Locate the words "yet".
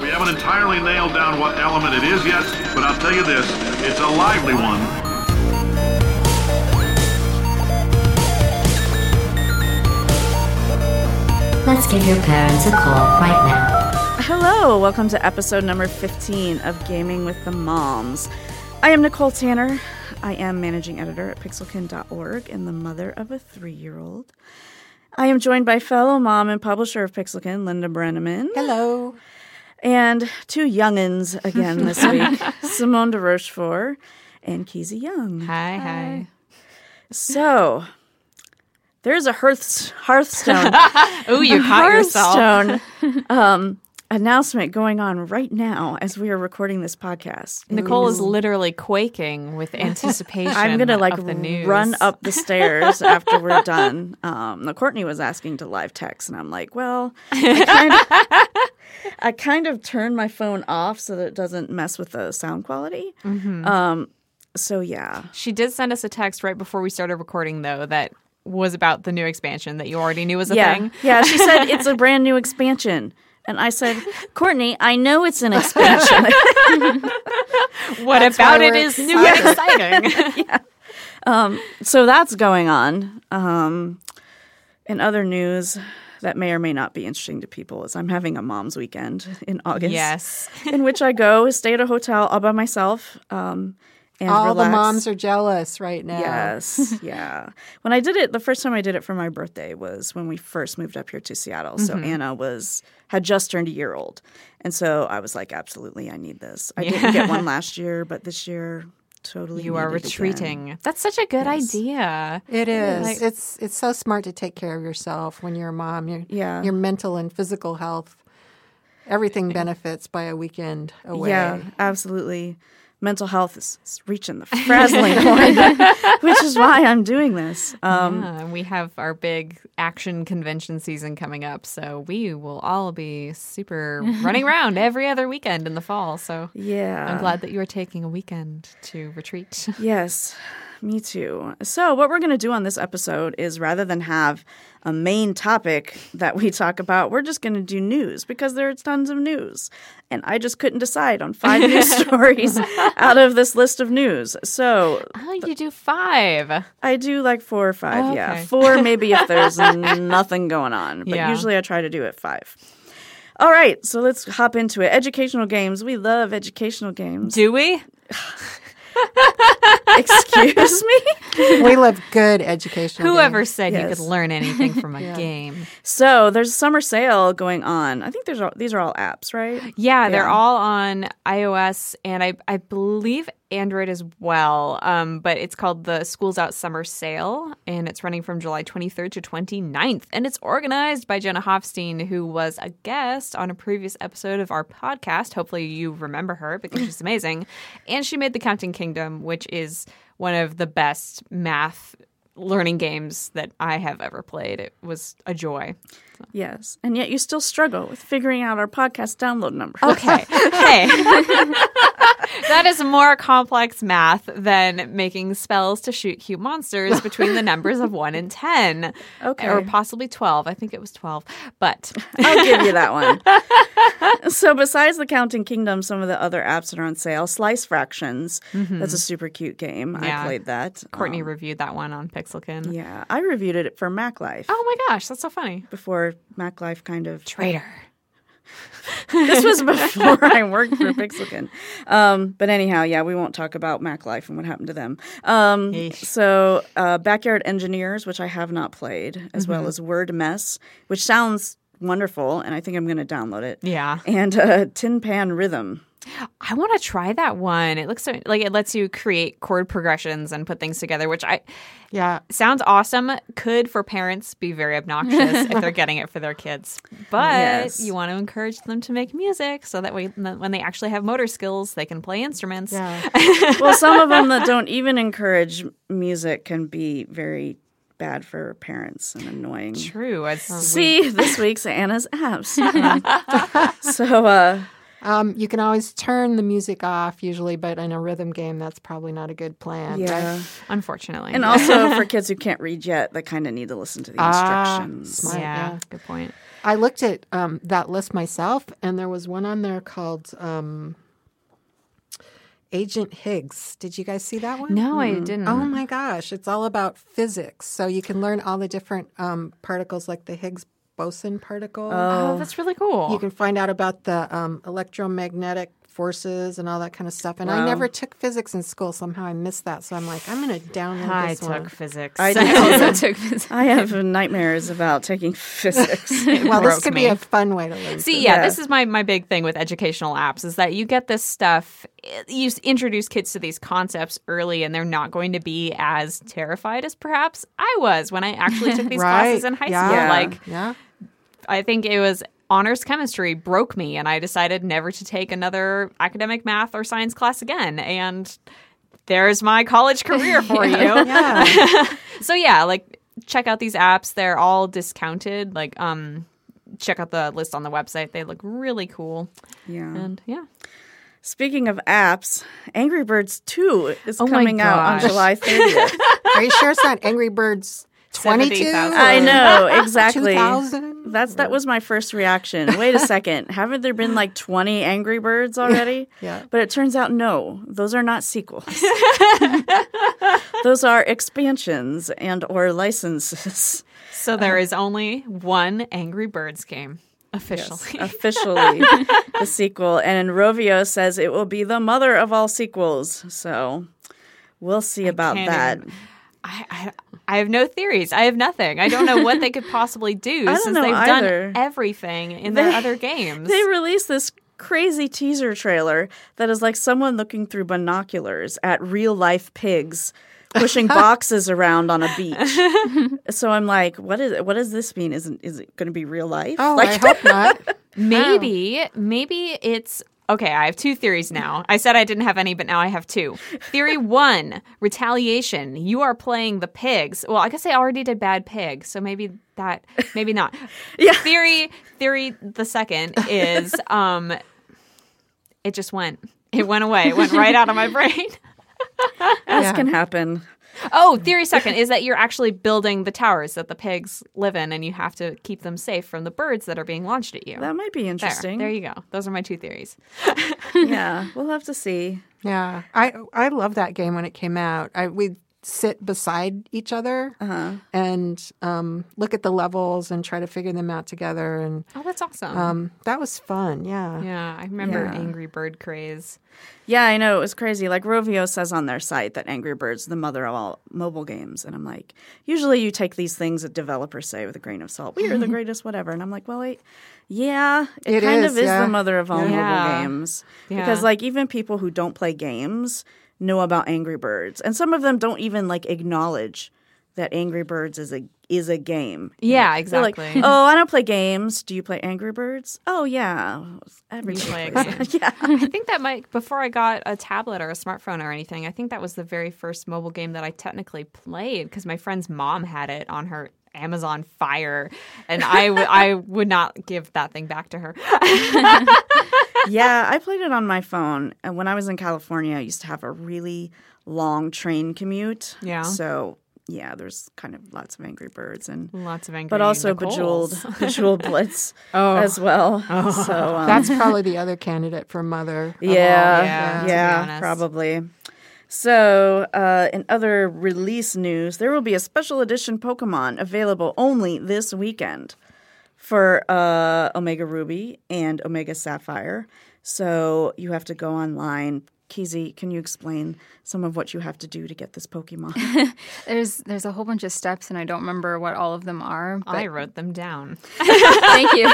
2.24-2.42, 206.96-207.10, 292.84-293.12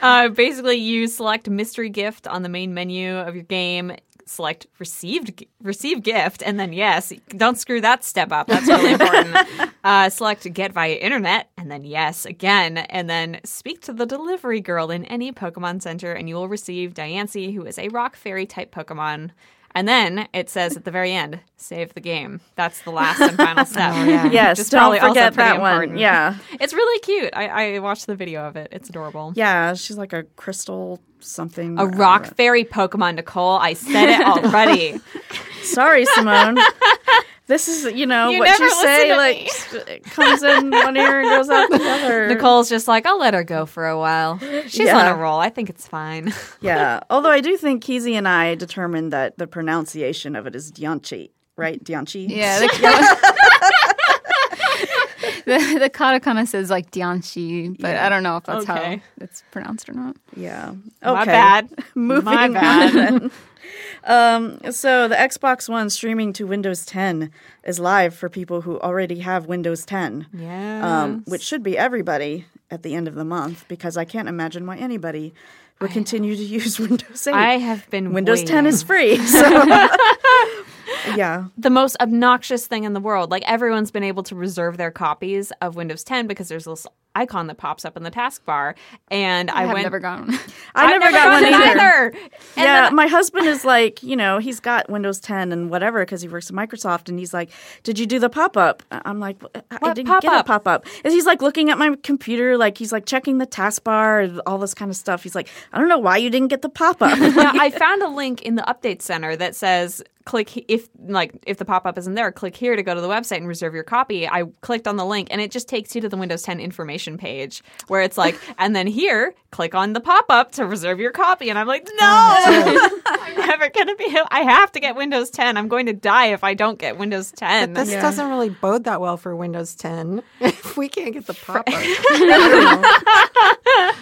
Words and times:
Uh, 0.00 0.28
basically, 0.28 0.76
you 0.76 1.06
select 1.08 1.48
mystery 1.48 1.90
gift 1.90 2.26
on 2.26 2.42
the 2.42 2.48
main 2.48 2.72
menu 2.72 3.16
of 3.16 3.34
your 3.34 3.44
game. 3.44 3.92
Select 4.26 4.66
received 4.78 5.44
receive 5.62 6.02
gift, 6.02 6.42
and 6.42 6.58
then 6.58 6.72
yes, 6.72 7.12
don't 7.28 7.58
screw 7.58 7.80
that 7.80 8.04
step 8.04 8.32
up. 8.32 8.46
That's 8.46 8.66
really 8.66 8.92
important. 8.92 9.36
uh, 9.84 10.08
select 10.10 10.50
get 10.52 10.72
via 10.72 10.94
internet, 10.94 11.50
and 11.56 11.70
then 11.70 11.84
yes 11.84 12.24
again, 12.24 12.78
and 12.78 13.08
then 13.08 13.40
speak 13.44 13.80
to 13.82 13.92
the 13.92 14.06
delivery 14.06 14.60
girl 14.60 14.90
in 14.90 15.04
any 15.06 15.32
Pokemon 15.32 15.82
Center, 15.82 16.12
and 16.12 16.28
you 16.28 16.34
will 16.34 16.48
receive 16.48 16.94
Diancie, 16.94 17.54
who 17.54 17.64
is 17.64 17.78
a 17.78 17.88
Rock 17.88 18.16
Fairy 18.16 18.46
type 18.46 18.74
Pokemon. 18.74 19.30
And 19.76 19.88
then 19.88 20.28
it 20.32 20.48
says 20.48 20.76
at 20.76 20.84
the 20.84 20.92
very 20.92 21.12
end, 21.12 21.40
save 21.56 21.94
the 21.94 22.00
game. 22.00 22.40
That's 22.54 22.82
the 22.82 22.92
last 22.92 23.20
and 23.20 23.36
final 23.36 23.64
step. 23.64 23.92
yes, 24.32 24.56
Which 24.56 24.66
is 24.66 24.70
don't 24.70 24.80
probably 24.80 25.00
forget 25.00 25.34
that 25.34 25.60
one. 25.60 25.98
Yeah. 25.98 26.36
It's 26.60 26.72
really 26.72 27.00
cute. 27.00 27.30
I, 27.34 27.74
I 27.74 27.78
watched 27.80 28.06
the 28.06 28.14
video 28.14 28.44
of 28.46 28.54
it. 28.54 28.68
It's 28.70 28.88
adorable. 28.88 29.32
Yeah, 29.34 29.74
she's 29.74 29.98
like 29.98 30.12
a 30.12 30.22
crystal 30.36 31.00
something. 31.24 31.78
A 31.78 31.86
rock 31.86 32.26
fairy 32.36 32.64
Pokemon, 32.64 33.16
Nicole. 33.16 33.56
I 33.58 33.74
said 33.74 34.10
it 34.20 34.26
already. 34.26 35.00
Sorry, 35.62 36.04
Simone. 36.06 36.58
This 37.46 37.68
is, 37.68 37.92
you 37.92 38.06
know, 38.06 38.30
You 38.30 38.38
what 38.38 38.58
you 38.58 38.70
say, 38.70 39.14
like, 39.14 40.02
comes 40.04 40.42
in 40.42 40.70
one 40.70 40.96
ear 40.96 41.20
and 41.20 41.28
goes 41.28 41.50
out 41.50 41.68
the 41.68 41.76
other. 41.82 42.28
Nicole's 42.34 42.70
just 42.70 42.88
like, 42.88 43.04
I'll 43.04 43.18
let 43.18 43.34
her 43.34 43.44
go 43.44 43.66
for 43.66 43.86
a 43.86 43.98
while. 43.98 44.38
She's 44.66 44.86
Yeah. 44.86 44.98
on 44.98 45.06
a 45.06 45.14
roll. 45.14 45.38
I 45.40 45.50
think 45.50 45.68
it's 45.68 45.86
fine. 45.86 46.32
Yeah. 46.62 47.00
Although 47.10 47.30
I 47.30 47.40
do 47.42 47.58
think 47.58 47.84
Keezy 47.84 48.14
and 48.14 48.26
I 48.26 48.54
determined 48.54 49.12
that 49.12 49.36
the 49.36 49.46
pronunciation 49.46 50.34
of 50.36 50.46
it 50.46 50.56
is 50.56 50.72
Dianchi, 50.72 51.32
right? 51.56 51.82
Dianchi? 51.84 52.26
Yeah. 52.30 52.66
The, 55.46 55.58
the, 55.58 55.78
the 55.80 55.90
katakana 55.90 56.46
says 56.48 56.70
like 56.70 56.90
Dianchi, 56.90 57.76
but 57.78 57.96
I 57.96 58.08
don't 58.08 58.22
know 58.22 58.38
if 58.38 58.44
that's 58.44 58.68
Okay. 58.68 58.96
how 58.96 59.02
it's 59.20 59.42
pronounced 59.50 59.88
or 59.88 59.92
not. 59.92 60.16
Yeah. 60.36 60.70
Okay. 60.70 60.78
My 61.02 61.24
bad. 61.26 61.68
Moving 61.94 62.24
My 62.24 62.48
bad. 62.48 62.92
then. 62.94 63.30
Um, 64.04 64.60
so 64.72 65.08
the 65.08 65.14
Xbox 65.16 65.68
One 65.68 65.90
streaming 65.90 66.32
to 66.34 66.46
Windows 66.46 66.84
10 66.86 67.30
is 67.64 67.78
live 67.78 68.14
for 68.14 68.28
people 68.28 68.60
who 68.62 68.78
already 68.80 69.20
have 69.20 69.46
Windows 69.46 69.84
10. 69.86 70.26
Yeah. 70.34 71.02
um, 71.04 71.24
which 71.26 71.42
should 71.42 71.62
be 71.62 71.76
everybody 71.76 72.46
at 72.70 72.82
the 72.82 72.94
end 72.94 73.08
of 73.08 73.14
the 73.14 73.24
month 73.24 73.64
because 73.68 73.96
I 73.96 74.04
can't 74.04 74.28
imagine 74.28 74.66
why 74.66 74.76
anybody 74.76 75.32
would 75.80 75.90
continue 75.90 76.36
to 76.36 76.42
use 76.42 76.78
Windows 76.88 77.26
8. 77.26 77.34
I 77.34 77.58
have 77.58 77.88
been 77.90 78.12
Windows 78.12 78.42
10 78.44 78.66
is 78.66 78.82
free. 78.82 79.16
So 79.18 79.40
yeah. 81.16 81.44
the 81.58 81.70
most 81.70 81.96
obnoxious 82.00 82.66
thing 82.66 82.84
in 82.84 82.92
the 82.92 83.00
world. 83.00 83.30
Like 83.30 83.42
everyone's 83.48 83.90
been 83.90 84.04
able 84.04 84.22
to 84.24 84.34
reserve 84.34 84.76
their 84.76 84.90
copies 84.90 85.52
of 85.60 85.76
Windows 85.76 86.04
10 86.04 86.26
because 86.26 86.48
there's 86.48 86.64
this 86.64 86.86
icon 87.16 87.46
that 87.46 87.56
pops 87.58 87.84
up 87.84 87.96
in 87.96 88.02
the 88.02 88.10
taskbar, 88.10 88.74
and 89.08 89.48
I, 89.48 89.58
I 89.58 89.60
have 89.66 89.72
went. 89.74 89.84
never 89.84 90.00
gone. 90.00 90.30
I 90.74 90.86
I've 90.86 91.00
never, 91.00 91.12
got 91.12 91.28
one 91.42 91.44
either. 91.54 91.56
either. 91.80 92.12
Yeah, 92.56 92.82
then- 92.86 92.96
my 92.96 93.06
husband 93.06 93.46
is 93.46 93.64
like, 93.64 94.02
you 94.02 94.16
know, 94.16 94.38
he's 94.38 94.58
got 94.58 94.90
Windows 94.90 95.20
10 95.20 95.52
and 95.52 95.70
whatever 95.70 96.00
because 96.04 96.22
he 96.22 96.28
works 96.28 96.50
at 96.50 96.56
Microsoft, 96.56 97.08
and 97.08 97.16
he's 97.16 97.32
like, 97.32 97.50
"Did 97.84 98.00
you 98.00 98.06
do 98.06 98.18
the 98.18 98.28
pop 98.28 98.56
up?" 98.56 98.82
Uh, 98.90 99.00
I'm 99.04 99.20
like, 99.20 99.36
"I 99.54 99.62
I 99.70 99.76
What 99.78 99.94
didn't 99.94 100.08
get 100.08 100.24
a 100.24 100.42
pop-up? 100.42 100.46
pop 100.46 100.66
up." 100.66 100.86
And 101.04 101.12
he's 101.12 101.24
like 101.24 101.40
looking 101.40 101.70
at 101.70 101.78
my 101.78 101.94
computer, 102.02 102.56
like 102.56 102.78
he's 102.78 102.90
like 102.90 103.06
checking 103.06 103.38
the 103.38 103.46
taskbar, 103.46 104.40
all 104.44 104.58
this 104.58 104.74
kind 104.74 104.90
of 104.90 104.96
stuff. 104.96 105.22
He's 105.22 105.36
like, 105.36 105.48
"I 105.72 105.78
don't 105.78 105.88
know 105.88 105.98
why 105.98 106.16
you 106.16 106.30
didn't 106.30 106.48
get 106.48 106.62
the 106.62 106.68
pop 106.68 107.00
up." 107.00 107.16
now, 107.16 107.52
I 107.54 107.70
found 107.78 108.02
a 108.02 108.08
link 108.08 108.42
in 108.42 108.56
the 108.56 108.62
update 108.62 109.02
center 109.02 109.36
that 109.36 109.54
says 109.54 110.02
click 110.24 110.64
if 110.68 110.88
like 111.06 111.34
if 111.46 111.58
the 111.58 111.64
pop-up 111.64 111.98
isn't 111.98 112.14
there 112.14 112.32
click 112.32 112.56
here 112.56 112.76
to 112.76 112.82
go 112.82 112.94
to 112.94 113.00
the 113.00 113.08
website 113.08 113.38
and 113.38 113.48
reserve 113.48 113.74
your 113.74 113.84
copy. 113.84 114.26
I 114.28 114.44
clicked 114.62 114.88
on 114.88 114.96
the 114.96 115.04
link 115.04 115.28
and 115.30 115.40
it 115.40 115.50
just 115.50 115.68
takes 115.68 115.94
you 115.94 116.00
to 116.00 116.08
the 116.08 116.16
windows 116.16 116.42
10 116.42 116.60
information 116.60 117.18
page 117.18 117.62
where 117.88 118.02
it's 118.02 118.16
like 118.16 118.38
and 118.58 118.74
then 118.74 118.86
here 118.86 119.34
click 119.50 119.74
on 119.74 119.92
the 119.92 120.00
pop-up 120.00 120.52
to 120.52 120.66
reserve 120.66 120.98
your 120.98 121.10
copy. 121.12 121.50
And 121.50 121.58
i'm 121.58 121.66
like 121.66 121.86
no 122.00 122.90
i'm 123.20 123.36
never 123.36 123.68
gonna 123.70 123.94
be 123.96 124.16
i 124.30 124.40
have 124.40 124.72
to 124.72 124.80
get 124.80 124.96
windows 124.96 125.30
10 125.30 125.56
i'm 125.56 125.68
going 125.68 125.86
to 125.86 125.92
die 125.92 126.26
if 126.26 126.42
i 126.44 126.54
don't 126.54 126.78
get 126.78 126.96
windows 126.98 127.32
10 127.32 127.72
This 127.74 127.90
doesn't 127.92 128.28
really 128.28 128.50
bode 128.50 128.84
that 128.84 129.00
well 129.00 129.16
for 129.16 129.34
Windows 129.36 129.74
10 129.74 130.22
if 130.40 130.76
we 130.76 130.88
can't 130.88 131.12
get 131.12 131.26
the 131.26 131.34
pop 131.34 131.66
up. 131.68 131.74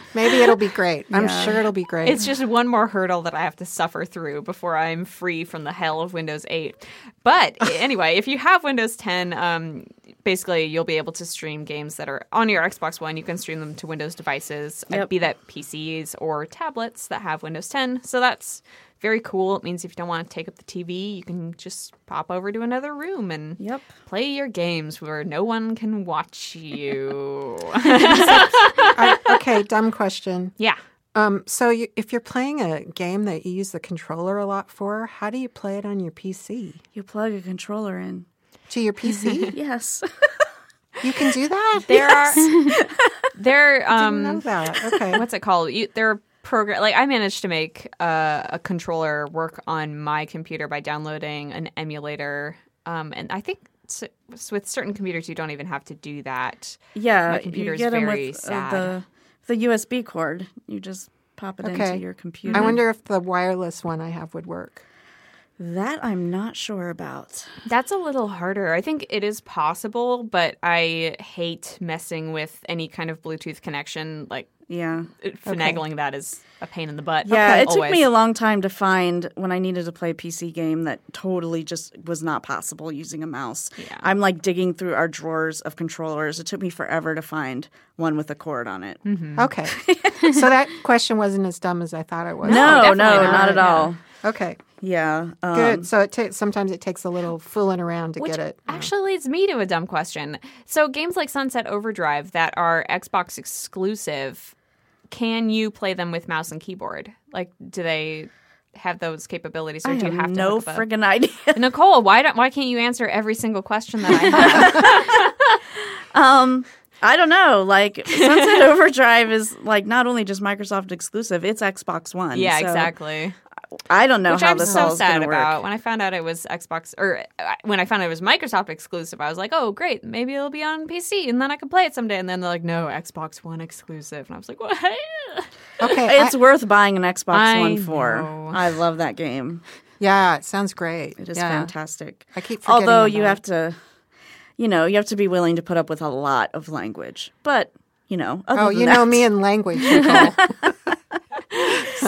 Maybe 0.15 0.37
it'll 0.43 0.57
be 0.57 0.69
great. 0.69 1.07
I'm 1.13 1.29
sure 1.29 1.59
it'll 1.59 1.73
be 1.73 1.85
great. 1.85 2.09
It's 2.11 2.27
just 2.27 2.45
one 2.45 2.69
more 2.69 2.87
hurdle 2.87 3.23
that 3.23 3.35
I 3.35 3.41
have 3.41 3.57
to 3.57 3.65
suffer 3.65 4.05
through 4.05 4.43
before 4.43 4.77
I'm 4.77 5.05
free 5.05 5.45
from 5.45 5.65
the 5.65 5.73
hell 5.73 6.01
of 6.03 6.13
Windows 6.13 6.45
8. 6.49 6.77
But 7.25 7.57
anyway, 7.75 8.17
if 8.17 8.27
you 8.27 8.39
have 8.39 8.65
Windows 8.65 8.97
10, 8.97 9.33
um, 9.33 9.87
basically 10.25 10.65
you'll 10.65 10.85
be 10.85 10.97
able 10.97 11.13
to 11.13 11.25
stream 11.25 11.65
games 11.65 11.97
that 11.97 12.09
are 12.09 12.27
on 12.33 12.49
your 12.49 12.63
Xbox 12.63 13.01
One. 13.01 13.17
You 13.17 13.23
can 13.23 13.39
stream 13.39 13.61
them 13.61 13.75
to 13.77 13.87
Windows 13.87 14.15
devices, 14.15 14.85
uh, 14.93 14.97
Yep. 14.97 15.09
be 15.09 15.19
that 15.19 15.47
PCs 15.47 16.15
or 16.19 16.47
tablets 16.47 17.09
that 17.09 17.23
have 17.23 17.43
Windows 17.43 17.69
10. 17.69 18.03
So 18.05 18.19
that's 18.21 18.63
very 19.01 19.21
cool. 19.21 19.57
It 19.57 19.65
means 19.65 19.85
if 19.85 19.91
you 19.93 19.97
don't 19.97 20.07
want 20.09 20.29
to 20.29 20.33
take 20.35 20.47
up 20.49 20.57
the 20.57 20.65
TV, 20.65 21.17
you 21.17 21.23
can 21.25 21.55
just 21.57 21.95
pop 22.07 22.31
over 22.31 22.53
to 22.53 22.63
another 22.63 22.95
room 22.95 23.31
and 23.33 23.57
Yep. 23.59 23.81
play 24.07 24.25
your 24.31 24.47
games 24.49 25.01
where 25.01 25.25
no 25.25 25.43
one 25.45 25.75
can 25.75 26.05
watch 26.05 26.55
you. 26.55 27.59
I, 27.75 29.19
okay, 29.31 29.63
dumb 29.63 29.91
question. 29.91 30.53
yeah. 30.57 30.77
Um, 31.15 31.43
so 31.47 31.69
you, 31.71 31.89
if 31.97 32.11
you're 32.13 32.21
playing 32.23 32.61
a 32.61 32.85
game 32.85 33.25
that 33.25 33.45
you 33.45 33.53
use 33.53 33.73
the 33.73 33.81
controller 33.81 34.39
a 34.39 34.47
lot 34.47 34.71
for, 34.71 35.07
how 35.07 35.29
do 35.31 35.39
you 35.39 35.49
play 35.49 35.77
it 35.79 35.85
on 35.85 36.01
your 36.01 36.13
PC? 36.13 36.75
you 36.95 37.03
plug 37.03 37.33
a 37.33 37.41
controller 37.43 37.99
in. 37.99 38.25
To 38.71 38.81
your 38.81 38.95
PC, 38.95 39.53
Yes. 39.57 40.03
you 41.03 41.13
can 41.13 41.31
do 41.33 41.49
that. 41.49 41.83
There 41.89 42.09
are 42.09 42.33
there 43.35 43.91
um 43.91 44.23
didn't 44.23 44.35
know 44.35 44.41
that. 44.41 44.93
Okay. 44.95 45.19
what's 45.19 45.35
it 45.35 45.41
called? 45.41 45.71
You, 45.73 45.89
there 45.95 46.11
are 46.11 46.23
program 46.43 46.81
like 46.81 46.95
I 46.97 47.05
managed 47.07 47.43
to 47.43 47.49
make 47.49 47.89
uh, 48.01 48.43
a 48.51 48.59
controller 48.59 49.27
work 49.29 49.63
on 49.67 49.99
my 49.99 50.25
computer 50.27 50.69
by 50.69 50.81
downloading 50.81 51.53
an 51.53 51.71
emulator, 51.77 52.57
um, 52.87 53.13
and 53.15 53.31
I 53.31 53.41
think 53.41 53.59
s- 53.89 54.51
with 54.51 54.67
certain 54.69 54.95
computers 54.95 55.29
you 55.29 55.35
don't 55.35 55.51
even 55.51 55.67
have 55.67 55.85
to 55.85 55.95
do 55.95 56.23
that. 56.23 56.77
Yeah, 56.95 57.33
My 57.33 57.39
computer 57.39 57.75
is 57.75 57.81
very 57.81 58.29
with 58.29 58.37
sad. 58.37 58.75
Uh, 58.75 58.77
the 58.81 59.05
the 59.47 59.55
USB 59.65 60.05
cord. 60.05 60.47
You 60.67 60.81
just 60.81 61.11
pop 61.37 61.59
it 61.61 61.67
Okay. 61.67 61.89
into 61.89 61.99
your 61.99 62.15
computer. 62.15 62.57
I 62.57 62.61
wonder 62.61 62.89
if 62.91 63.05
the 63.05 63.21
wireless 63.21 63.83
one 63.85 64.01
I 64.01 64.11
have 64.11 64.35
would 64.35 64.47
work. 64.47 64.85
That 65.63 66.05
I'm 66.05 66.31
not 66.31 66.57
sure 66.57 66.91
about. 66.91 67.47
That's 67.67 67.93
a 67.93 67.97
little 67.97 68.29
harder. 68.29 68.73
I 68.75 68.81
think 68.81 69.07
it 69.11 69.23
is 69.23 69.41
possible, 69.41 70.25
but 70.25 70.57
I 70.63 71.17
hate 71.21 71.79
messing 71.81 72.33
with 72.33 72.65
any 72.69 72.89
kind 72.89 73.11
of 73.11 73.23
Bluetooth 73.23 73.61
connection. 73.63 74.27
Like 74.29 74.49
Yeah. 74.69 75.05
finagling 75.45 75.97
that 75.97 76.15
is 76.15 76.41
a 76.61 76.67
pain 76.67 76.89
in 76.89 76.97
the 76.97 77.03
butt. 77.03 77.27
Yeah, 77.27 77.57
it 77.57 77.69
took 77.71 77.91
me 77.91 78.03
a 78.03 78.11
long 78.11 78.35
time 78.35 78.63
to 78.63 78.69
find 78.69 79.31
when 79.35 79.53
I 79.53 79.59
needed 79.59 79.85
to 79.85 79.93
play 79.93 80.11
a 80.11 80.15
PC 80.15 80.53
game 80.53 80.85
that 80.85 81.01
totally 81.13 81.63
just 81.65 81.95
was 82.07 82.23
not 82.23 82.43
possible 82.43 82.91
using 82.91 83.23
a 83.23 83.27
mouse. 83.27 83.71
Yeah. 83.77 83.99
I'm 84.01 84.19
like 84.19 84.43
digging 84.43 84.73
through 84.75 84.95
our 84.95 85.09
drawers 85.09 85.61
of 85.61 85.77
controllers. 85.77 86.41
It 86.41 86.47
took 86.47 86.61
me 86.61 86.71
forever 86.71 87.15
to 87.15 87.23
find 87.23 87.69
one 87.97 88.17
with 88.17 88.31
a 88.31 88.35
cord 88.35 88.67
on 88.67 88.83
it. 88.83 88.99
Mm-hmm. 89.05 89.39
Okay. 89.39 89.67
so 90.33 90.49
that 90.49 90.69
question 90.83 91.19
wasn't 91.19 91.47
as 91.47 91.59
dumb 91.59 91.83
as 91.83 91.93
I 91.93 92.03
thought 92.03 92.27
it 92.27 92.39
was. 92.39 92.51
No, 92.51 92.83
oh, 92.87 92.95
no, 92.95 93.05
definitely 93.05 93.27
not, 93.27 93.33
not. 93.33 93.49
at 93.51 93.59
all. 93.59 93.97
Okay. 94.25 94.57
Yeah. 94.81 95.31
Um, 95.43 95.55
Good. 95.55 95.87
so 95.87 96.01
it 96.01 96.13
ta- 96.13 96.31
sometimes 96.31 96.71
it 96.73 96.81
takes 96.81 97.05
a 97.05 97.11
little 97.11 97.39
fooling 97.39 97.81
around 97.81 98.15
to 98.15 98.21
Which 98.21 98.33
get 98.33 98.41
it. 98.41 98.59
actually 98.69 99.13
leads 99.13 99.29
me 99.29 99.47
to 99.49 99.59
a 99.61 99.67
dumb 99.67 99.87
question. 99.87 100.39
So, 100.67 100.89
games 100.89 101.17
like 101.17 101.29
Sunset 101.29 101.67
Overdrive 101.67 102.33
that 102.33 102.55
are 102.57 102.85
Xbox 102.91 103.39
exclusive, 103.39 104.55
can 105.11 105.51
you 105.51 105.71
play 105.71 105.95
them 105.95 106.11
with 106.13 106.27
mouse 106.29 106.51
and 106.53 106.61
keyboard? 106.61 107.13
Like, 107.33 107.53
do 107.71 107.83
they 107.83 108.29
have 108.75 108.99
those 109.01 109.27
capabilities, 109.27 109.85
or 109.85 109.91
I 109.91 109.99
do 109.99 110.07
you 110.07 110.13
have 110.13 110.21
have 110.23 110.31
to 110.31 110.37
no 110.37 110.61
hook 110.61 110.67
a- 110.67 110.71
friggin' 110.73 111.05
idea. 111.05 111.31
Nicole, 111.59 112.03
why 112.03 112.23
don't 112.23 112.37
why 112.37 112.49
can't 112.51 112.69
you 112.69 112.79
answer 112.79 113.07
every 113.07 113.35
single 113.35 113.63
question 113.63 114.03
that 114.03 114.11
I 114.11 114.17
have? 114.17 115.35
Um, 116.15 116.65
I 117.01 117.17
don't 117.17 117.29
know. 117.31 117.63
Like 117.67 118.07
Sunset 118.07 118.63
Overdrive 118.63 119.33
is 119.33 119.57
like 119.61 119.87
not 119.87 120.07
only 120.07 120.25
just 120.25 120.41
Microsoft 120.43 120.93
exclusive; 120.93 121.45
it's 121.45 121.63
Xbox 121.63 122.15
One. 122.15 122.39
yeah, 122.39 122.59
So 122.61 122.67
exactly. 122.67 123.35
I 123.91 124.07
don't 124.07 124.23
know 124.23 124.33
Which 124.33 124.43
how 124.43 124.51
I'm 124.53 124.59
this 124.59 124.75
all 124.77 124.89
so 124.89 124.93
is 124.93 124.99
sad 124.99 125.15
gonna 125.15 125.27
work. 125.27 125.35
about. 125.37 125.63
When 125.63 125.73
I 125.73 125.79
found 125.79 126.01
out 126.03 126.15
it 126.15 126.25
was 126.25 126.47
Xbox, 126.51 126.95
or 126.99 127.25
uh, 127.39 127.55
when 127.65 127.81
I 127.81 127.85
found 127.85 128.03
out 128.03 128.07
it 128.07 128.09
was 128.09 128.21
Microsoft 128.21 128.69
exclusive, 128.69 129.21
I 129.21 129.29
was 129.29 129.39
like, 129.39 129.51
"Oh, 129.53 129.73
great! 129.73 130.03
Maybe 130.05 130.35
it'll 130.35 130.51
be 130.51 130.63
on 130.63 130.87
PC, 130.89 131.29
and 131.29 131.41
then 131.41 131.51
I 131.51 131.57
can 131.57 131.69
play 131.69 131.85
it 131.85 131.95
someday." 131.95 132.19
And 132.19 132.29
then 132.29 132.41
they're 132.41 132.51
like, 132.51 132.65
"No, 132.65 132.87
Xbox 132.87 133.39
One 133.39 133.61
exclusive," 133.61 134.27
and 134.29 134.35
I 134.35 134.39
was 134.39 134.49
like, 134.49 134.61
"What?" 134.61 134.77
Okay. 135.81 136.21
It's 136.23 136.35
I- 136.35 136.39
worth 136.39 136.67
buying 136.69 136.97
an 136.97 137.03
Xbox 137.03 137.35
I 137.35 137.61
One 137.61 137.77
for. 137.79 138.17
know. 138.23 138.51
I 138.55 138.69
love 138.71 138.99
that 138.99 139.17
game. 139.17 139.63
yeah, 139.99 140.37
it 140.37 140.45
sounds 140.45 140.75
great. 140.75 141.19
It 141.19 141.29
is 141.29 141.37
yeah. 141.39 141.49
fantastic. 141.49 142.25
I 142.37 142.41
keep 142.41 142.63
forgetting 142.63 142.89
Although 142.89 143.05
you 143.07 143.23
have 143.25 143.43
to, 143.43 143.75
you 144.57 144.69
know, 144.69 144.87
you 144.87 144.97
have 144.97 145.07
to 145.07 145.17
be 145.17 145.27
willing 145.29 145.57
to 145.57 145.63
put 145.63 145.77
up 145.77 145.89
with 145.91 146.01
a 146.03 146.09
lot 146.09 146.51
of 146.55 146.69
language. 146.69 147.33
But 147.43 147.73
you 148.09 148.17
know, 148.17 148.45
other 148.47 148.61
Oh, 148.61 148.69
than 148.69 148.79
you 148.81 148.87
know 148.87 149.05
me 149.07 149.25
in 149.25 149.41
language, 149.41 149.79
Nicole. 149.81 150.35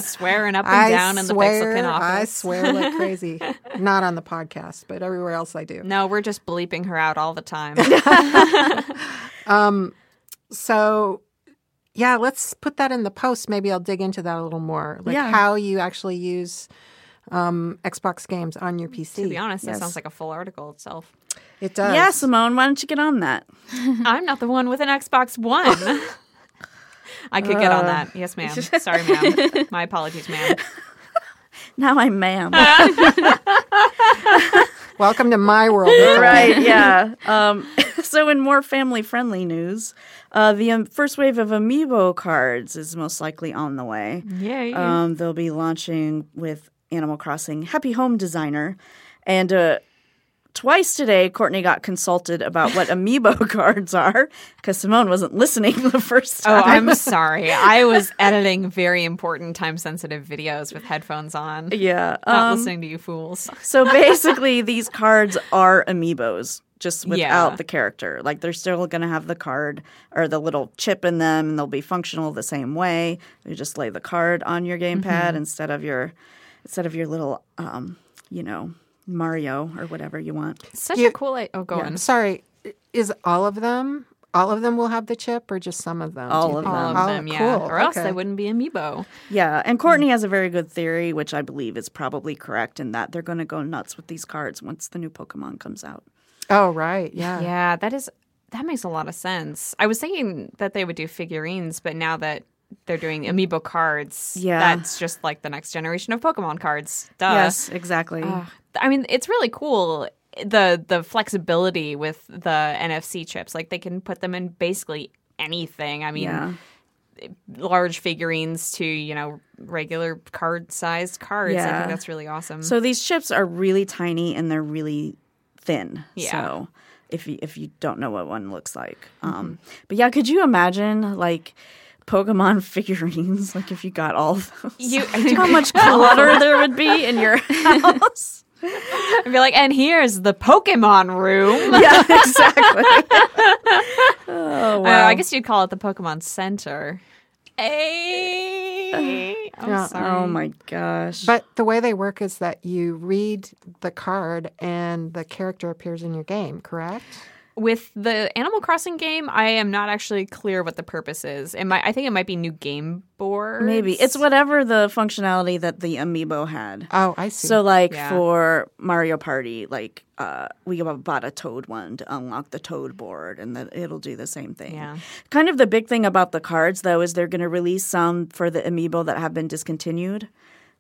Swearing 0.03 0.55
up 0.55 0.67
and 0.67 0.75
I 0.75 0.91
down 0.91 1.19
in 1.19 1.27
the 1.27 1.33
swear, 1.35 1.75
Pixelkin 1.77 1.85
office. 1.85 2.05
I 2.07 2.25
swear 2.25 2.73
like 2.73 2.95
crazy. 2.97 3.41
Not 3.79 4.03
on 4.03 4.15
the 4.15 4.23
podcast, 4.23 4.85
but 4.89 5.03
everywhere 5.03 5.33
else 5.33 5.55
I 5.55 5.65
do. 5.65 5.83
No, 5.85 6.07
we're 6.07 6.21
just 6.21 6.45
bleeping 6.47 6.87
her 6.87 6.97
out 6.97 7.17
all 7.19 7.35
the 7.35 7.43
time. 7.43 7.77
um, 9.47 9.93
So, 10.51 11.21
yeah, 11.95 12.17
let's 12.17 12.55
put 12.55 12.77
that 12.77 12.93
in 12.93 13.03
the 13.03 13.11
post. 13.11 13.49
Maybe 13.49 13.71
I'll 13.73 13.81
dig 13.81 14.01
into 14.01 14.23
that 14.23 14.37
a 14.37 14.43
little 14.43 14.61
more, 14.61 15.01
like 15.05 15.15
Yeah. 15.15 15.31
how 15.31 15.55
you 15.55 15.79
actually 15.79 16.17
use 16.17 16.69
um, 17.31 17.79
Xbox 17.85 18.27
games 18.29 18.57
on 18.57 18.79
your 18.79 18.89
PC. 18.89 19.15
to 19.23 19.29
be 19.29 19.39
honest, 19.39 19.65
Yes. 19.65 19.77
that 19.77 19.81
sounds 19.83 19.97
like 19.97 20.05
a 20.07 20.11
full 20.11 20.31
article 20.31 20.71
itself. 20.71 21.13
it 21.61 21.75
does. 21.75 21.95
Yeah, 21.95 22.11
Simone, 22.11 22.55
why 22.57 22.67
don't 22.67 22.81
you 22.83 22.87
get 22.87 22.99
on 22.99 23.21
that? 23.21 23.47
I'm 24.05 24.25
not 24.27 24.41
the 24.41 24.49
one 24.49 24.69
with 24.69 24.81
an 24.81 24.89
Xbox 24.89 25.39
One. 25.39 26.01
I 27.33 27.41
could 27.41 27.59
get 27.59 27.73
on 27.73 27.87
that. 27.87 28.15
Yes, 28.15 28.37
ma'am. 28.37 28.51
Sorry, 28.79 29.03
ma'am. 29.05 29.67
My 29.71 29.83
apologies, 29.83 30.29
ma'am. 30.29 30.57
Now 31.77 31.99
I'm 31.99 32.21
ma'am. 32.21 32.53
Welcome 34.99 35.33
to 35.33 35.39
my 35.39 35.69
world. 35.71 35.93
Nicole. 35.99 36.21
right, 36.21 36.61
yeah. 36.61 37.15
Um, 37.27 37.67
so, 38.01 38.29
in 38.29 38.39
more 38.39 38.63
family 38.63 39.03
friendly 39.03 39.45
news, 39.45 39.93
uh, 40.31 40.53
the 40.53 40.71
um, 40.71 40.85
first 40.85 41.19
wave 41.19 41.37
of 41.37 41.49
amiibo 41.49 42.15
cards 42.15 42.77
is 42.77 42.95
most 42.95 43.21
likely 43.21 43.53
on 43.53 43.75
the 43.75 43.85
way. 43.85 44.23
Yay. 44.39 44.73
Um, 44.73 45.17
they'll 45.17 45.33
be 45.33 45.51
launching 45.51 46.29
with 46.35 46.71
Animal 46.93 47.17
Crossing 47.17 47.63
Happy 47.63 47.91
Home 47.93 48.17
Designer. 48.17 48.77
And 49.25 49.53
uh, 49.53 49.79
twice 50.55 50.97
today, 50.97 51.29
Courtney 51.29 51.61
got 51.63 51.83
consulted 51.83 52.41
about 52.41 52.75
what 52.75 52.89
amiibo 52.89 53.49
cards 53.51 53.93
are 53.93 54.29
because 54.57 54.79
Simone 54.79 55.09
wasn't 55.09 55.35
listening 55.35 55.75
the 55.91 56.01
first 56.01 56.43
time. 56.45 56.63
Oh. 56.65 56.67
I'm 56.67 56.95
sorry. 56.95 57.53
I 57.53 57.85
was 57.85 58.13
editing 58.19 58.71
very 58.71 59.05
important 59.05 59.57
time 59.57 59.77
sensitive 59.77 60.25
videos 60.25 60.73
with 60.73 60.85
headphones 60.85 61.35
on. 61.35 61.71
yeah. 61.73 62.17
Not 62.27 62.53
um, 62.53 62.59
listening 62.59 62.81
to 62.83 62.87
you 62.87 62.99
fools. 62.99 63.51
So 63.63 63.85
basically, 63.85 64.63
these 64.63 64.89
cards 64.89 65.37
are 65.53 65.85
amiibos, 65.87 66.61
just 66.79 67.05
without 67.07 67.19
Yeah. 67.51 67.57
the 67.57 67.65
character. 67.65 68.21
Like 68.23 68.41
they're 68.41 68.53
still 68.53 68.87
going 68.87 69.03
to 69.03 69.09
have 69.09 69.27
the 69.27 69.35
card 69.35 69.83
or 70.13 70.29
the 70.29 70.39
little 70.39 70.73
chip 70.77 71.05
in 71.05 71.19
them, 71.19 71.51
and 71.51 71.59
they'll 71.59 71.67
be 71.67 71.81
functional 71.81 72.31
the 72.33 72.43
same 72.43 72.75
way. 72.75 73.19
You 73.45 73.55
just 73.55 73.77
lay 73.77 73.91
the 73.91 74.01
card 74.01 74.43
on 74.45 74.65
your 74.65 74.79
gamepad 74.79 75.03
Mm-hmm. 75.03 75.37
instead 75.37 75.71
of 75.71 75.83
your 75.83 76.13
instead 76.65 76.87
of 76.87 76.95
your 76.95 77.07
little, 77.07 77.43
um, 77.59 77.99
you 78.31 78.43
know, 78.43 78.73
Mario 79.07 79.71
or 79.79 79.87
whatever 79.87 80.19
you 80.19 80.35
want. 80.35 80.65
Such 80.75 80.99
You- 80.99 81.09
a 81.09 81.13
cool. 81.13 81.35
I- 81.35 81.49
oh, 81.55 81.65
go 81.65 81.79
Yeah, 81.79 81.87
on. 81.87 81.97
Sorry, 81.97 82.45
is 82.93 83.13
all 83.25 83.47
of 83.47 83.57
them? 83.57 84.07
All 84.33 84.51
of 84.51 84.63
them 84.63 84.77
will 84.77 84.89
have 84.89 85.07
the 85.07 85.15
chip, 85.15 85.49
or 85.53 85.61
just 85.61 85.81
some 85.81 86.03
of 86.03 86.15
them? 86.15 86.33
All 86.33 86.57
of 86.59 86.65
think? 86.65 86.75
All 86.75 86.89
them. 86.89 86.97
of 86.97 87.03
Oh, 87.05 87.07
them, 87.07 87.27
yeah. 87.29 87.39
cool. 87.39 87.69
Or 87.69 87.79
else 87.79 87.97
Okay. 87.97 88.03
they 88.07 88.11
wouldn't 88.13 88.37
be 88.37 88.47
amiibo. 88.47 89.07
Yeah, 89.31 89.63
and 89.65 89.79
Courtney 89.79 90.09
has 90.09 90.25
a 90.25 90.29
very 90.29 90.49
good 90.49 90.69
theory, 90.73 91.13
which 91.13 91.33
I 91.33 91.41
believe 91.43 91.77
is 91.77 91.89
probably 91.89 92.35
correct 92.35 92.81
in 92.81 92.91
that 92.93 93.13
they're 93.13 93.23
going 93.23 93.39
to 93.39 93.45
go 93.45 93.63
nuts 93.63 93.97
with 93.97 94.09
these 94.09 94.25
cards 94.25 94.61
once 94.61 94.89
the 94.89 94.99
new 94.99 95.09
Pokemon 95.11 95.61
comes 95.61 95.85
out. 95.85 96.03
Oh, 96.51 96.71
right. 96.71 97.15
Yeah. 97.15 97.41
Yeah, 97.41 97.77
that 97.77 97.93
is 97.93 98.11
that 98.51 98.67
makes 98.67 98.83
a 98.85 98.89
lot 98.89 99.09
of 99.09 99.15
sense. 99.17 99.75
I 99.81 99.87
was 99.87 99.99
thinking 100.01 100.53
that 100.59 100.75
they 100.75 100.85
would 100.85 100.95
do 100.97 101.07
figurines, 101.09 101.81
but 101.81 101.95
now 101.97 102.17
that 102.19 102.43
they're 102.87 102.97
doing 102.99 103.25
amiibo 103.25 103.63
cards, 103.63 104.37
Yeah. 104.39 104.59
that's 104.59 104.99
just 104.99 105.23
like 105.25 105.43
the 105.43 105.51
next 105.51 105.71
generation 105.73 106.13
of 106.13 106.21
Pokemon 106.21 106.59
cards. 106.61 107.09
Duh. 107.19 107.31
yes, 107.35 107.69
exactly. 107.69 108.23
Ugh. 108.25 108.47
I 108.81 108.89
mean, 108.89 109.07
it's 109.09 109.29
really 109.29 109.49
cool 109.49 110.09
the 110.45 110.85
the 110.87 111.03
flexibility 111.03 111.95
with 111.97 112.27
the 112.27 112.75
NFC 112.79 113.27
chips. 113.27 113.55
Like 113.55 113.71
they 113.71 113.79
can 113.79 114.01
put 114.01 114.21
them 114.21 114.35
in 114.35 114.49
basically 114.49 115.11
anything. 115.39 116.05
I 116.05 116.11
mean, 116.11 116.25
yeah. 116.25 116.53
large 117.57 118.01
figurines 118.01 118.73
to 118.73 118.85
you 118.85 119.15
know 119.15 119.41
regular 119.59 120.17
card 120.33 120.73
sized 120.73 121.21
cards. 121.21 121.57
I 121.57 121.79
think 121.79 121.89
that's 121.89 122.09
really 122.09 122.27
awesome. 122.27 122.63
So 122.63 122.81
these 122.81 123.03
chips 123.03 123.31
are 123.31 123.47
really 123.47 123.85
tiny 123.85 124.35
and 124.35 124.51
they're 124.51 124.63
really 124.63 125.17
thin. 125.61 126.05
Yeah. 126.17 126.31
So 126.31 126.69
if 127.11 127.27
you 127.29 127.39
if 127.41 127.57
you 127.57 127.71
don't 127.81 127.99
know 128.01 128.11
what 128.11 128.27
one 128.27 128.51
looks 128.51 128.75
like, 128.75 129.09
Mm-hmm. 129.23 129.35
um, 129.35 129.59
but 129.89 129.97
yeah, 129.97 130.11
could 130.11 130.29
you 130.29 130.43
imagine 130.43 131.17
like 131.17 131.55
Pokemon 132.07 132.63
figurines? 132.65 133.55
Like 133.55 133.71
if 133.71 133.85
you 133.85 133.91
got 133.91 134.15
all 134.17 134.33
of 134.37 134.53
those, 134.63 134.75
you, 134.79 135.01
how 135.37 135.47
much 135.47 135.73
clutter 135.75 136.39
there 136.39 136.57
would 136.59 136.77
be 136.77 137.05
in 137.05 137.19
your 137.19 137.37
house? 137.37 138.44
I'd 138.65 139.23
be 139.33 139.39
like, 139.39 139.57
and 139.57 139.73
here's 139.73 140.21
the 140.23 140.35
Pokemon 140.35 141.17
room. 141.17 141.73
yeah, 141.83 142.01
exactly. 142.09 142.83
oh 144.29 144.85
Uh. 144.85 144.89
I 145.07 145.15
guess 145.15 145.33
you'd 145.33 145.45
call 145.45 145.65
it 145.65 145.71
the 145.71 145.77
Pokemon 145.77 146.23
Center. 146.23 147.01
Hey, 147.57 149.51
I'm 149.59 149.69
Yeah. 149.69 149.87
sorry. 149.87 150.05
oh 150.07 150.27
my 150.27 150.53
gosh. 150.67 151.25
But 151.25 151.45
the 151.57 151.65
way 151.65 151.81
they 151.81 151.95
work 151.95 152.21
is 152.23 152.39
that 152.39 152.65
you 152.65 152.95
read 152.97 153.49
the 153.81 153.91
card 153.91 154.51
and 154.59 155.13
the 155.13 155.25
character 155.25 155.71
appears 155.71 156.03
in 156.03 156.15
your 156.15 156.25
game, 156.25 156.61
correct? 156.61 157.05
With 157.57 157.93
the 157.95 158.37
Animal 158.37 158.61
Crossing 158.61 158.97
game, 158.97 159.31
I 159.31 159.45
am 159.45 159.71
not 159.71 159.89
actually 159.89 160.27
clear 160.27 160.65
what 160.65 160.75
the 160.75 160.83
purpose 160.83 161.25
is. 161.25 161.55
It 161.55 161.65
might, 161.67 161.85
I 161.87 161.93
think 161.93 162.07
it 162.09 162.11
might 162.11 162.27
be 162.27 162.35
new 162.35 162.51
game 162.51 163.05
board. 163.17 163.63
Maybe 163.63 163.93
it's 163.93 164.19
whatever 164.19 164.65
the 164.65 164.89
functionality 164.89 165.61
that 165.61 165.79
the 165.79 165.97
amiibo 165.97 166.49
had. 166.49 166.89
Oh, 166.91 167.15
I 167.17 167.29
see. 167.29 167.47
So, 167.47 167.63
like 167.63 167.93
Yeah. 167.93 168.09
for 168.09 168.71
Mario 168.79 169.17
Party, 169.17 169.67
like 169.67 170.03
uh, 170.19 170.49
we 170.65 170.83
bought 170.83 171.23
a 171.25 171.31
Toad 171.31 171.67
one 171.67 171.97
to 171.99 172.15
unlock 172.17 172.51
the 172.51 172.59
Toad 172.59 172.97
board, 172.97 173.39
and 173.39 173.55
that 173.57 173.69
it'll 173.77 174.01
do 174.01 174.17
the 174.17 174.27
same 174.27 174.55
thing. 174.55 174.75
Yeah. 174.75 174.99
Kind 175.31 175.49
of 175.49 175.57
the 175.57 175.67
big 175.67 175.87
thing 175.87 176.05
about 176.05 176.33
the 176.33 176.41
cards, 176.41 176.83
though, 176.83 177.01
is 177.03 177.13
they're 177.15 177.29
going 177.29 177.41
to 177.41 177.49
release 177.49 177.85
some 177.85 178.27
for 178.27 178.51
the 178.51 178.63
amiibo 178.63 179.05
that 179.07 179.19
have 179.19 179.33
been 179.33 179.47
discontinued, 179.49 180.29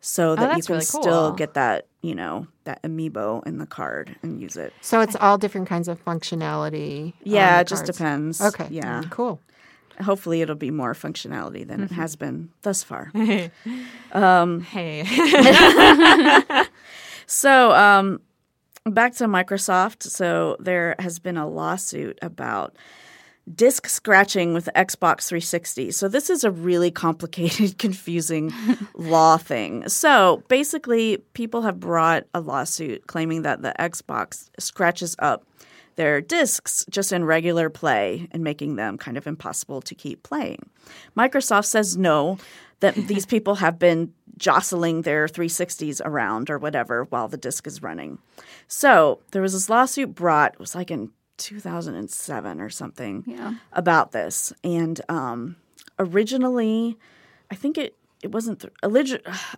so 0.04 0.32
oh, 0.32 0.36
that 0.36 0.42
you 0.42 0.46
Oh, 0.46 0.54
that's 0.54 0.66
can 0.66 0.74
really 0.74 0.84
still 0.84 1.32
get 1.32 1.54
that, 1.54 1.86
you 2.02 2.14
know, 2.14 2.46
that 2.64 2.82
amiibo 2.82 3.44
in 3.46 3.58
the 3.58 3.66
card 3.66 4.14
and 4.22 4.40
use 4.40 4.56
it. 4.56 4.72
So 4.82 5.00
it's 5.00 5.16
all 5.16 5.38
different 5.38 5.66
kinds 5.66 5.88
of 5.88 6.04
functionality. 6.04 7.14
Yeah, 7.22 7.56
the 7.56 7.60
it 7.62 7.68
just 7.68 7.86
depends. 7.86 8.40
Okay. 8.40 8.68
Yeah. 8.70 9.02
Mm, 9.02 9.10
cool. 9.10 9.40
Hopefully, 10.02 10.42
it'll 10.42 10.56
be 10.56 10.70
more 10.70 10.92
functionality 10.92 11.66
than 11.66 11.82
it 11.82 11.86
mm-hmm. 11.86 11.94
has 11.94 12.16
been 12.16 12.50
thus 12.62 12.82
far. 12.82 13.10
Hey, 13.14 13.50
um, 14.12 14.60
So, 17.26 17.72
um, 17.72 18.20
back 18.84 19.14
to 19.14 19.24
Microsoft. 19.24 20.02
So, 20.02 20.58
there 20.60 20.96
has 20.98 21.18
been 21.18 21.38
a 21.38 21.48
lawsuit 21.48 22.18
about 22.20 22.76
disk 23.52 23.88
scratching 23.88 24.54
with 24.54 24.66
the 24.66 24.72
Xbox 24.72 25.26
360. 25.28 25.90
So, 25.90 26.08
this 26.08 26.30
is 26.30 26.44
a 26.44 26.50
really 26.50 26.90
complicated, 26.90 27.78
confusing 27.78 28.52
law 28.94 29.36
thing. 29.36 29.88
So, 29.88 30.42
basically, 30.48 31.18
people 31.34 31.62
have 31.62 31.80
brought 31.80 32.24
a 32.34 32.40
lawsuit 32.40 33.06
claiming 33.06 33.42
that 33.42 33.62
the 33.62 33.74
Xbox 33.78 34.48
scratches 34.58 35.16
up 35.18 35.46
their 35.96 36.20
discs 36.20 36.84
just 36.90 37.12
in 37.12 37.24
regular 37.24 37.70
play 37.70 38.28
and 38.32 38.42
making 38.42 38.76
them 38.76 38.98
kind 38.98 39.16
of 39.16 39.26
impossible 39.26 39.80
to 39.82 39.94
keep 39.94 40.22
playing. 40.22 40.58
Microsoft 41.16 41.66
says 41.66 41.96
no, 41.96 42.38
that 42.80 42.94
these 43.08 43.26
people 43.26 43.56
have 43.56 43.78
been 43.78 44.12
jostling 44.36 45.02
their 45.02 45.26
360s 45.26 46.00
around 46.04 46.50
or 46.50 46.58
whatever 46.58 47.04
while 47.04 47.28
the 47.28 47.36
disc 47.36 47.66
is 47.66 47.82
running. 47.82 48.18
So 48.66 49.20
there 49.30 49.42
was 49.42 49.52
this 49.52 49.70
lawsuit 49.70 50.14
brought, 50.14 50.54
it 50.54 50.60
was 50.60 50.74
like 50.74 50.90
in 50.90 51.10
2007 51.38 52.60
or 52.60 52.70
something, 52.70 53.24
Yeah. 53.26 53.54
about 53.72 54.12
this. 54.12 54.52
And 54.62 55.00
um, 55.08 55.56
originally, 55.98 56.96
I 57.50 57.54
think 57.54 57.78
it 57.78 57.96
it 58.22 58.32
wasn't 58.32 58.60
th- 58.60 58.72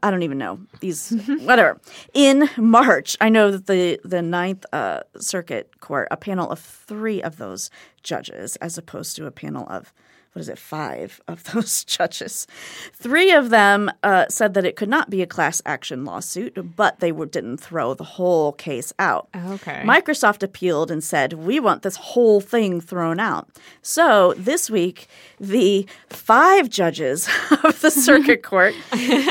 I 0.03 0.11
don't 0.11 0.25
even 0.25 0.39
know 0.39 0.59
these 0.81 1.11
whatever. 1.43 1.81
In 2.15 2.49
March, 2.57 3.17
I 3.21 3.29
know 3.29 3.53
that 3.53 3.67
the 3.67 4.01
the 4.05 4.23
Ninth 4.23 4.67
uh, 4.73 5.01
Circuit 5.19 5.79
Court, 5.81 6.09
a 6.11 6.17
panel 6.17 6.51
of 6.51 6.59
three 6.59 7.23
of 7.23 7.37
those 7.37 7.71
judges, 8.03 8.57
as 8.57 8.77
opposed 8.77 9.15
to 9.17 9.27
a 9.27 9.31
panel 9.31 9.67
of 9.69 9.93
what 10.37 10.43
is 10.43 10.51
it, 10.51 10.59
five 10.59 11.19
of 11.29 11.43
those 11.55 11.83
judges. 11.83 12.47
Three 12.93 13.33
of 13.33 13.49
them 13.49 13.91
uh, 14.03 14.27
said 14.29 14.53
that 14.53 14.67
it 14.67 14.77
could 14.77 14.91
not 14.91 15.09
be 15.09 15.23
a 15.23 15.27
class 15.27 15.63
action 15.65 16.05
lawsuit, 16.05 16.77
but 16.77 17.01
they 17.01 17.11
were, 17.11 17.25
didn't 17.25 17.57
throw 17.57 17.95
the 17.95 18.05
whole 18.05 18.53
case 18.53 18.93
out. 18.99 19.31
Okay. 19.35 19.83
Microsoft 19.83 20.43
appealed 20.43 20.91
and 20.91 21.03
said, 21.03 21.33
We 21.33 21.59
want 21.59 21.81
this 21.81 21.97
whole 21.97 22.43
thing 22.43 22.83
thrown 22.83 23.19
out. 23.19 23.49
So 23.81 24.35
this 24.37 24.69
week, 24.69 25.09
the 25.41 25.87
five 26.11 26.69
judges 26.69 27.31
of 27.65 27.81
the 27.81 27.91
circuit 27.91 28.43
court 28.43 28.75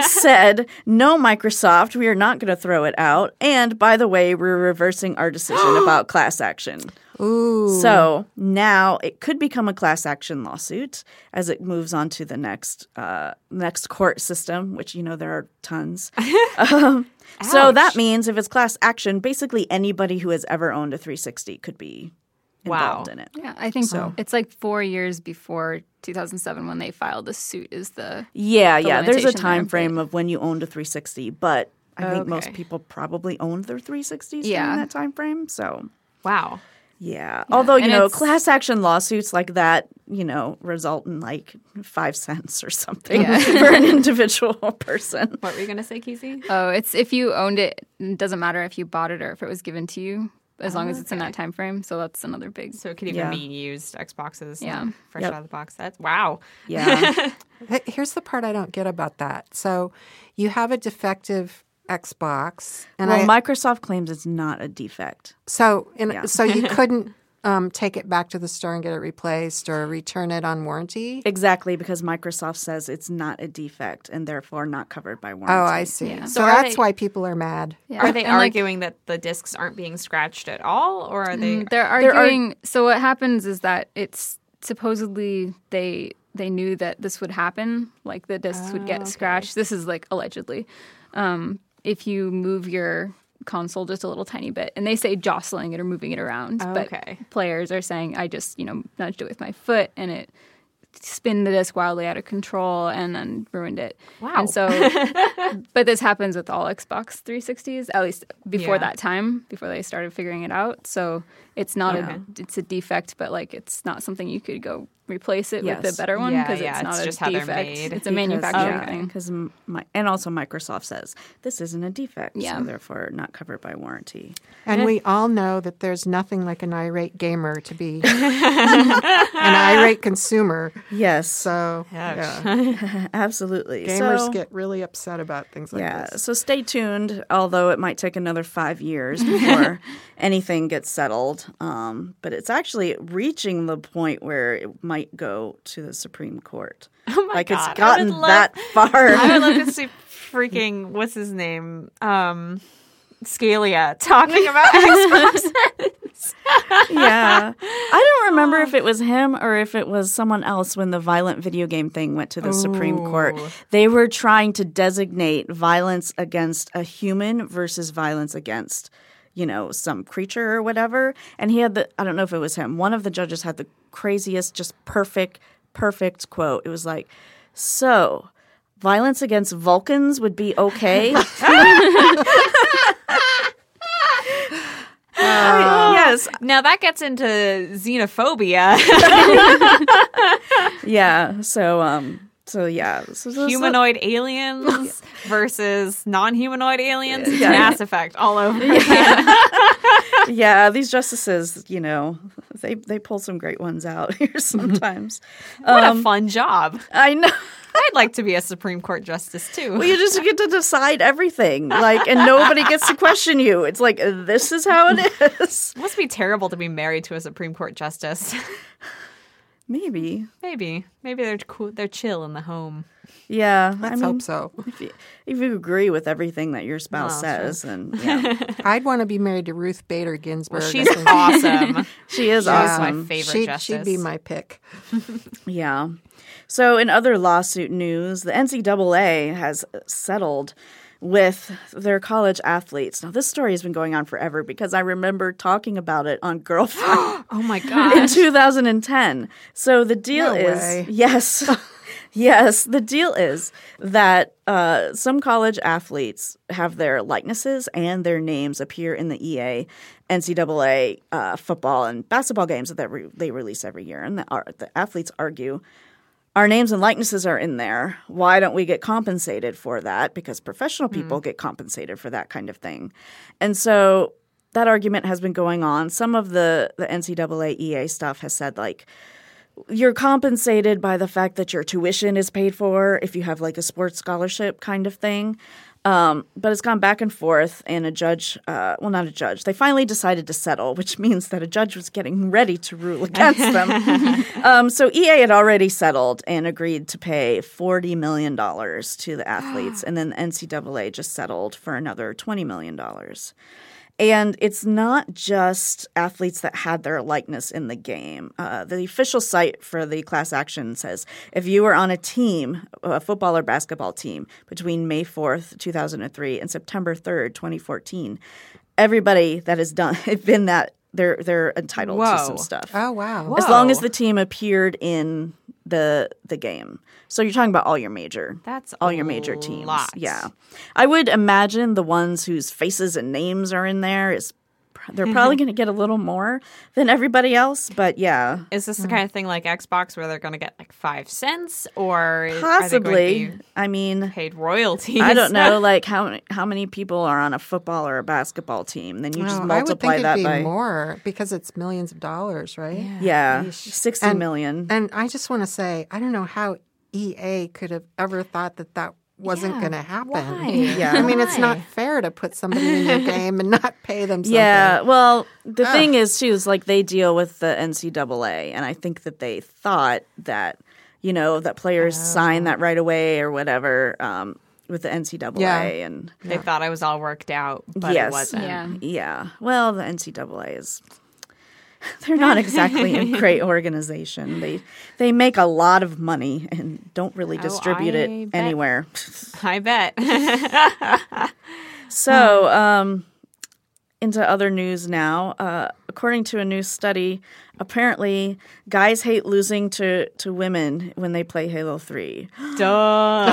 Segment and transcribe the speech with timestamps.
[0.07, 3.35] said, No, Microsoft, we are not going to throw it out.
[3.39, 6.81] And by the way, we're reversing our decision about class action.
[7.21, 7.79] Ooh.
[7.81, 12.37] So now it could become a class action lawsuit as it moves on to the
[12.37, 16.11] next uh, next court system, which you know there are tons.
[16.57, 17.05] um,
[17.41, 21.57] so that means if it's class action, basically anybody who has ever owned a 360
[21.59, 22.11] could be
[22.63, 23.13] involved Wow.
[23.13, 23.29] in it.
[23.35, 27.67] Yeah, I think So- it's like four years before 2007 when they filed the suit.
[27.71, 29.01] Is the Yeah, The yeah.
[29.01, 32.09] There's a limitation there, time frame but- of when you owned a 360, but I
[32.11, 34.65] think most people probably owned their 360s Yeah.
[34.65, 35.47] during that time frame.
[35.47, 35.89] So
[36.23, 36.59] wow.
[36.99, 37.43] Yeah.
[37.51, 41.53] Although, you and know, class action lawsuits like that, you know, result in like
[41.83, 43.37] five cents or something Yeah.
[43.59, 45.35] for an individual person.
[45.41, 46.43] What were you gonna say, Keezy?
[46.49, 49.43] oh, it's if you owned it, it doesn't matter if you bought it or if
[49.43, 50.31] it was given to you,
[50.61, 51.83] as long as it's in that time frame.
[51.83, 52.73] So that's another big.
[52.75, 53.29] So it could even Yeah.
[53.29, 54.61] be used Xboxes.
[54.61, 54.85] Yeah.
[55.09, 55.33] fresh Yep.
[55.33, 55.73] out of the box.
[55.73, 56.39] That's wow.
[56.67, 57.31] Yeah.
[57.85, 59.53] Here's the part I don't get about that.
[59.53, 59.91] So
[60.37, 65.35] you have a defective Xbox, and well, I Microsoft claims it's not a defect.
[65.47, 66.25] so in, Yeah.
[66.25, 69.85] so you couldn't um, take it back to the store and get it replaced or
[69.85, 71.21] return it on warranty?
[71.27, 75.53] Exactly, because Microsoft says it's not a defect and therefore not covered by warranty.
[75.53, 76.07] Oh, I see.
[76.07, 76.25] Yeah.
[76.25, 77.77] So, So that's they- why people are mad.
[77.87, 77.99] Yeah.
[78.01, 81.37] Are they And, like, arguing that the discs aren't being scratched at all, or are
[81.37, 81.57] they?
[81.57, 82.55] Mm, They're They're arg- arguing.
[82.63, 88.27] so what happens is that it's supposedly they they knew that this would happen, like
[88.27, 89.55] the discs would get scratched.
[89.55, 90.65] This is like allegedly.
[91.13, 93.13] Um, if you move your
[93.45, 96.61] console just a little tiny bit, and they say jostling it or moving it around,
[96.63, 97.17] oh, but Okay.
[97.29, 100.29] players are saying I just you know nudged it with my foot and it
[101.01, 103.99] spin the disc wildly out of control and then ruined it.
[104.21, 104.31] Wow.
[104.37, 104.89] And so,
[105.73, 108.79] but this happens with all Xbox 360s, at least before Yeah.
[108.79, 110.87] that time, before they started figuring it out.
[110.87, 111.21] So
[111.55, 112.15] it's not Yeah.
[112.17, 115.85] a it's a defect, but like it's not something you could go replace it with
[115.85, 117.69] a better one because yeah, it's it's not just a how they're defect.
[117.69, 117.93] made.
[117.93, 118.85] It's a manufacturing okay.
[118.87, 119.05] thing.
[119.05, 119.31] Because
[119.67, 122.57] my and also Microsoft says this isn't a defect, Yeah.
[122.57, 124.33] so therefore not covered by warranty.
[124.65, 130.01] And we all know that there's nothing like an irate gamer to be an irate
[130.01, 130.71] consumer.
[130.91, 133.85] Yes, So yeah, absolutely.
[133.85, 136.07] gamers so, get really upset about things like yeah.
[136.11, 136.23] this.
[136.23, 137.23] So stay tuned.
[137.29, 139.79] Although it might take another five years before
[140.17, 145.81] anything gets settled, um, but it's actually reaching the point where it might go to
[145.81, 146.87] the Supreme Court.
[147.07, 147.69] Oh my like God.
[147.69, 148.89] it's gotten love- that far.
[149.09, 152.59] I would love to see freaking what's his name, um,
[153.23, 155.51] Scalia talking about Xbox.
[156.89, 157.53] yeah.
[157.59, 160.99] I don't remember if it was him or if it was someone else when the
[160.99, 163.35] violent video game thing went to the Supreme Court.
[163.71, 168.89] They were trying to designate violence against a human versus violence against,
[169.35, 171.13] you know, some creature or whatever.
[171.37, 173.43] And he had the, I don't know if it was him, one of the judges
[173.43, 175.39] had the craziest, just perfect,
[175.73, 176.63] perfect quote.
[176.65, 177.07] It was like,
[177.53, 178.29] so.
[178.79, 181.11] Violence against Vulcans would be okay.
[185.17, 188.77] yes, now that gets into xenophobia,
[190.83, 191.41] yeah.
[191.41, 197.27] So, um, so yeah, so, so- humanoid aliens versus non-humanoid aliens.
[197.27, 197.49] Yeah.
[197.51, 198.63] Mass Effect all over.
[200.27, 202.17] yeah, these justices, you know,
[202.61, 205.21] they they pull some great ones out here sometimes.
[205.61, 206.79] What Um, a fun job!
[206.91, 207.29] I know.
[207.77, 209.73] I'd like to be a Supreme Court justice too.
[209.73, 213.65] Well, you just get to decide everything, like, and nobody gets to question you.
[213.65, 214.99] It's like this is how it
[215.41, 215.73] is.
[215.75, 218.33] It must be terrible to be married to a Supreme Court justice.
[219.67, 221.71] Maybe, maybe, maybe they're cool.
[221.71, 222.85] They're chill in the home.
[223.27, 223.73] yeah.
[223.79, 224.51] Let's I mean, hope so.
[224.67, 224.91] if you,
[225.25, 229.07] if you agree with everything that your spouse Well, says, then yeah, I'd want to
[229.07, 230.61] be married to Ruth Bader Ginsburg.
[230.61, 231.87] Well, she's awesome.
[232.07, 233.05] she is She's my awesome.
[233.07, 233.63] favorite she'd, justice.
[233.77, 234.61] she'd be my pick.
[235.47, 235.89] Yeah.
[236.47, 240.53] So, in other lawsuit news, the NCAA has settled
[241.01, 243.03] with their college athletes.
[243.03, 246.39] Now, this story has been going on forever because I remember talking about it on
[246.39, 247.97] Girlfriend oh my god!
[247.97, 249.29] in 2010.
[249.53, 250.85] So, the deal No is way.
[250.89, 251.49] yes.
[252.17, 258.61] Yes, the deal is that uh, some college athletes have their likenesses and their names
[258.61, 259.67] appear in the EA
[260.09, 264.01] NCAA uh, football and basketball games that re- they release every year.
[264.01, 265.59] And the, ar- the athletes argue
[266.35, 267.97] our names and likenesses are in there.
[268.07, 270.13] Why don't we get compensated for that?
[270.13, 270.93] Because professional mm.
[270.93, 272.91] people get compensated for that kind of thing.
[273.39, 274.13] And so
[274.53, 275.89] that argument has been going on.
[275.89, 278.85] Some of the, the NCAA EA stuff has said, like,
[279.69, 283.57] you're compensated by the fact that your tuition is paid for if you have like
[283.57, 285.37] a sports scholarship kind of thing.
[285.85, 289.43] Um, but it's gone back and forth, and a judge, uh, well, not a judge,
[289.43, 293.03] they finally decided to settle, which means that a judge was getting ready to rule
[293.03, 294.25] against them.
[294.43, 299.83] um, so EA had already settled and agreed to pay $40 million to the athletes,
[299.85, 302.79] and then the NCAA just settled for another $20 million.
[303.97, 308.33] And it's not just athletes that had their likeness in the game.
[308.37, 312.67] Uh, the official site for the class action says if you were on a team,
[312.83, 318.19] a football or basketball team, between May 4th, 2003 and September 3rd, 2014,
[318.77, 322.71] everybody that has done been that they're they're entitled to some stuff.
[322.73, 323.33] Oh wow.
[323.35, 325.33] As long as the team appeared in
[325.65, 326.79] the the game.
[327.07, 329.65] So you're talking about all your major That's all your major teams.
[329.65, 329.89] lot.
[329.95, 330.29] Yeah.
[330.75, 334.33] I would imagine the ones whose faces and names are in there is
[334.93, 335.13] they're mm-hmm.
[335.13, 336.41] probably going to get a little more
[336.75, 338.45] than everybody else, but yeah.
[338.51, 338.91] Is this the mm.
[338.91, 342.33] kind of thing like Xbox where they're going to get like five cents, or are
[342.33, 342.91] they Possibly.
[342.91, 345.01] going to be I mean, paid royalties?
[345.01, 348.63] I don't know like how how many people are on a football or a basketball
[348.63, 348.99] team.
[348.99, 351.55] Then you just Oh, I would multiply think that it'd be by more because it's
[351.57, 352.85] millions of dollars, right?
[353.01, 354.67] yeah, sixty And- million.
[354.69, 356.57] And I just want to say, I don't know how
[356.91, 360.09] EA could have ever thought that that wasn't Yeah, going to happen.
[360.11, 360.49] why?
[360.77, 360.91] Yeah.
[360.93, 364.23] I mean, it's not fair to put somebody in your game and not pay them
[364.23, 364.33] something.
[364.33, 368.73] Yeah, well, the thing is too is like they deal with the NCAA, and I
[368.73, 370.59] think that they thought that
[371.01, 375.61] you know that players sign that right away or whatever um, with the NCAA, Yeah.
[375.61, 378.43] and They thought I was all worked out, but yes, it wasn't.
[378.43, 378.67] Yeah.
[378.81, 379.27] yeah.
[379.39, 380.81] Well, the NCAA is.
[382.05, 384.39] They're not exactly a great organization.
[384.39, 384.61] They
[384.97, 388.41] they make a lot of money and don't really distribute I it bet.
[388.41, 388.87] anywhere.
[389.43, 389.97] I bet.
[391.89, 393.05] So, um,
[394.01, 395.31] into other news now.
[395.39, 397.21] Uh, according to a new study,
[397.59, 402.27] apparently guys hate losing to, to women when they play Halo 3.
[402.57, 402.65] Duh.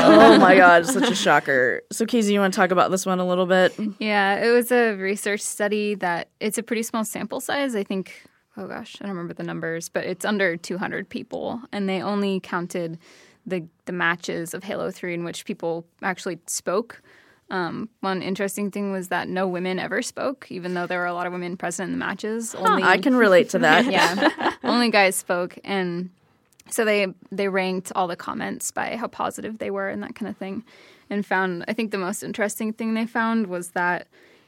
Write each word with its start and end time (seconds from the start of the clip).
Oh 0.04 0.38
my 0.38 0.56
God, 0.56 0.86
such 0.86 1.10
a 1.10 1.14
shocker. 1.14 1.82
So, 1.90 2.06
Keezy, 2.06 2.32
you 2.32 2.40
want 2.40 2.54
to 2.54 2.56
talk 2.56 2.70
about 2.70 2.90
this 2.90 3.04
one 3.04 3.18
a 3.18 3.26
little 3.26 3.46
bit? 3.46 3.74
Yeah, 3.98 4.36
it 4.44 4.50
was 4.50 4.70
a 4.70 4.94
research 4.94 5.40
study 5.40 5.94
that 5.96 6.28
it's 6.40 6.58
a 6.58 6.62
pretty 6.62 6.82
small 6.84 7.04
sample 7.04 7.40
size. 7.40 7.74
I 7.74 7.82
think, 7.82 8.22
oh 8.56 8.66
gosh, 8.66 8.96
I 9.00 9.04
don't 9.04 9.16
remember 9.16 9.34
the 9.34 9.42
numbers, 9.42 9.88
but 9.88 10.04
it's 10.04 10.24
under 10.24 10.56
200 10.56 11.08
people, 11.08 11.60
and 11.72 11.88
they 11.88 12.02
only 12.02 12.40
counted 12.40 12.98
the 13.46 13.64
the 13.86 13.92
matches 13.92 14.54
of 14.54 14.64
Halo 14.64 14.90
3 14.90 15.14
in 15.14 15.24
which 15.24 15.44
people 15.44 15.84
actually 16.02 16.38
spoke. 16.46 17.02
Um, 17.50 17.90
one 18.00 18.22
interesting 18.22 18.70
thing 18.70 18.92
was 18.92 19.08
that 19.08 19.28
no 19.28 19.46
women 19.46 19.78
ever 19.78 20.00
spoke, 20.00 20.46
even 20.50 20.72
though 20.74 20.86
there 20.86 21.00
were 21.00 21.06
a 21.06 21.12
lot 21.12 21.26
of 21.26 21.32
women 21.32 21.56
present 21.56 21.88
in 21.88 21.92
the 21.92 22.04
matches. 22.04 22.54
Only 22.54 22.82
I 22.82 22.98
can 22.98 23.14
relate 23.14 23.50
to 23.50 23.58
that. 23.58 23.84
yeah, 23.90 24.54
only 24.64 24.90
guys 24.90 25.16
spoke, 25.16 25.58
and 25.64 26.10
so 26.70 26.84
they 26.84 27.08
they 27.30 27.48
ranked 27.48 27.92
all 27.94 28.06
the 28.06 28.16
comments 28.16 28.70
by 28.70 28.96
how 28.96 29.06
positive 29.06 29.58
they 29.58 29.70
were 29.70 29.88
and 29.88 30.02
that 30.02 30.14
kind 30.14 30.28
of 30.28 30.36
thing, 30.36 30.64
and 31.10 31.26
found 31.26 31.64
I 31.68 31.74
think 31.74 31.90
the 31.90 31.98
most 31.98 32.22
interesting 32.22 32.72
thing 32.72 32.94
they 32.94 33.06
found 33.06 33.48
was 33.48 33.70
that 33.70 34.06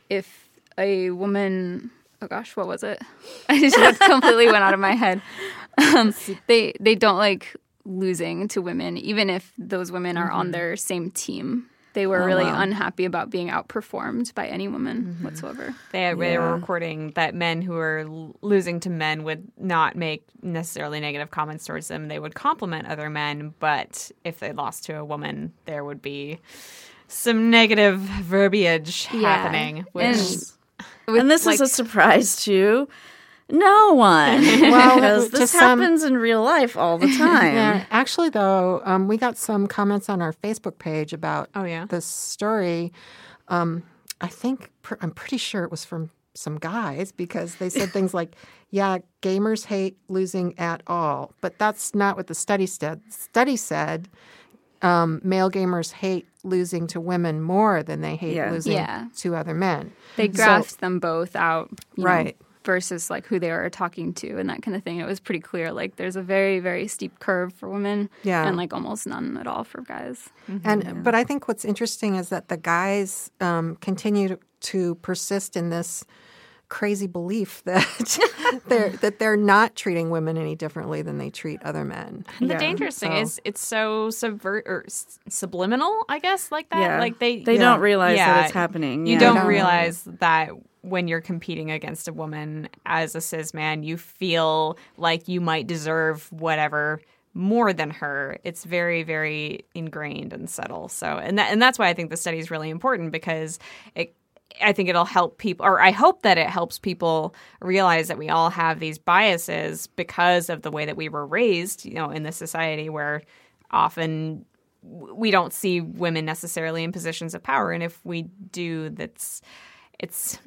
if 0.09 0.49
a 0.79 1.11
woman, 1.11 1.91
oh 2.25 2.29
gosh, 2.29 2.57
what 2.57 2.67
was 2.67 2.83
it? 2.83 3.01
I 3.49 3.61
just 3.61 4.01
completely 4.01 4.47
went 4.47 4.65
out 4.65 4.75
of 4.75 4.81
my 4.81 4.93
head. 4.93 5.21
Um, 5.77 6.15
they 6.47 6.73
they 6.79 6.95
don't 6.95 7.17
like 7.17 7.57
losing 7.85 8.47
to 8.47 8.63
women, 8.63 8.97
even 8.97 9.29
if 9.29 9.53
those 9.59 9.91
women 9.91 10.17
are 10.17 10.31
on 10.31 10.53
their 10.53 10.77
same 10.77 11.11
team. 11.11 11.67
They 11.95 12.07
were 12.07 12.25
really 12.25 12.49
unhappy 12.49 13.05
about 13.05 13.31
being 13.31 13.49
outperformed 13.49 14.33
by 14.37 14.47
any 14.47 14.69
woman 14.69 15.19
whatsoever. 15.21 15.75
They, 15.91 16.15
they 16.15 16.39
were 16.39 16.55
recording 16.55 17.11
that 17.17 17.35
men 17.35 17.61
who 17.61 17.73
were 17.73 18.05
losing 18.41 18.79
to 18.81 18.91
men 18.91 19.25
would 19.25 19.51
not 19.59 19.97
make 19.97 20.25
necessarily 20.43 21.01
negative 21.01 21.33
comments 21.33 21.65
towards 21.67 21.89
them. 21.89 22.07
They 22.07 22.21
would 22.21 22.37
compliment 22.37 22.87
other 22.87 23.11
men, 23.11 23.53
but 23.59 24.13
if 24.23 24.39
they 24.39 24.53
lost 24.53 24.85
to 24.85 24.97
a 24.99 25.05
woman, 25.05 25.53
there 25.65 25.85
would 25.85 26.03
be 26.03 26.39
some 27.09 27.51
negative 27.51 27.99
verbiage 27.99 29.09
Yeah. 29.13 29.21
happening. 29.37 29.87
Which 29.93 30.05
And 30.05 30.53
And 31.07 31.31
this 31.31 31.47
like- 31.47 31.55
is 31.55 31.61
a 31.61 31.67
surprise 31.69 32.43
to 32.45 32.89
no 33.51 33.93
one. 33.95 34.43
Well, 34.63 34.95
because 34.97 35.31
this 35.31 35.51
some- 35.51 35.79
happens 35.81 36.03
in 36.03 36.17
real 36.17 36.43
life 36.43 36.77
all 36.77 36.99
the 36.99 37.09
time. 37.19 37.55
Yeah, 37.55 37.85
actually, 37.91 38.31
though, 38.31 38.81
um, 38.85 39.07
we 39.09 39.17
got 39.17 39.37
some 39.37 39.67
comments 39.67 40.09
on 40.09 40.23
our 40.23 40.33
Facebook 40.33 40.79
page 40.79 41.13
about 41.13 41.51
Oh, 41.55 41.65
yeah? 41.65 41.85
this 41.87 42.07
story. 42.07 42.93
Um, 43.49 43.83
I 44.21 44.29
think 44.29 44.71
pr- 44.83 44.95
I'm 45.03 45.11
pretty 45.11 45.37
sure 45.37 45.65
it 45.65 45.71
was 45.71 45.85
from 45.85 46.11
some 46.35 46.57
guys 46.59 47.13
because 47.13 47.57
they 47.57 47.69
said 47.69 47.91
things 47.91 48.13
like, 48.15 48.35
"Yeah, 48.71 48.99
gamers 49.23 49.67
hate 49.67 49.97
losing 50.09 50.59
at 50.59 50.83
all," 50.87 51.33
but 51.43 51.59
that's 51.59 51.95
not 51.95 52.17
what 52.17 52.27
the 52.29 52.35
study 52.35 52.67
said. 52.67 53.03
Study 53.11 53.57
said 53.57 54.09
um, 54.83 55.21
male 55.23 55.51
gamers 55.51 55.93
hate 55.93 56.27
losing 56.45 56.87
to 56.89 57.01
women 57.01 57.41
more 57.41 57.83
than 57.83 58.01
they 58.01 58.17
hate 58.17 58.37
Yeah. 58.37 58.51
losing 58.51 58.75
Yeah. 58.75 59.07
to 59.17 59.35
other 59.35 59.55
men. 59.55 59.93
they 60.17 60.31
So- 60.31 60.45
graphed 60.45 60.77
them 60.79 60.99
both 61.01 61.35
out 61.35 61.71
you 61.97 62.05
know, 62.05 62.11
Right. 62.11 62.37
versus 62.65 63.11
like 63.11 63.27
who 63.27 63.39
they 63.39 63.51
were 63.51 63.69
talking 63.71 64.13
to 64.15 64.39
and 64.39 64.49
that 64.49 64.63
kind 64.63 64.75
of 64.77 64.83
thing 64.83 64.99
it 64.99 65.07
was 65.07 65.21
pretty 65.21 65.41
clear 65.41 65.71
like 65.73 65.97
there's 65.97 66.17
a 66.17 66.23
very 66.23 66.61
very 66.61 66.87
steep 66.89 67.19
curve 67.19 67.53
for 67.53 67.69
women 67.69 68.09
Yeah. 68.23 68.47
and 68.47 68.57
like 68.57 68.73
almost 68.73 69.07
none 69.07 69.37
at 69.37 69.47
all 69.47 69.65
for 69.65 69.83
guys 69.83 70.31
And 70.65 71.03
but 71.05 71.15
I 71.15 71.25
think 71.25 71.49
what's 71.49 71.65
interesting 71.65 72.15
is 72.17 72.29
that 72.31 72.49
the 72.49 72.57
guys 72.57 73.31
um, 73.41 73.77
continue 73.81 74.29
to, 74.29 74.39
to 74.61 74.95
persist 74.97 75.57
in 75.57 75.69
this 75.71 76.05
crazy 76.69 77.07
belief 77.07 77.63
that 77.65 78.19
they're 78.69 78.91
that 79.01 79.19
they're 79.19 79.37
not 79.37 79.75
treating 79.77 80.11
women 80.11 80.37
any 80.37 80.55
differently 80.55 81.03
than 81.03 81.19
they 81.19 81.31
treat 81.31 81.63
other 81.63 81.85
men. 81.85 82.25
And 82.41 82.49
the 82.51 82.55
Yeah, 82.55 82.59
dangerous 82.59 82.99
thing 82.99 83.13
so- 83.13 83.19
is 83.19 83.41
it's 83.45 83.61
so 83.61 84.11
subvert 84.11 84.65
or 84.67 84.85
s- 84.87 85.19
subliminal, 85.29 86.05
I 86.09 86.19
guess, 86.19 86.51
like 86.53 86.69
that. 86.71 86.81
Yeah. 86.81 86.99
Like 86.99 87.19
they 87.19 87.43
They 87.43 87.55
Yeah. 87.55 87.61
don't 87.61 87.81
realize 87.81 88.17
Yeah. 88.17 88.33
that 88.35 88.45
it's 88.47 88.55
happening. 88.55 89.07
You 89.07 89.15
Yeah. 89.15 89.21
don't 89.21 89.37
don't. 89.37 89.47
realize 89.47 90.05
that 90.21 90.51
when 90.83 91.09
you're 91.09 91.21
competing 91.23 91.71
against 91.71 92.09
a 92.09 92.13
woman 92.13 92.69
as 92.85 93.15
a 93.15 93.21
cis 93.21 93.55
man, 93.55 93.83
you 93.83 93.97
feel 93.97 94.77
like 94.99 95.29
you 95.29 95.41
might 95.41 95.67
deserve 95.67 96.31
whatever 96.31 97.01
more 97.33 97.73
than 97.73 97.91
her. 97.91 98.39
It's 98.45 98.65
very, 98.65 99.03
very 99.03 99.65
ingrained 99.75 100.33
and 100.33 100.49
subtle. 100.49 100.89
So, 100.89 101.19
and 101.19 101.39
that, 101.39 101.51
and 101.51 101.61
that's 101.61 101.79
why 101.79 101.89
I 101.89 101.95
think 101.95 102.11
the 102.11 102.17
study 102.17 102.39
is 102.39 102.51
really 102.51 102.71
important 102.71 103.13
because 103.13 103.59
it. 103.95 104.15
I 104.63 104.73
think 104.73 104.89
it'll 104.89 105.05
help 105.05 105.39
people, 105.39 105.67
or 105.67 105.81
I 105.81 105.91
hope 105.91 106.23
that 106.23 106.39
it 106.39 106.49
helps 106.49 106.79
people 106.79 107.35
realize 107.61 108.09
that 108.09 108.19
we 108.19 108.29
all 108.29 108.51
have 108.51 108.79
these 108.81 108.99
biases 108.99 109.87
because 109.89 110.49
of 110.49 110.63
the 110.63 110.71
way 110.71 110.85
that 110.87 110.97
we 110.97 111.09
were 111.09 111.27
raised, 111.27 111.85
you 111.85 111.95
know, 111.95 112.11
in 112.11 112.23
the 112.23 112.33
society 112.33 112.89
where 112.89 113.23
often 113.71 114.45
we 114.83 115.31
don't 115.31 115.53
see 115.53 115.81
women 115.81 116.25
necessarily 116.25 116.85
in 116.85 116.93
positions 116.93 117.35
of 117.35 117.43
power, 117.43 117.73
and 117.73 117.83
if 117.83 117.99
we 118.05 118.23
do, 118.53 118.91
that's 118.91 119.41
it's 119.99 120.39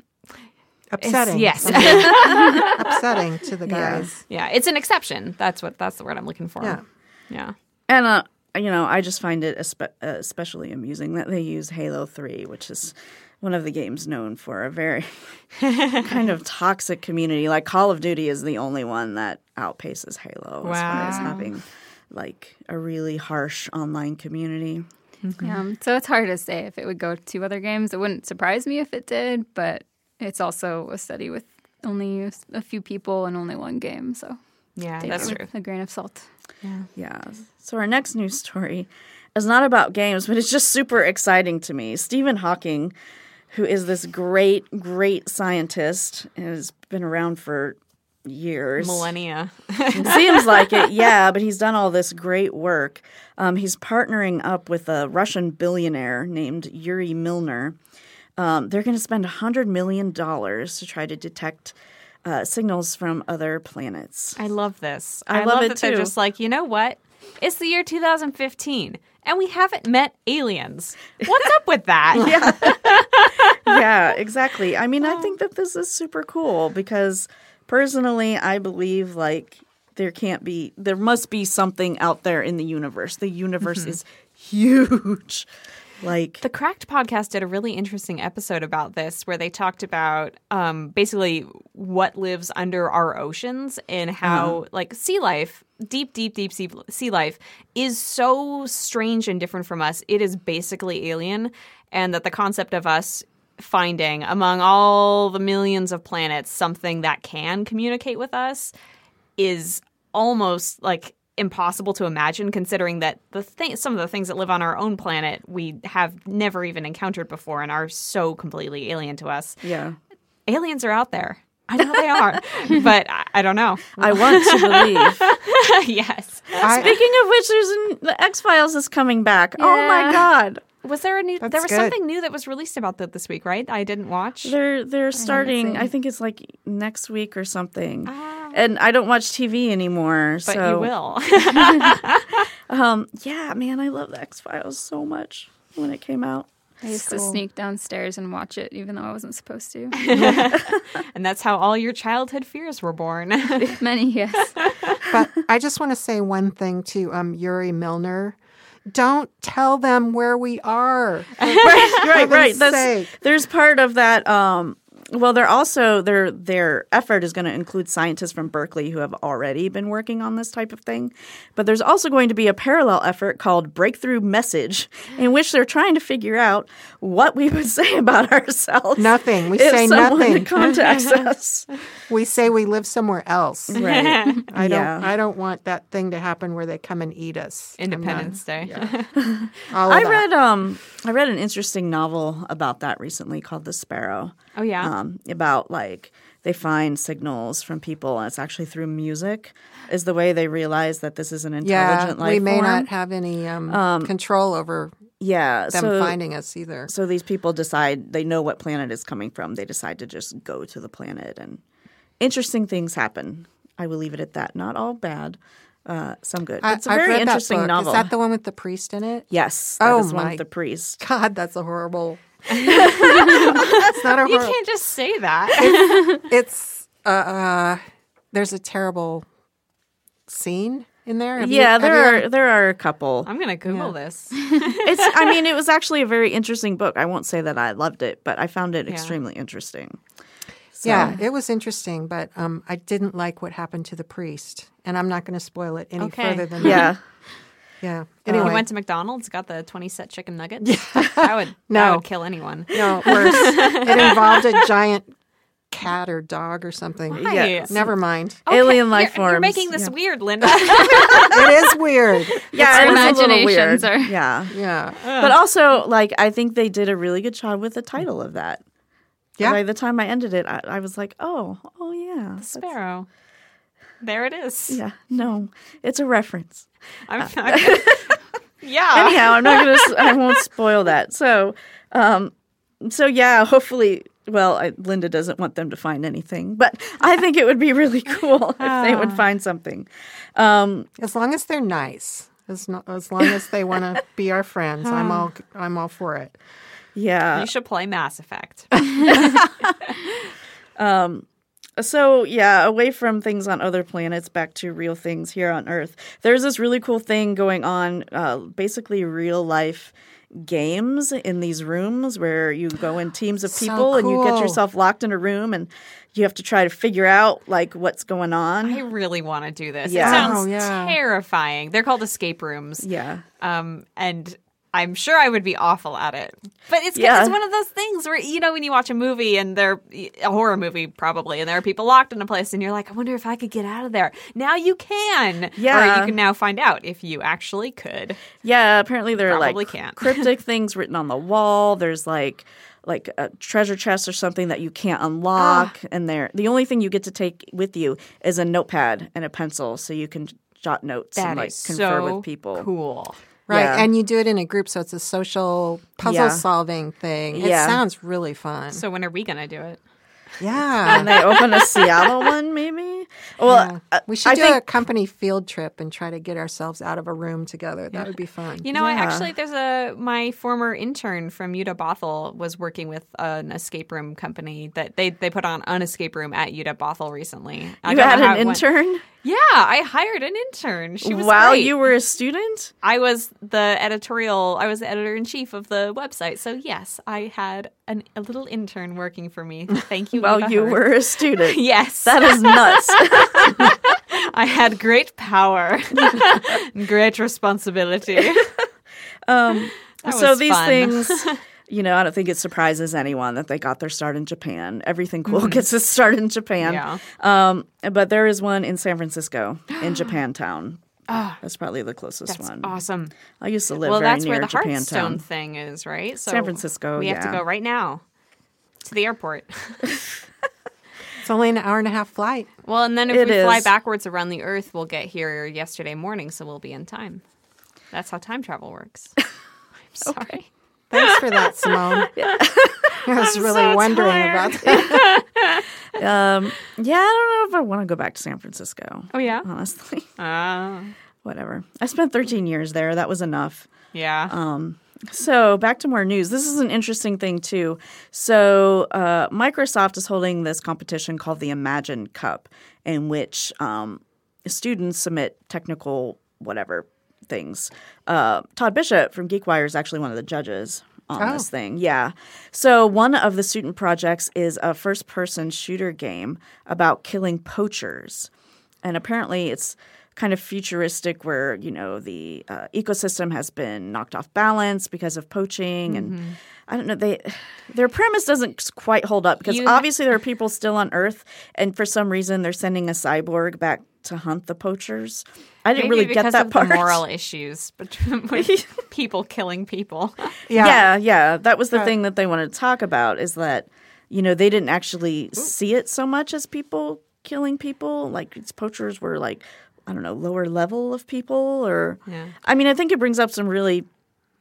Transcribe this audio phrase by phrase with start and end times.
[0.92, 1.38] Upsetting.
[1.40, 1.66] yes,
[2.80, 4.26] upsetting to the guys.
[4.30, 5.36] yeah, it's an exception.
[5.38, 6.64] That's what that's the word I'm looking for.
[6.64, 6.82] Yeah.
[7.30, 7.54] yeah.
[7.90, 8.24] And uh,
[8.56, 12.46] you know, I just find it espe- uh, especially amusing that they use Halo Three,
[12.46, 12.94] which is
[13.40, 15.06] one of the games known for a very
[15.60, 17.50] kind of toxic community.
[17.50, 21.62] Like Call of Duty is the only one that outpaces Halo as far as having
[22.12, 24.84] like a really harsh online community.
[25.24, 25.46] Mm-hmm.
[25.48, 27.98] yeah um, so it's hard to say if it would go to other games it
[28.00, 29.84] wouldn't surprise me if it did but
[30.20, 31.44] it's also a study with
[31.84, 34.38] only a, a few people and only one game so
[34.76, 35.48] Yeah, that's true.
[35.56, 36.22] a grain of salt
[36.62, 36.84] Yeah.
[36.96, 37.22] Yeah.
[37.58, 38.88] So our next news story
[39.36, 41.96] is not about games, but it's just super exciting to me.
[41.96, 42.94] Stephen Hawking,
[43.50, 47.76] who is this great, great scientist, has been around for
[48.26, 48.88] years.
[48.88, 49.52] Millennia.
[49.70, 53.02] It seems like it, yeah, but he's done all this great work.
[53.38, 57.76] Um, he's partnering up with a Russian billionaire named Yuri Milner.
[58.38, 61.74] Um, they're going to spend $100 million to try to detect
[62.26, 64.36] uh, signals from other planets.
[64.38, 65.24] I love this.
[65.28, 65.98] I love it that they're too.
[65.98, 67.00] just like, you know what?
[67.42, 70.96] It's the year 2015, and we haven't met aliens.
[71.26, 72.16] What's up with that?
[73.68, 74.78] yeah, exactly.
[74.78, 77.28] I mean, I think that this is super cool because
[77.68, 79.60] personally, I believe like
[79.96, 83.18] there can't be, there must be something out there in the universe.
[83.18, 83.90] The universe mm-hmm.
[83.90, 85.46] is huge.
[86.04, 90.36] Like The Cracked podcast did a really interesting episode about this where they talked about
[90.52, 91.42] um, basically
[91.74, 97.10] what lives under our oceans and how, like, sea life, deep, deep, deep sea, sea
[97.10, 97.40] life,
[97.74, 100.04] is so strange and different from us.
[100.08, 101.52] It is basically alien,
[101.92, 103.24] and that the concept of us
[103.60, 108.72] finding among all the millions of planets something that can communicate with us
[109.36, 109.82] is
[110.14, 114.50] almost like impossible to imagine considering that the thing some of the things that live
[114.50, 119.16] on our own planet we have never even encountered before and are so completely alien
[119.18, 119.56] to us.
[119.62, 119.94] yeah.
[120.48, 121.38] Aliens are out there.
[121.70, 122.42] I know they are,
[122.82, 123.78] but I, I don't know.
[123.98, 125.88] I want to believe.
[125.98, 126.42] yes.
[126.54, 129.54] I- Speaking of which, there's an, the X Files is coming back.
[129.60, 131.76] Oh my god, Was there a new there was good.
[131.76, 133.70] something new that was released about that this week, right?
[133.70, 134.44] I didn't watch.
[134.46, 135.68] they're they're starting.
[135.68, 135.78] seen.
[135.78, 138.06] I think it's like next week or something.
[138.08, 138.37] Ah.
[138.54, 140.40] And I don't watch TV anymore.
[140.46, 141.18] but so you will.
[142.70, 146.48] Um, yeah, man, I love the X Files so much when it came out.
[146.84, 149.90] I used to sneak downstairs and watch it, even though I wasn't supposed to.
[151.16, 153.30] and that's how all your childhood fears were born.
[153.82, 154.54] Many, yes.
[155.12, 158.36] But I just want to say one thing to um, Yuri Milner.
[158.92, 161.26] Don't tell them where we are.
[161.42, 162.56] right, right, right.
[162.56, 164.28] That's, there's part of that.
[164.28, 164.78] Um,
[165.12, 169.14] well, they're also their their effort is going to include scientists from Berkeley who have
[169.16, 171.14] already been working on this type of thing,
[171.56, 175.66] but there's also going to be a parallel effort called Breakthrough Message, in which they're
[175.66, 179.00] trying to figure out what we would say about ourselves.
[179.00, 179.50] Nothing.
[179.50, 180.46] We if say someone nothing.
[180.46, 181.68] contacts us.
[182.10, 183.70] We say we live somewhere else.
[183.70, 184.36] Right.
[184.54, 185.04] I don't.
[185.04, 187.76] I don't want that thing to happen where they come and eat us.
[187.80, 188.72] I'm not- Independence Day.
[189.74, 190.10] all of I that.
[190.10, 194.32] read um I read an interesting novel about that recently called The Sparrow.
[194.58, 195.00] Oh yeah.
[195.00, 196.12] um, about like
[196.44, 199.54] they find signals from people, and it's actually through music
[199.92, 202.66] is the way they realize that this is an Yeah, intelligent life we may form.
[202.66, 206.88] not have any um, control over yeah, them so finding us either.
[206.90, 209.56] so these people decide they know what planet is coming from.
[209.56, 211.60] They decide to just go to the planet, and
[212.20, 213.48] interesting things happen.
[213.78, 214.56] I will leave it at that.
[214.56, 215.38] Not all bad,
[215.86, 216.62] uh, some good.
[216.64, 217.92] I- it's a very interesting novel.
[217.94, 219.26] Is that the one with the priest in it?
[219.30, 221.06] yes, that Oh my with the priest.
[221.08, 222.18] God, that's a horrible.
[224.10, 224.54] it's not a you horrible.
[224.54, 226.20] can't just say that.
[226.32, 227.78] It's uh, uh,
[228.34, 229.24] there's a terrible
[230.28, 231.40] scene in there.
[231.40, 233.24] Have Yeah, have there you- are there are a couple.
[233.28, 234.30] I'm gonna Google this.
[234.34, 237.72] it's i mean it was actually a very interesting book i won't say that i
[237.72, 239.98] loved it but i found it extremely interesting
[240.72, 244.70] So- Yeah, it was interesting, but um, I didn't like what happened to the priest,
[244.86, 246.22] and I'm not going to spoil it any Okay.
[246.30, 246.98] further than that.
[247.82, 247.90] Yeah Yeah.
[248.00, 248.08] Anyway.
[248.26, 250.70] Anyway, You went to McDonald's, got the 20 set chicken nuggets.
[250.96, 251.96] I would that No.
[251.96, 252.66] would kill anyone.
[252.70, 253.34] no, worse.
[253.36, 255.14] it involved a giant
[255.70, 257.14] cat or dog or something.
[257.24, 257.64] Why?
[257.70, 258.36] Never mind.
[258.50, 259.90] alien life you're, forms You're making this yeah.
[259.94, 260.48] weird, Linda.
[260.50, 262.26] it is weird.
[262.52, 263.84] yeah Our it is a little imaginations weird.
[263.84, 264.94] are- yeah Yeah.
[265.22, 268.34] but also like i think they did a really good job with the title of
[268.34, 268.64] that
[269.38, 269.52] Yeah.
[269.52, 273.08] by the time i ended it i, I was like oh oh yeah that's- Sparrow.
[274.02, 274.70] There it is.
[274.74, 275.50] yeah no
[275.84, 276.68] it's a reference
[277.10, 277.36] I'm not,
[278.62, 278.94] yeah.
[279.08, 281.56] anyhow i'm not gonna I won't spoil that so
[281.92, 282.32] um
[282.90, 287.38] so yeah hopefully well I, linda doesn't want them to find anything but i think
[287.38, 289.88] it would be really cool if they would find something
[290.36, 294.32] um As long as they're nice, as no, as long as they want to be
[294.32, 296.38] our friends, I'm all I'm all for it.
[296.94, 298.68] yeah You should play Mass Effect.
[301.82, 305.96] So yeah away from things on other planets back to real things here on earth
[306.22, 309.94] there's this really cool thing going on uh, basically real life
[310.46, 314.40] games in these rooms where you go in teams of So people and you get
[314.40, 315.68] yourself locked in a room and
[316.14, 319.52] you have to try to figure out like what's going on I really want to
[319.52, 319.92] do this.
[319.92, 320.10] Yeah.
[320.10, 320.86] It sounds Oh, yeah.
[320.88, 321.70] terrifying.
[321.70, 322.84] They're called escape rooms.
[322.86, 324.36] yeah Um, and
[324.78, 326.36] I'm sure I would be awful at it.
[326.70, 327.22] But it's, Yeah.
[327.22, 329.80] it's one of those things where, you know, when you watch a movie and they're
[329.92, 332.90] a horror movie probably, and there are people locked in a place and you're like,
[332.90, 334.12] I wonder if I could get out of there.
[334.36, 335.46] Now you can.
[335.46, 336.00] Or Yeah.
[336.02, 338.16] you can now find out if you actually could.
[338.44, 339.96] Yeah, apparently there are like can't.
[340.04, 341.76] cryptic things written on the wall.
[341.76, 342.46] There's like
[342.86, 345.88] like a treasure chest or something that you can't unlock, Ah.
[345.92, 349.26] and there the only thing you get to take with you is a notepad and
[349.26, 350.30] a pencil, so you can
[350.62, 352.62] jot notes That and like is confer so with people.
[352.64, 353.14] cool.
[353.48, 353.62] Right.
[353.62, 353.82] Yeah.
[353.84, 356.30] And you do it in a group, so it's a social puzzle Yeah.
[356.30, 357.38] solving thing.
[357.38, 357.66] It Yeah.
[357.66, 358.72] sounds really fun.
[358.74, 359.80] So when are we going to do it?
[360.42, 361.00] yeah.
[361.00, 363.08] And they open a Seattle one, maybe.
[363.40, 366.36] Well, uh, we should I do think a company field trip and try to get
[366.38, 367.90] ourselves out of a room together.
[367.90, 368.60] That would be fun.
[368.64, 369.04] You know, I Yeah.
[369.04, 374.14] actually there's a my former intern from UW Bothell was working with an escape room
[374.16, 377.70] company that they they put on an escape room at UW Bothell recently.
[377.84, 378.86] I you had an intern.
[378.86, 379.02] went.
[379.28, 380.96] Yeah, I hired an intern.
[380.96, 381.66] She was While great.
[381.66, 382.72] you were a student?
[382.82, 384.58] I was the editorial.
[384.60, 386.38] I was the editor in chief of the website.
[386.38, 389.66] So yes, I had an, a little intern working for me.
[389.70, 390.22] Thank you.
[390.22, 391.58] While you were a student.
[391.74, 392.88] Yes, That is nuts.
[394.34, 395.80] I had great power,
[396.74, 398.30] and great responsibility.
[399.28, 399.70] Um,
[400.12, 400.68] so these fun.
[400.68, 401.12] things,
[401.70, 404.82] you know, I don't think it surprises anyone that they got their start in Japan.
[404.86, 406.74] Everything cool gets its start in Japan.
[406.74, 406.98] Yeah.
[407.20, 410.78] Um, but there is one in San Francisco, in Japantown.
[411.08, 412.62] that's probably the closest That's one.
[412.64, 413.10] awesome.
[413.42, 415.22] I used to live well, very that's where the Hearthstone Japantown.
[415.22, 416.18] thing is, right?
[416.20, 418.02] So San Francisco, We have to go right now
[418.86, 419.46] to the airport.
[421.22, 422.48] It's only an hour and a half flight.
[422.66, 425.94] well, and then if It we fly backwards around the Earth, we'll get here yesterday
[425.94, 427.22] morning, so we'll be in time.
[427.92, 429.10] That's how time travel works.
[429.18, 429.26] I'm
[429.94, 430.48] sorry.
[430.90, 432.08] Thanks for that, Simone.
[432.18, 434.34] I was really so wondering tired.
[434.56, 435.64] about that.
[435.98, 439.04] Um, yeah, I don't know if I want to go back to San Francisco.
[439.16, 439.42] Oh yeah.
[439.44, 440.82] Honestly, Uh,
[441.24, 441.64] whatever.
[441.82, 442.94] I spent 13 years there.
[442.94, 443.68] That was enough.
[443.94, 444.30] yeah.
[444.32, 444.78] Um,
[445.12, 446.30] So back to more news.
[446.30, 447.80] This is an interesting thing too.
[448.12, 452.48] So uh, Microsoft is holding this competition called the Imagine Cup,
[452.86, 454.02] in which um,
[454.46, 456.86] students submit technical whatever
[457.30, 457.70] things.
[458.08, 461.78] Uh, Todd Bishop from GeekWire is actually one of the judges on this thing.
[461.78, 462.12] Yeah.
[462.52, 468.30] So one of the student projects is a first-person shooter game about killing poachers,
[468.84, 469.78] and apparently it's
[470.16, 475.16] kind of futuristic where you know the uh, ecosystem has been knocked off balance because
[475.16, 476.36] of poaching and
[476.68, 477.20] i don't know they
[477.76, 481.24] their premise doesn't quite hold up because You- obviously there are people still on earth
[481.54, 485.24] and for some reason they're sending a cyborg back to hunt the poachers.
[485.66, 486.70] I didn't Maybe really get that of part.
[486.70, 488.50] the moral issues between with
[488.90, 490.14] people killing people.
[490.50, 490.66] yeah.
[490.66, 493.68] Yeah, yeah, that was the uh, thing that they wanted to talk about is that
[494.10, 498.10] you know they didn't actually see it so much as people killing people.
[498.10, 499.44] Like it's poachers were like
[499.90, 502.26] i don't know lower level of people or Yeah.
[502.44, 503.86] i mean i think it brings up some really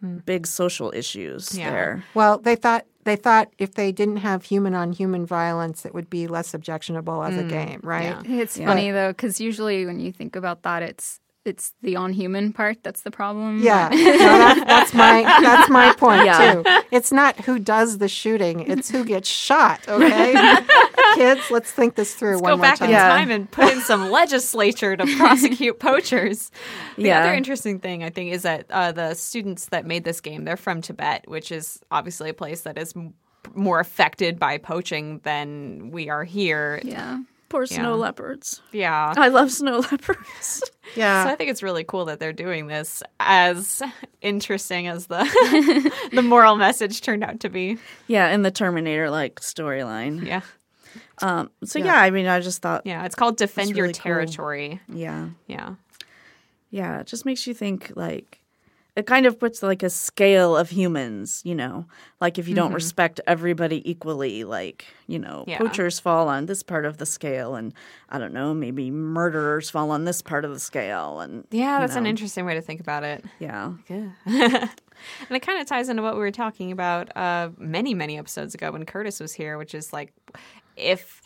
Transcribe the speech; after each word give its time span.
Mm. 0.04 0.24
big 0.26 0.46
social 0.46 0.92
issues 0.94 1.56
Yeah. 1.56 1.70
there 1.70 2.04
Well, 2.14 2.38
they 2.38 2.54
thought 2.54 2.84
they 3.04 3.16
thought 3.16 3.48
if 3.56 3.74
they 3.74 3.92
didn't 3.92 4.18
have 4.18 4.42
human 4.42 4.74
on 4.74 4.92
human 4.92 5.24
violence, 5.24 5.86
it 5.86 5.94
would 5.94 6.10
be 6.10 6.26
less 6.26 6.52
objectionable 6.54 7.22
as 7.22 7.36
a 7.36 7.44
mm. 7.44 7.48
game, 7.48 7.80
right? 7.82 8.16
yeah. 8.24 8.42
It's 8.42 8.58
funny 8.58 8.90
though, 8.90 9.12
because 9.12 9.40
usually 9.40 9.86
when 9.86 10.00
you 10.00 10.12
think 10.12 10.34
about 10.36 10.64
that, 10.64 10.82
it's 10.82 11.20
it's 11.46 11.72
the 11.82 11.96
on 11.96 12.12
human 12.12 12.52
part 12.52 12.82
that's 12.82 13.02
the 13.02 13.10
problem. 13.10 13.60
Yeah, 13.62 13.88
No, 13.90 13.96
that- 13.96 14.64
that's 14.66 14.92
my 14.94 15.22
that's 15.22 15.70
my 15.70 15.92
point 15.98 16.24
Yeah. 16.26 16.54
too. 16.54 16.64
It's 16.90 17.12
not 17.12 17.36
who 17.44 17.58
does 17.58 17.98
the 17.98 18.08
shooting; 18.08 18.60
it's 18.60 18.90
who 18.90 19.04
gets 19.04 19.28
shot. 19.28 19.80
Okay, 19.88 20.34
kids, 21.14 21.50
let's 21.50 21.70
think 21.72 21.94
this 21.94 22.14
through 22.14 22.32
Let's 22.36 22.42
one 22.42 22.52
go 22.52 22.56
more 22.58 22.62
back 22.64 22.78
time. 22.78 22.88
in 22.88 22.92
Yeah. 22.94 23.08
time 23.08 23.30
and 23.30 23.50
put 23.50 23.72
in 23.72 23.80
some 23.80 24.10
legislature 24.10 24.96
to 24.96 25.06
prosecute 25.16 25.78
poachers. 25.78 26.50
The 26.96 27.04
Yeah. 27.04 27.20
other 27.20 27.34
interesting 27.34 27.78
thing 27.80 28.02
I 28.04 28.10
think 28.10 28.32
is 28.32 28.42
that 28.42 28.66
uh, 28.70 28.92
the 28.92 29.14
students 29.14 29.66
that 29.66 29.86
made 29.86 30.04
this 30.04 30.20
game 30.20 30.44
they're 30.44 30.56
from 30.56 30.80
Tibet, 30.82 31.28
which 31.28 31.52
is 31.52 31.80
obviously 31.90 32.30
a 32.30 32.34
place 32.34 32.62
that 32.62 32.76
is 32.78 32.92
m- 32.96 33.14
more 33.54 33.78
affected 33.80 34.38
by 34.38 34.58
poaching 34.58 35.20
than 35.22 35.90
we 35.92 36.08
are 36.10 36.24
here. 36.24 36.80
yeah. 36.84 37.18
Poor 37.48 37.66
snow 37.66 37.90
Yeah. 37.94 38.02
leopards 38.02 38.60
Yeah. 38.72 39.14
i 39.16 39.28
love 39.28 39.50
snow 39.52 39.78
leopards 39.90 40.62
Yeah, 40.94 41.24
So 41.24 41.30
I 41.30 41.34
think 41.36 41.50
it's 41.50 41.62
really 41.62 41.84
cool 41.84 42.04
that 42.06 42.20
they're 42.20 42.32
doing 42.32 42.66
this. 42.68 43.02
As 43.20 43.82
interesting 44.22 44.86
as 44.88 45.06
the 45.08 45.24
the 46.12 46.22
moral 46.22 46.56
message 46.56 47.00
turned 47.00 47.22
out 47.24 47.40
to 47.40 47.48
be. 47.48 47.78
yeah 48.06 48.28
in 48.30 48.42
the 48.42 48.50
terminator 48.50 49.10
like 49.10 49.40
storyline 49.40 50.24
Yeah, 50.26 50.40
um 51.22 51.50
so 51.64 51.78
yeah. 51.78 51.96
i 52.00 52.10
mean 52.10 52.26
i 52.26 52.40
just 52.40 52.62
thought 52.62 52.82
yeah. 52.84 53.04
It's 53.04 53.14
called 53.14 53.36
Defend 53.36 53.70
Your 53.70 53.82
really 53.84 53.94
cool. 53.94 54.02
Territory. 54.02 54.80
yeah 54.88 55.28
Yeah, 55.46 55.74
Yeah, 56.70 57.00
it 57.00 57.06
just 57.06 57.24
makes 57.26 57.46
you 57.46 57.54
think 57.54 57.92
like 57.96 58.40
it 58.96 59.06
kind 59.06 59.26
of 59.26 59.38
puts 59.38 59.62
like 59.62 59.82
a 59.82 59.90
scale 59.90 60.56
of 60.56 60.70
humans, 60.70 61.42
you 61.44 61.54
know. 61.54 61.84
Like 62.18 62.38
if 62.38 62.48
you 62.48 62.54
don't 62.54 62.72
respect 62.72 63.20
everybody 63.26 63.88
equally, 63.88 64.42
like, 64.42 64.86
you 65.06 65.18
know, 65.18 65.44
Yeah. 65.46 65.58
poachers 65.58 66.00
fall 66.00 66.28
on 66.28 66.46
this 66.46 66.62
part 66.62 66.86
of 66.86 66.96
the 66.96 67.04
scale 67.04 67.54
and 67.54 67.74
I 68.08 68.18
don't 68.18 68.32
know, 68.32 68.54
maybe 68.54 68.90
murderers 68.90 69.68
fall 69.68 69.90
on 69.90 70.04
this 70.04 70.22
part 70.22 70.46
of 70.46 70.50
the 70.50 70.58
scale 70.58 71.20
and 71.20 71.44
yeah. 71.50 71.74
you 71.74 71.80
That's 71.80 71.96
an 71.96 72.06
interesting 72.06 72.46
way 72.46 72.54
to 72.54 72.62
think 72.62 72.80
about 72.80 73.04
it. 73.04 73.24
Yeah. 73.38 73.74
And 75.28 75.36
it 75.36 75.40
kind 75.40 75.60
of 75.60 75.66
ties 75.66 75.90
into 75.90 76.02
what 76.02 76.14
we 76.14 76.20
were 76.20 76.30
talking 76.30 76.72
about 76.72 77.14
uh, 77.14 77.50
many, 77.58 77.92
many 77.92 78.16
episodes 78.16 78.54
ago 78.54 78.72
when 78.72 78.86
Curtis 78.86 79.20
was 79.20 79.34
here, 79.34 79.58
which 79.58 79.74
is 79.74 79.92
like 79.92 80.10
if 80.74 81.20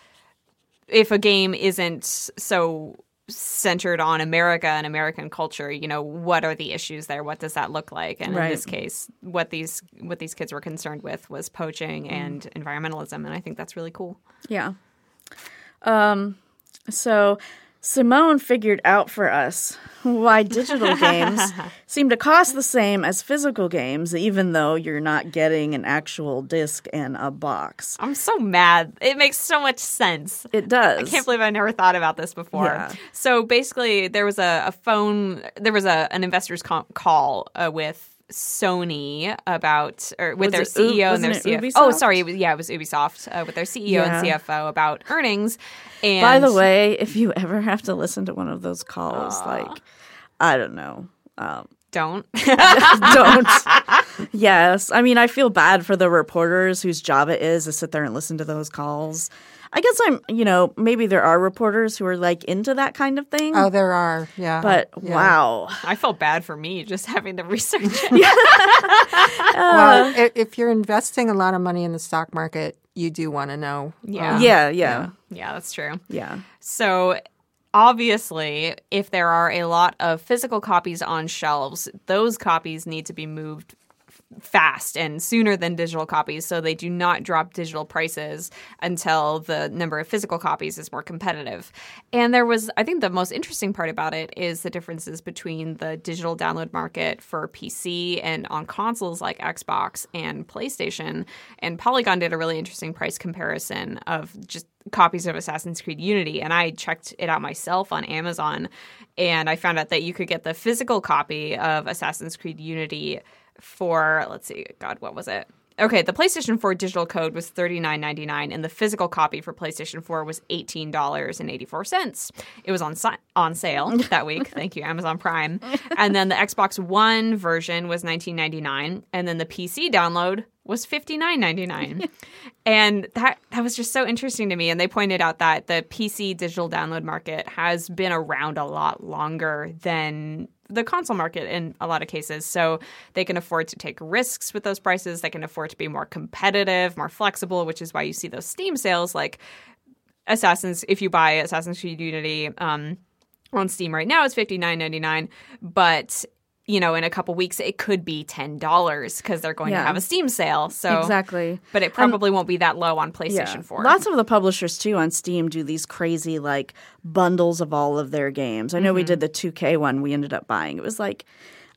if 0.88 1.12
a 1.12 1.18
game 1.18 1.54
isn't 1.54 2.04
so 2.04 2.96
centered 3.30 4.00
on 4.00 4.20
America 4.20 4.66
and 4.66 4.86
American 4.86 5.30
culture, 5.30 5.70
you 5.70 5.88
know, 5.88 6.02
what 6.02 6.44
are 6.44 6.54
the 6.54 6.72
issues 6.72 7.06
there? 7.06 7.22
What 7.22 7.38
does 7.38 7.54
that 7.54 7.70
look 7.70 7.92
like? 7.92 8.20
And 8.20 8.36
in 8.36 8.50
this 8.50 8.66
case, 8.66 9.10
what 9.20 9.50
these 9.50 9.82
what 10.00 10.18
these 10.18 10.34
kids 10.34 10.52
were 10.52 10.60
concerned 10.60 11.02
with 11.02 11.28
was 11.30 11.48
poaching 11.48 12.08
and 12.08 12.42
environmentalism, 12.56 13.12
and 13.24 13.30
I 13.30 13.40
think 13.40 13.56
that's 13.56 13.76
really 13.76 13.90
cool. 13.90 14.18
Yeah. 14.48 14.74
Um 15.82 16.36
so 16.88 17.38
Simone 17.82 18.38
figured 18.38 18.80
out 18.84 19.08
for 19.08 19.30
us 19.32 19.78
why 20.02 20.42
digital 20.42 20.94
games 20.96 21.40
seem 21.86 22.10
to 22.10 22.16
cost 22.16 22.54
the 22.54 22.62
same 22.62 23.04
as 23.04 23.22
physical 23.22 23.68
games, 23.70 24.14
even 24.14 24.52
though 24.52 24.74
you're 24.74 25.00
not 25.00 25.32
getting 25.32 25.74
an 25.74 25.84
actual 25.86 26.42
disc 26.42 26.86
and 26.92 27.16
a 27.16 27.30
box. 27.30 27.96
I'm 27.98 28.14
so 28.14 28.36
mad. 28.38 28.92
It 29.00 29.16
makes 29.16 29.38
so 29.38 29.60
much 29.60 29.78
sense. 29.78 30.46
It 30.52 30.68
does. 30.68 31.00
I 31.00 31.10
can't 31.10 31.24
believe 31.24 31.40
I 31.40 31.50
never 31.50 31.72
thought 31.72 31.96
about 31.96 32.18
this 32.18 32.34
before. 32.34 32.66
Yeah. 32.66 32.92
So 33.12 33.44
basically, 33.44 34.08
there 34.08 34.26
was 34.26 34.38
a, 34.38 34.64
a 34.66 34.72
phone, 34.72 35.42
there 35.56 35.72
was 35.72 35.86
a 35.86 36.08
an 36.12 36.22
investors 36.22 36.62
call 36.62 37.48
uh, 37.54 37.70
with 37.72 38.14
Sony 38.30 39.36
about, 39.46 40.12
or 40.18 40.36
with 40.36 40.54
Was 40.54 40.72
their 40.74 40.84
U- 40.84 40.92
CEO 40.92 41.14
and 41.14 41.24
their 41.24 41.32
CFO. 41.32 41.72
Oh, 41.76 41.90
sorry, 41.90 42.20
it 42.20 42.26
was, 42.26 42.36
yeah, 42.36 42.52
it 42.52 42.56
was 42.56 42.68
Ubisoft 42.68 43.28
uh, 43.34 43.44
with 43.44 43.54
their 43.54 43.64
CEO 43.64 44.02
and 44.06 44.26
CFO 44.26 44.68
about 44.68 45.02
earnings. 45.10 45.58
And 46.02 46.22
By 46.22 46.38
the 46.38 46.52
way, 46.52 46.92
if 46.98 47.16
you 47.16 47.32
ever 47.34 47.60
have 47.60 47.82
to 47.82 47.94
listen 47.94 48.26
to 48.26 48.34
one 48.34 48.48
of 48.48 48.62
those 48.62 48.82
calls, 48.82 49.38
like 49.46 49.80
I 50.40 50.56
don't 50.56 50.74
know, 50.74 51.08
um, 51.38 51.68
don't. 51.92 52.24
don't. 53.14 53.48
yes, 54.32 54.90
I 54.92 55.02
mean 55.02 55.18
I 55.18 55.26
feel 55.26 55.50
bad 55.50 55.84
for 55.84 55.96
the 55.96 56.08
reporters 56.10 56.80
whose 56.82 57.00
job 57.02 57.28
it 57.28 57.42
is 57.42 57.64
to 57.64 57.72
sit 57.72 57.90
there 57.92 58.04
and 58.04 58.14
listen 58.14 58.38
to 58.38 58.44
those 58.44 58.68
calls. 58.70 59.28
I 59.72 59.80
guess 59.80 60.00
I'm, 60.06 60.20
you 60.28 60.44
know, 60.44 60.72
maybe 60.76 61.06
there 61.06 61.22
are 61.22 61.38
reporters 61.38 61.96
who 61.96 62.04
are 62.06 62.16
like 62.16 62.42
into 62.44 62.74
that 62.74 62.94
kind 62.94 63.20
of 63.20 63.28
thing. 63.28 63.54
oh, 63.54 63.70
there 63.70 63.92
are. 63.92 64.28
Yeah, 64.36 64.60
but 64.62 64.90
Yeah. 65.00 65.14
wow, 65.14 65.68
I 65.84 65.94
felt 65.94 66.18
bad 66.18 66.44
for 66.44 66.56
me 66.56 66.82
just 66.82 67.06
having 67.06 67.36
to 67.36 67.44
research 67.44 67.82
it. 67.84 69.54
Well, 69.54 70.12
if 70.34 70.58
you're 70.58 70.70
investing 70.72 71.30
a 71.30 71.34
lot 71.34 71.54
of 71.54 71.60
money 71.60 71.84
in 71.84 71.92
the 71.92 72.00
stock 72.00 72.34
market, 72.34 72.76
you 72.94 73.10
do 73.10 73.30
want 73.30 73.50
to 73.50 73.56
know. 73.56 73.92
Yeah. 74.04 74.36
um, 74.36 74.42
yeah, 74.42 74.68
yeah, 74.68 75.10
yeah, 75.30 75.52
that's 75.52 75.72
true. 75.72 76.00
yeah, 76.08 76.40
So 76.60 77.18
obviously, 77.72 78.76
if 78.90 79.10
there 79.10 79.28
are 79.28 79.50
a 79.50 79.64
lot 79.64 79.94
of 80.00 80.20
physical 80.20 80.60
copies 80.60 81.02
on 81.02 81.26
shelves, 81.26 81.88
those 82.06 82.36
copies 82.38 82.86
need 82.86 83.06
to 83.06 83.12
be 83.12 83.26
moved 83.26 83.74
f- 83.74 83.79
fast 84.38 84.96
and 84.96 85.20
sooner 85.20 85.56
than 85.56 85.74
digital 85.74 86.06
copies, 86.06 86.46
so 86.46 86.60
they 86.60 86.74
do 86.74 86.88
not 86.88 87.22
drop 87.22 87.52
digital 87.52 87.84
prices 87.84 88.50
until 88.80 89.40
the 89.40 89.68
number 89.70 89.98
of 89.98 90.06
physical 90.06 90.38
copies 90.38 90.78
is 90.78 90.92
more 90.92 91.02
competitive. 91.02 91.72
And 92.12 92.32
there 92.32 92.46
was, 92.46 92.70
I 92.76 92.84
think, 92.84 93.00
the 93.00 93.10
most 93.10 93.32
interesting 93.32 93.72
part 93.72 93.88
about 93.88 94.14
it 94.14 94.32
is 94.36 94.62
the 94.62 94.70
differences 94.70 95.20
between 95.20 95.74
the 95.78 95.96
digital 95.96 96.36
download 96.36 96.72
market 96.72 97.20
for 97.20 97.48
PC 97.48 98.20
and 98.22 98.46
on 98.50 98.66
consoles 98.66 99.20
like 99.20 99.38
Xbox 99.38 100.06
and 100.14 100.46
PlayStation. 100.46 101.24
And 101.58 101.78
Polygon 101.78 102.20
did 102.20 102.32
a 102.32 102.38
really 102.38 102.58
interesting 102.58 102.94
price 102.94 103.18
comparison 103.18 103.98
of 104.06 104.34
just 104.46 104.66
copies 104.92 105.26
of 105.26 105.36
Assassin's 105.36 105.80
Creed 105.82 106.00
Unity, 106.00 106.40
and 106.40 106.54
I 106.54 106.70
checked 106.70 107.14
it 107.18 107.28
out 107.28 107.42
myself 107.42 107.92
on 107.92 108.04
Amazon, 108.04 108.68
and 109.18 109.50
I 109.50 109.56
found 109.56 109.78
out 109.78 109.90
that 109.90 110.02
you 110.02 110.14
could 110.14 110.26
get 110.26 110.42
the 110.42 110.54
physical 110.54 111.00
copy 111.00 111.56
of 111.56 111.86
Assassin's 111.86 112.36
Creed 112.36 112.58
Unity 112.60 113.20
for 113.60 114.26
let's 114.28 114.46
see, 114.46 114.66
God, 114.78 114.98
what 115.00 115.14
was 115.14 115.28
it? 115.28 115.48
Okay, 115.80 116.02
the 116.02 116.12
PlayStation 116.12 116.60
4 116.60 116.74
digital 116.74 117.06
code 117.06 117.34
was 117.34 117.50
$39.99 117.50 118.52
and 118.52 118.62
the 118.62 118.68
physical 118.68 119.08
copy 119.08 119.40
for 119.40 119.54
PlayStation 119.54 120.04
4 120.04 120.24
was 120.24 120.40
$18.84. 120.50 122.30
It 122.64 122.72
was 122.72 122.82
on 122.82 122.94
si- 122.94 123.08
on 123.34 123.54
sale 123.54 123.96
that 124.10 124.26
week. 124.26 124.48
Thank 124.54 124.76
you 124.76 124.82
Amazon 124.82 125.16
Prime. 125.16 125.58
And 125.96 126.14
then 126.14 126.28
the 126.28 126.34
Xbox 126.34 126.78
One 126.78 127.34
version 127.34 127.88
was 127.88 128.02
$19.99 128.02 129.04
and 129.14 129.26
then 129.26 129.38
the 129.38 129.46
PC 129.46 129.90
download 129.90 130.44
was 130.64 130.84
$59.99. 130.84 132.10
and 132.66 133.08
that 133.14 133.38
that 133.50 133.62
was 133.62 133.74
just 133.74 133.90
so 133.92 134.06
interesting 134.06 134.50
to 134.50 134.56
me 134.56 134.68
and 134.68 134.78
they 134.78 134.88
pointed 134.88 135.22
out 135.22 135.38
that 135.38 135.66
the 135.66 135.82
PC 135.88 136.36
digital 136.36 136.68
download 136.68 137.04
market 137.04 137.48
has 137.48 137.88
been 137.88 138.12
around 138.12 138.58
a 138.58 138.66
lot 138.66 139.02
longer 139.02 139.72
than 139.80 140.46
the 140.70 140.84
console 140.84 141.16
market 141.16 141.52
in 141.52 141.74
a 141.80 141.86
lot 141.86 142.02
of 142.02 142.08
cases. 142.08 142.46
So 142.46 142.80
they 143.14 143.24
can 143.24 143.36
afford 143.36 143.68
to 143.68 143.76
take 143.76 143.98
risks 144.00 144.54
with 144.54 144.62
those 144.62 144.78
prices. 144.78 145.20
They 145.20 145.30
can 145.30 145.44
afford 145.44 145.70
to 145.70 145.76
be 145.76 145.88
more 145.88 146.06
competitive, 146.06 146.96
more 146.96 147.08
flexible, 147.08 147.66
which 147.66 147.82
is 147.82 147.92
why 147.92 148.02
you 148.02 148.12
see 148.12 148.28
those 148.28 148.46
Steam 148.46 148.76
sales 148.76 149.14
like 149.14 149.38
Assassin's. 150.26 150.84
If 150.88 151.02
you 151.02 151.10
buy 151.10 151.32
Assassin's 151.32 151.80
Creed 151.80 152.00
Unity 152.00 152.50
um, 152.58 152.96
on 153.52 153.68
Steam 153.68 153.92
right 153.94 154.06
now, 154.06 154.24
it's 154.24 154.34
fifty 154.34 154.58
nine 154.58 154.78
ninety 154.78 155.00
nine, 155.00 155.28
but 155.60 156.24
you 156.70 156.80
know, 156.80 156.94
in 156.94 157.04
a 157.04 157.10
couple 157.10 157.34
weeks, 157.34 157.58
it 157.60 157.78
could 157.78 158.04
be 158.04 158.24
ten 158.24 158.58
dollars 158.58 159.18
because 159.18 159.40
they're 159.40 159.54
going 159.54 159.72
Yeah. 159.72 159.80
to 159.80 159.86
have 159.86 159.96
a 159.96 160.00
Steam 160.00 160.28
sale. 160.28 160.70
So 160.70 161.00
Exactly. 161.00 161.58
but 161.72 161.82
it 161.82 161.92
probably 161.94 162.30
won't 162.30 162.48
be 162.48 162.56
that 162.58 162.76
low 162.78 162.98
on 162.98 163.12
PlayStation 163.12 163.64
Four. 163.64 163.82
Lots 163.84 164.06
of 164.06 164.16
the 164.16 164.24
publishers 164.24 164.78
too 164.78 164.96
on 164.96 165.10
Steam 165.10 165.48
do 165.48 165.62
these 165.62 165.84
crazy 165.86 166.38
like 166.38 166.74
bundles 167.04 167.60
of 167.60 167.74
all 167.74 167.98
of 167.98 168.10
their 168.10 168.30
games. 168.30 168.74
I 168.74 168.78
know 168.78 168.90
Mm-hmm. 168.90 168.96
we 168.96 169.04
did 169.04 169.20
the 169.20 169.28
2K 169.28 169.76
one 169.78 170.02
we 170.02 170.12
ended 170.12 170.32
up 170.32 170.46
buying. 170.46 170.76
It 170.78 170.82
was 170.82 170.98
like 170.98 171.24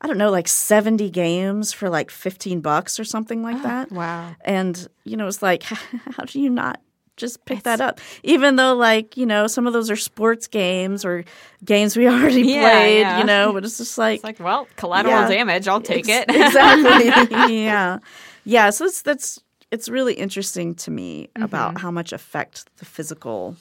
I 0.00 0.06
don't 0.06 0.18
know, 0.18 0.30
like 0.30 0.48
70 0.48 1.08
games 1.10 1.72
for 1.72 1.88
like 1.88 2.10
15 2.10 2.60
bucks 2.60 3.00
or 3.00 3.04
something 3.04 3.42
like 3.42 3.62
that. 3.62 3.90
Wow. 3.90 4.34
And 4.44 4.86
you 5.04 5.16
know, 5.16 5.26
it's 5.26 5.40
like 5.42 5.62
how 6.16 6.24
do 6.26 6.40
you 6.40 6.50
not 6.50 6.80
just 7.16 7.44
pick 7.44 7.62
that 7.64 7.80
up? 7.80 8.00
Even 8.22 8.56
though 8.56 8.74
like, 8.74 9.16
you 9.16 9.26
know, 9.26 9.46
some 9.46 9.66
of 9.66 9.72
those 9.72 9.90
are 9.90 9.96
sports 9.96 10.46
games 10.46 11.04
or 11.04 11.24
games 11.64 11.96
we 11.96 12.06
already 12.08 12.42
Yeah, 12.42 12.60
played, 12.70 13.00
yeah. 13.00 13.18
you 13.18 13.24
know, 13.24 13.52
but 13.52 13.64
it's 13.66 13.78
just 13.78 13.96
like 13.98 14.16
it's 14.16 14.24
like, 14.24 14.40
well, 14.40 14.66
collateral 14.76 15.14
Yeah. 15.14 15.28
damage. 15.28 15.68
I'll 15.68 15.80
take 15.80 16.08
it. 16.08 16.24
exactly. 16.28 17.54
yeah, 17.64 17.98
yeah. 18.44 18.70
So 18.70 18.84
it's 18.86 19.02
that's 19.02 19.40
it's 19.70 19.88
really 19.88 20.14
interesting 20.14 20.74
to 20.76 20.90
me 20.90 21.28
Mm-hmm. 21.34 21.42
about 21.42 21.80
how 21.80 21.90
much 21.90 22.12
effect 22.12 22.64
the 22.78 22.84
physical 22.84 23.56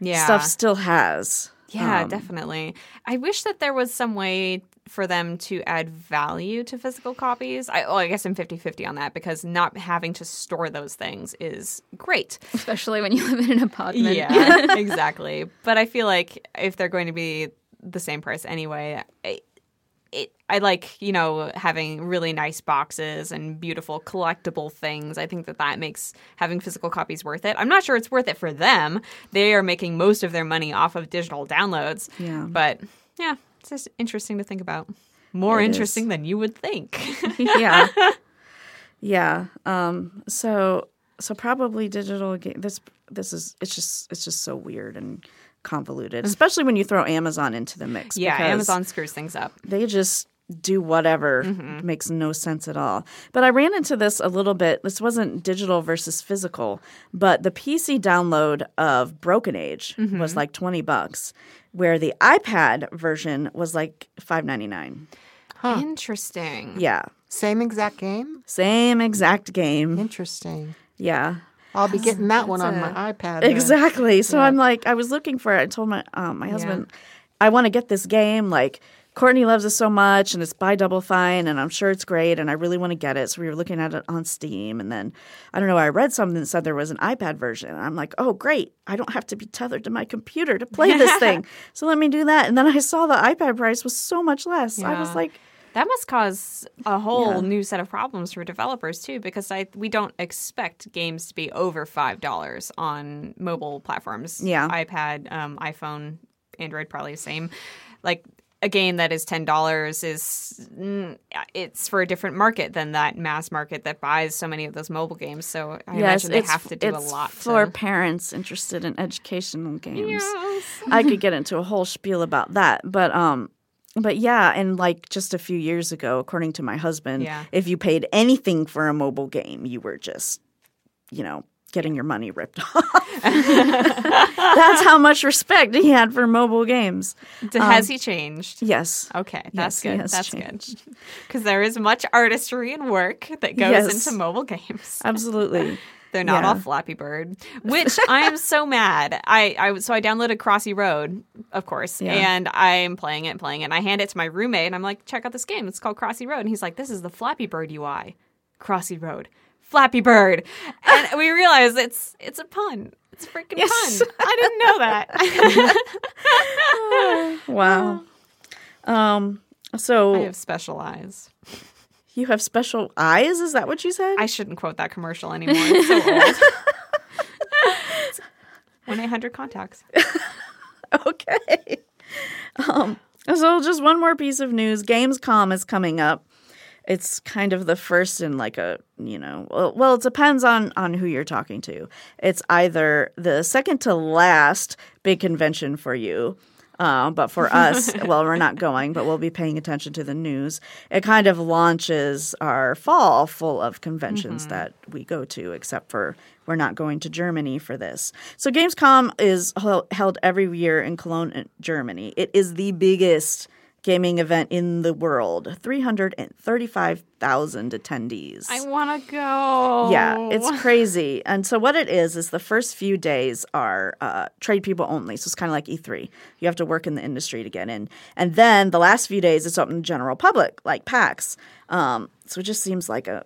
yeah. 0.00 0.24
stuff 0.24 0.42
still 0.44 0.74
has. 0.76 1.50
Yeah, 1.70 2.02
Um, 2.02 2.08
definitely. 2.08 2.74
I 3.06 3.16
wish 3.16 3.42
that 3.42 3.58
there 3.58 3.74
was 3.74 3.92
some 3.92 4.14
way 4.14 4.62
for 4.88 5.06
them 5.06 5.36
to 5.36 5.62
add 5.66 5.90
value 5.90 6.62
to 6.64 6.78
physical 6.78 7.14
copies. 7.14 7.68
I, 7.68 7.80
well, 7.86 7.96
I 7.96 8.06
guess 8.06 8.24
I'm 8.24 8.34
50 8.34 8.56
50 8.56 8.86
on 8.86 8.94
that 8.96 9.14
because 9.14 9.44
not 9.44 9.76
having 9.76 10.12
to 10.14 10.24
store 10.24 10.70
those 10.70 10.94
things 10.94 11.34
is 11.40 11.82
great. 11.96 12.38
especially 12.54 13.00
when 13.00 13.12
you 13.12 13.28
live 13.30 13.40
in 13.40 13.52
an 13.58 13.62
apartment. 13.62 14.16
Yeah, 14.16 14.76
exactly. 14.76 15.46
But 15.64 15.78
I 15.78 15.86
feel 15.86 16.06
like 16.06 16.48
if 16.58 16.76
they're 16.76 16.88
going 16.88 17.06
to 17.06 17.12
be 17.12 17.48
the 17.82 18.00
same 18.00 18.20
price 18.20 18.44
anyway, 18.44 19.02
I, 19.24 19.40
it, 20.12 20.32
I 20.48 20.58
like, 20.58 21.00
you 21.02 21.12
know, 21.12 21.50
having 21.54 22.04
really 22.04 22.32
nice 22.32 22.60
boxes 22.60 23.32
and 23.32 23.60
beautiful 23.60 24.00
collectible 24.00 24.72
things. 24.72 25.18
I 25.18 25.26
think 25.26 25.46
that 25.46 25.58
that 25.58 25.78
makes 25.78 26.12
having 26.36 26.60
physical 26.60 26.90
copies 26.90 27.24
worth 27.24 27.44
it. 27.44 27.56
I'm 27.58 27.68
not 27.68 27.82
sure 27.82 27.96
it's 27.96 28.10
worth 28.10 28.28
it 28.28 28.36
for 28.36 28.52
them. 28.52 29.00
They 29.32 29.52
are 29.54 29.62
making 29.62 29.98
most 29.98 30.22
of 30.22 30.32
their 30.32 30.44
money 30.44 30.72
off 30.72 30.94
of 30.94 31.10
digital 31.10 31.46
downloads. 31.46 32.08
Yeah. 32.18 32.46
But 32.48 32.80
yeah, 33.18 33.34
it's 33.72 33.84
just 33.84 33.88
interesting 33.98 34.38
to 34.38 34.44
think 34.44 34.60
about. 34.60 34.88
More 35.32 35.60
It 35.60 35.64
is. 35.70 35.76
interesting 35.76 36.08
than 36.08 36.24
you 36.24 36.38
would 36.38 36.54
think. 36.54 36.98
yeah, 37.38 37.88
yeah. 39.00 39.46
Um, 39.64 40.22
so 40.28 40.88
so 41.20 41.34
probably 41.34 41.88
digital 41.88 42.36
game. 42.36 42.54
This 42.60 42.80
this 43.10 43.32
is 43.32 43.56
it's 43.60 43.74
just 43.74 44.10
it's 44.10 44.24
just 44.24 44.42
so 44.42 44.56
weird 44.56 44.96
and 44.96 45.24
convoluted, 45.62 46.24
especially 46.24 46.64
when 46.64 46.76
you 46.76 46.84
throw 46.84 47.04
Amazon 47.04 47.54
into 47.54 47.78
the 47.78 47.86
mix. 47.86 48.16
Mm. 48.16 48.22
yeah, 48.22 48.38
Amazon 48.46 48.84
screws 48.84 49.12
things 49.12 49.34
up. 49.36 49.52
they 49.64 49.86
just 49.86 50.28
do 50.60 50.80
whatever 50.80 51.42
makes 51.82 52.08
no 52.08 52.30
sense 52.32 52.68
at 52.68 52.76
all. 52.76 53.04
But 53.32 53.42
I 53.42 53.48
ran 53.50 53.74
into 53.74 53.96
this 53.96 54.20
a 54.20 54.28
little 54.28 54.54
bit. 54.54 54.80
This 54.84 55.00
wasn't 55.00 55.42
digital 55.42 55.82
versus 55.82 56.22
physical, 56.22 56.80
but 57.12 57.42
the 57.42 57.50
PC 57.50 57.98
download 57.98 58.64
of 58.78 59.20
Broken 59.20 59.56
Age 59.56 59.96
was 59.98 60.36
like 60.36 60.52
20 60.52 60.82
bucks, 60.82 61.32
where 61.76 61.98
the 61.98 62.14
iPad 62.20 62.90
version 62.92 63.50
was 63.52 63.74
like 63.74 64.08
5.99. 64.20 65.06
Huh. 65.56 65.78
Interesting. 65.80 66.74
Yeah. 66.78 67.02
Same 67.28 67.60
exact 67.60 67.98
game? 67.98 68.42
Same 68.46 69.00
exact 69.00 69.52
game. 69.52 69.98
Interesting. 69.98 70.74
Yeah. 70.96 71.36
I'll 71.74 71.88
be 71.88 71.98
getting 71.98 72.28
that 72.28 72.48
one 72.48 72.62
on 72.62 72.76
that's 72.76 72.94
my 72.94 73.12
iPad. 73.12 73.42
then. 73.42 73.50
Exactly. 73.50 74.22
So 74.22 74.38
I'm 74.38 74.56
like, 74.56 74.86
I 74.86 74.94
was 74.94 75.10
looking 75.10 75.38
for 75.38 75.54
it. 75.54 75.60
I 75.60 75.66
told 75.66 75.90
my 75.90 76.02
um, 76.14 76.38
my 76.38 76.48
husband, 76.48 76.90
I 77.40 77.50
want 77.50 77.66
to 77.66 77.70
get 77.70 77.88
this 77.88 78.06
game. 78.06 78.48
Like 78.48 78.80
Courtney 79.16 79.46
loves 79.46 79.64
it 79.64 79.70
so 79.70 79.88
much, 79.88 80.34
and 80.34 80.42
it's 80.42 80.52
by 80.52 80.76
Double 80.76 81.00
Fine, 81.00 81.46
and 81.48 81.58
I'm 81.58 81.70
sure 81.70 81.90
it's 81.90 82.04
great, 82.04 82.38
and 82.38 82.50
I 82.50 82.52
really 82.52 82.76
want 82.76 82.90
to 82.90 82.94
get 82.94 83.16
it. 83.16 83.30
So 83.30 83.40
we 83.40 83.48
were 83.48 83.56
looking 83.56 83.80
at 83.80 83.94
it 83.94 84.04
on 84.10 84.26
Steam, 84.26 84.78
and 84.78 84.92
then 84.92 85.10
I 85.54 85.58
don't 85.58 85.70
know. 85.70 85.78
I 85.78 85.88
read 85.88 86.12
something 86.12 86.38
that 86.38 86.44
said 86.46 86.64
there 86.64 86.74
was 86.74 86.90
an 86.90 86.98
iPad 86.98 87.36
version. 87.36 87.70
And 87.70 87.80
I'm 87.80 87.96
like, 87.96 88.12
oh 88.18 88.34
great! 88.34 88.74
I 88.86 88.94
don't 88.94 89.12
have 89.14 89.26
to 89.28 89.36
be 89.36 89.46
tethered 89.46 89.84
to 89.84 89.90
my 89.90 90.04
computer 90.04 90.58
to 90.58 90.66
play 90.66 90.96
this 90.98 91.16
thing. 91.18 91.46
So 91.72 91.86
let 91.86 91.96
me 91.96 92.08
do 92.08 92.26
that. 92.26 92.46
And 92.46 92.58
then 92.58 92.66
I 92.66 92.78
saw 92.78 93.06
the 93.06 93.14
iPad 93.14 93.56
price 93.56 93.84
was 93.84 93.96
so 93.96 94.22
much 94.22 94.44
less. 94.44 94.82
I 94.82 95.00
was 95.00 95.14
like, 95.14 95.32
That 95.72 95.88
must 95.88 96.06
cause 96.06 96.66
a 96.84 96.98
whole 96.98 97.36
Yeah. 97.36 97.40
new 97.40 97.62
set 97.62 97.80
of 97.80 97.88
problems 97.88 98.34
for 98.34 98.44
developers 98.44 99.00
too, 99.00 99.18
because 99.18 99.50
I 99.50 99.66
we 99.74 99.88
don't 99.88 100.12
expect 100.18 100.92
games 100.92 101.26
to 101.28 101.34
be 101.34 101.50
over 101.52 101.86
five 101.86 102.20
dollars 102.20 102.70
on 102.76 103.32
mobile 103.38 103.80
platforms. 103.80 104.42
Yeah. 104.44 104.68
iPad, 104.68 105.32
um, 105.32 105.56
iPhone, 105.62 106.18
Android, 106.58 106.90
probably 106.90 107.12
the 107.12 107.16
same. 107.16 107.48
Like 108.02 108.26
a 108.66 108.68
game 108.68 108.96
that 108.96 109.12
is 109.12 109.24
ten 109.24 109.44
dollars 109.44 110.04
is 110.04 110.68
mm, 110.78 111.16
it's 111.54 111.88
for 111.88 112.02
a 112.02 112.06
different 112.06 112.36
market 112.36 112.72
than 112.74 112.92
that 112.92 113.16
mass 113.16 113.50
market 113.50 113.84
that 113.84 114.00
buys 114.00 114.34
so 114.34 114.46
many 114.46 114.66
of 114.66 114.74
those 114.74 114.90
mobile 114.90 115.16
games. 115.16 115.46
So 115.46 115.78
I 115.88 115.96
imagine 115.96 116.30
they 116.30 116.42
have 116.42 116.66
to 116.68 116.76
do 116.76 116.90
a 116.90 116.98
lot 116.98 117.30
for 117.30 117.64
to. 117.64 117.70
parents 117.70 118.32
interested 118.32 118.84
in 118.84 118.98
educational 119.00 119.78
games. 119.78 120.22
I 120.90 121.02
could 121.02 121.20
get 121.20 121.32
into 121.40 121.56
a 121.56 121.62
whole 121.62 121.84
spiel 121.84 122.22
about 122.22 122.54
that, 122.54 122.80
but 122.84 123.14
um, 123.14 123.50
but 123.94 124.18
yeah, 124.18 124.52
and 124.54 124.76
like 124.78 125.08
just 125.08 125.32
a 125.32 125.38
few 125.38 125.56
years 125.58 125.92
ago, 125.92 126.18
according 126.18 126.52
to 126.54 126.62
my 126.62 126.76
husband, 126.76 127.22
Yeah. 127.22 127.44
if 127.52 127.66
you 127.66 127.76
paid 127.78 128.06
anything 128.12 128.66
for 128.66 128.88
a 128.88 128.94
mobile 128.94 129.26
game, 129.28 129.64
you 129.64 129.80
were 129.80 129.96
just, 129.96 130.40
you 131.10 131.22
know, 131.22 131.44
getting 131.76 131.94
your 131.94 132.04
money 132.04 132.30
ripped 132.30 132.58
off. 132.74 133.20
That's 133.22 134.82
how 134.82 134.96
much 134.98 135.22
respect 135.24 135.74
he 135.74 135.90
had 135.90 136.12
for 136.14 136.26
mobile 136.26 136.64
games. 136.64 137.14
Has 137.52 137.86
um, 137.88 137.92
he 137.92 137.98
changed? 137.98 138.62
Yes. 138.62 139.10
Okay, 139.14 139.42
that's 139.52 139.84
Yes, 139.84 139.98
good. 139.98 140.00
That's 140.08 140.28
changed. 140.30 140.84
good. 140.84 140.96
Because 141.26 141.42
there 141.42 141.60
is 141.62 141.78
much 141.78 142.06
artistry 142.12 142.72
and 142.72 142.90
work 142.90 143.28
that 143.40 143.56
goes 143.56 143.70
Yes. 143.70 144.06
into 144.06 144.16
mobile 144.16 144.44
games. 144.44 145.00
Absolutely. 145.04 145.78
They're 146.12 146.24
not 146.24 146.44
all 146.44 146.54
Flappy 146.54 146.94
Bird, 146.94 147.36
which 147.62 147.98
I 148.08 148.20
am 148.22 148.38
so 148.38 148.64
mad. 148.64 149.20
I, 149.26 149.54
I 149.58 149.78
so 149.80 149.92
I 149.92 150.00
downloaded 150.00 150.36
Crossy 150.38 150.74
Road, 150.74 151.22
of 151.52 151.66
course, 151.66 152.00
Yeah. 152.00 152.14
and 152.14 152.48
I'm 152.54 152.96
playing 152.96 153.26
it, 153.26 153.30
and 153.30 153.38
playing 153.40 153.60
it. 153.60 153.64
And 153.64 153.74
I 153.74 153.80
hand 153.80 154.00
it 154.00 154.08
to 154.10 154.16
my 154.16 154.24
roommate, 154.24 154.64
and 154.64 154.74
I'm 154.74 154.80
like, 154.82 155.04
"Check 155.04 155.26
out 155.26 155.32
this 155.32 155.44
game. 155.44 155.68
It's 155.68 155.78
called 155.78 155.96
Crossy 155.98 156.26
Road." 156.26 156.40
And 156.40 156.48
he's 156.48 156.62
like, 156.62 156.76
"This 156.76 156.88
is 156.88 157.02
the 157.02 157.10
Flappy 157.10 157.44
Bird 157.46 157.70
UI, 157.70 158.16
Crossy 158.58 158.96
Road, 159.02 159.28
Flappy 159.66 160.00
Bird." 160.00 160.44
And 160.84 161.18
we 161.18 161.30
realize 161.30 161.76
it's 161.76 162.16
it's 162.20 162.38
a 162.38 162.44
pun. 162.44 162.92
It's 163.12 163.26
a 163.26 163.28
freaking 163.28 163.58
Yes. 163.58 163.98
pun. 163.98 164.08
I 164.20 164.36
didn't 164.40 164.58
know 164.66 164.78
that. 164.78 165.10
Wow. 167.48 168.02
Um. 168.84 169.40
I 169.72 169.78
So 169.78 170.22
have 170.24 170.36
special 170.36 170.78
eyes. 170.80 171.30
you 172.14 172.26
have 172.26 172.40
special 172.42 172.92
eyes? 172.96 173.40
Is 173.40 173.52
that 173.52 173.66
what 173.66 173.84
you 173.84 173.92
said? 173.92 174.16
I 174.18 174.26
shouldn't 174.26 174.58
quote 174.58 174.76
that 174.78 174.90
commercial 174.90 175.32
anymore. 175.32 175.54
It's 175.58 175.88
so 175.88 175.94
old. 176.12 176.34
One 178.86 179.00
eight 179.00 179.08
hundred 179.08 179.32
contacts. 179.32 179.82
okay. 181.06 181.78
Um, 182.68 182.98
so 183.34 183.60
just 183.60 183.82
one 183.82 183.98
more 183.98 184.14
piece 184.14 184.38
of 184.40 184.52
news. 184.52 184.82
Gamescom 184.84 185.52
is 185.52 185.64
coming 185.64 186.00
up. 186.00 186.24
It's 186.86 187.20
kind 187.20 187.52
of 187.52 187.66
the 187.66 187.76
first 187.76 188.20
in 188.20 188.36
like 188.36 188.58
a 188.58 188.78
you 188.98 189.18
know 189.18 189.46
well, 189.50 189.72
well 189.74 189.94
it 189.94 190.02
depends 190.02 190.44
on 190.44 190.72
on 190.76 190.94
who 190.94 191.06
you're 191.06 191.24
talking 191.24 191.60
to 191.60 191.88
it's 192.18 192.42
either 192.50 193.12
the 193.16 193.42
second 193.42 193.80
to 193.80 193.94
last 193.94 194.76
big 195.02 195.20
convention 195.20 195.76
for 195.76 195.94
you 195.94 196.36
uh, 196.78 197.10
but 197.10 197.28
for 197.28 197.52
us, 197.52 197.92
well, 198.04 198.24
we're 198.24 198.36
not 198.36 198.56
going, 198.56 198.92
but 198.92 199.06
we'll 199.06 199.18
be 199.18 199.30
paying 199.30 199.56
attention 199.56 199.92
to 199.94 200.04
the 200.04 200.14
news. 200.14 200.60
It 200.90 201.02
kind 201.02 201.26
of 201.26 201.38
launches 201.38 202.34
our 202.40 202.74
fall 202.74 203.26
full 203.26 203.60
of 203.60 203.80
conventions 203.80 204.46
that 204.48 204.74
we 204.90 205.04
go 205.04 205.24
to, 205.24 205.52
except 205.52 205.90
for 205.90 206.16
we're 206.44 206.56
not 206.56 206.74
going 206.74 207.00
to 207.00 207.10
Germany 207.10 207.58
for 207.58 207.76
this. 207.76 208.12
So 208.36 208.50
Gamescom 208.50 209.18
is 209.20 209.52
held 209.90 210.18
every 210.22 210.56
year 210.56 210.82
in 210.82 210.96
Cologne, 210.96 211.32
uh, 211.32 211.44
Germany. 211.60 212.12
It 212.16 212.30
is 212.34 212.54
the 212.54 212.72
biggest 212.72 213.48
gaming 213.86 214.18
event 214.18 214.50
in 214.50 214.82
the 214.82 214.92
world 214.92 215.56
335,000 215.62 217.70
attendees. 217.70 218.46
I 218.50 218.66
want 218.66 219.06
to 219.06 219.12
go. 219.12 219.88
Yeah, 219.92 220.28
it's 220.32 220.50
crazy. 220.60 221.24
And 221.24 221.46
so 221.46 221.56
what 221.56 221.76
it 221.76 221.88
is 221.88 222.16
is 222.16 222.30
the 222.30 222.40
first 222.40 222.74
few 222.74 222.96
days 222.96 223.46
are 223.54 223.96
uh, 224.00 224.26
trade 224.40 224.64
people 224.64 224.86
only. 224.88 225.16
So 225.16 225.28
it's 225.28 225.36
kind 225.36 225.50
of 225.50 225.52
like 225.52 225.66
E3. 225.66 226.08
You 226.40 226.48
have 226.48 226.56
to 226.56 226.64
work 226.64 226.88
in 226.88 226.96
the 226.96 227.02
industry 227.02 227.44
to 227.44 227.50
get 227.50 227.70
in, 227.70 227.88
and 228.16 228.34
then 228.34 228.70
the 228.70 228.80
last 228.80 229.06
few 229.06 229.20
days 229.20 229.46
it's 229.46 229.56
open 229.56 229.76
to 229.76 229.82
general 229.82 230.16
public, 230.16 230.60
like 230.64 230.84
PAX. 230.84 231.36
Um, 231.68 232.10
so 232.26 232.40
it 232.40 232.44
just 232.44 232.64
seems 232.64 232.88
like 232.88 233.06
a 233.06 233.24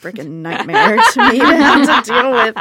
freaking 0.00 0.42
nightmare 0.42 0.98
to 1.12 1.30
me 1.30 1.38
to 1.38 1.46
have 1.46 2.04
to 2.04 2.12
deal 2.12 2.32
with, 2.32 2.56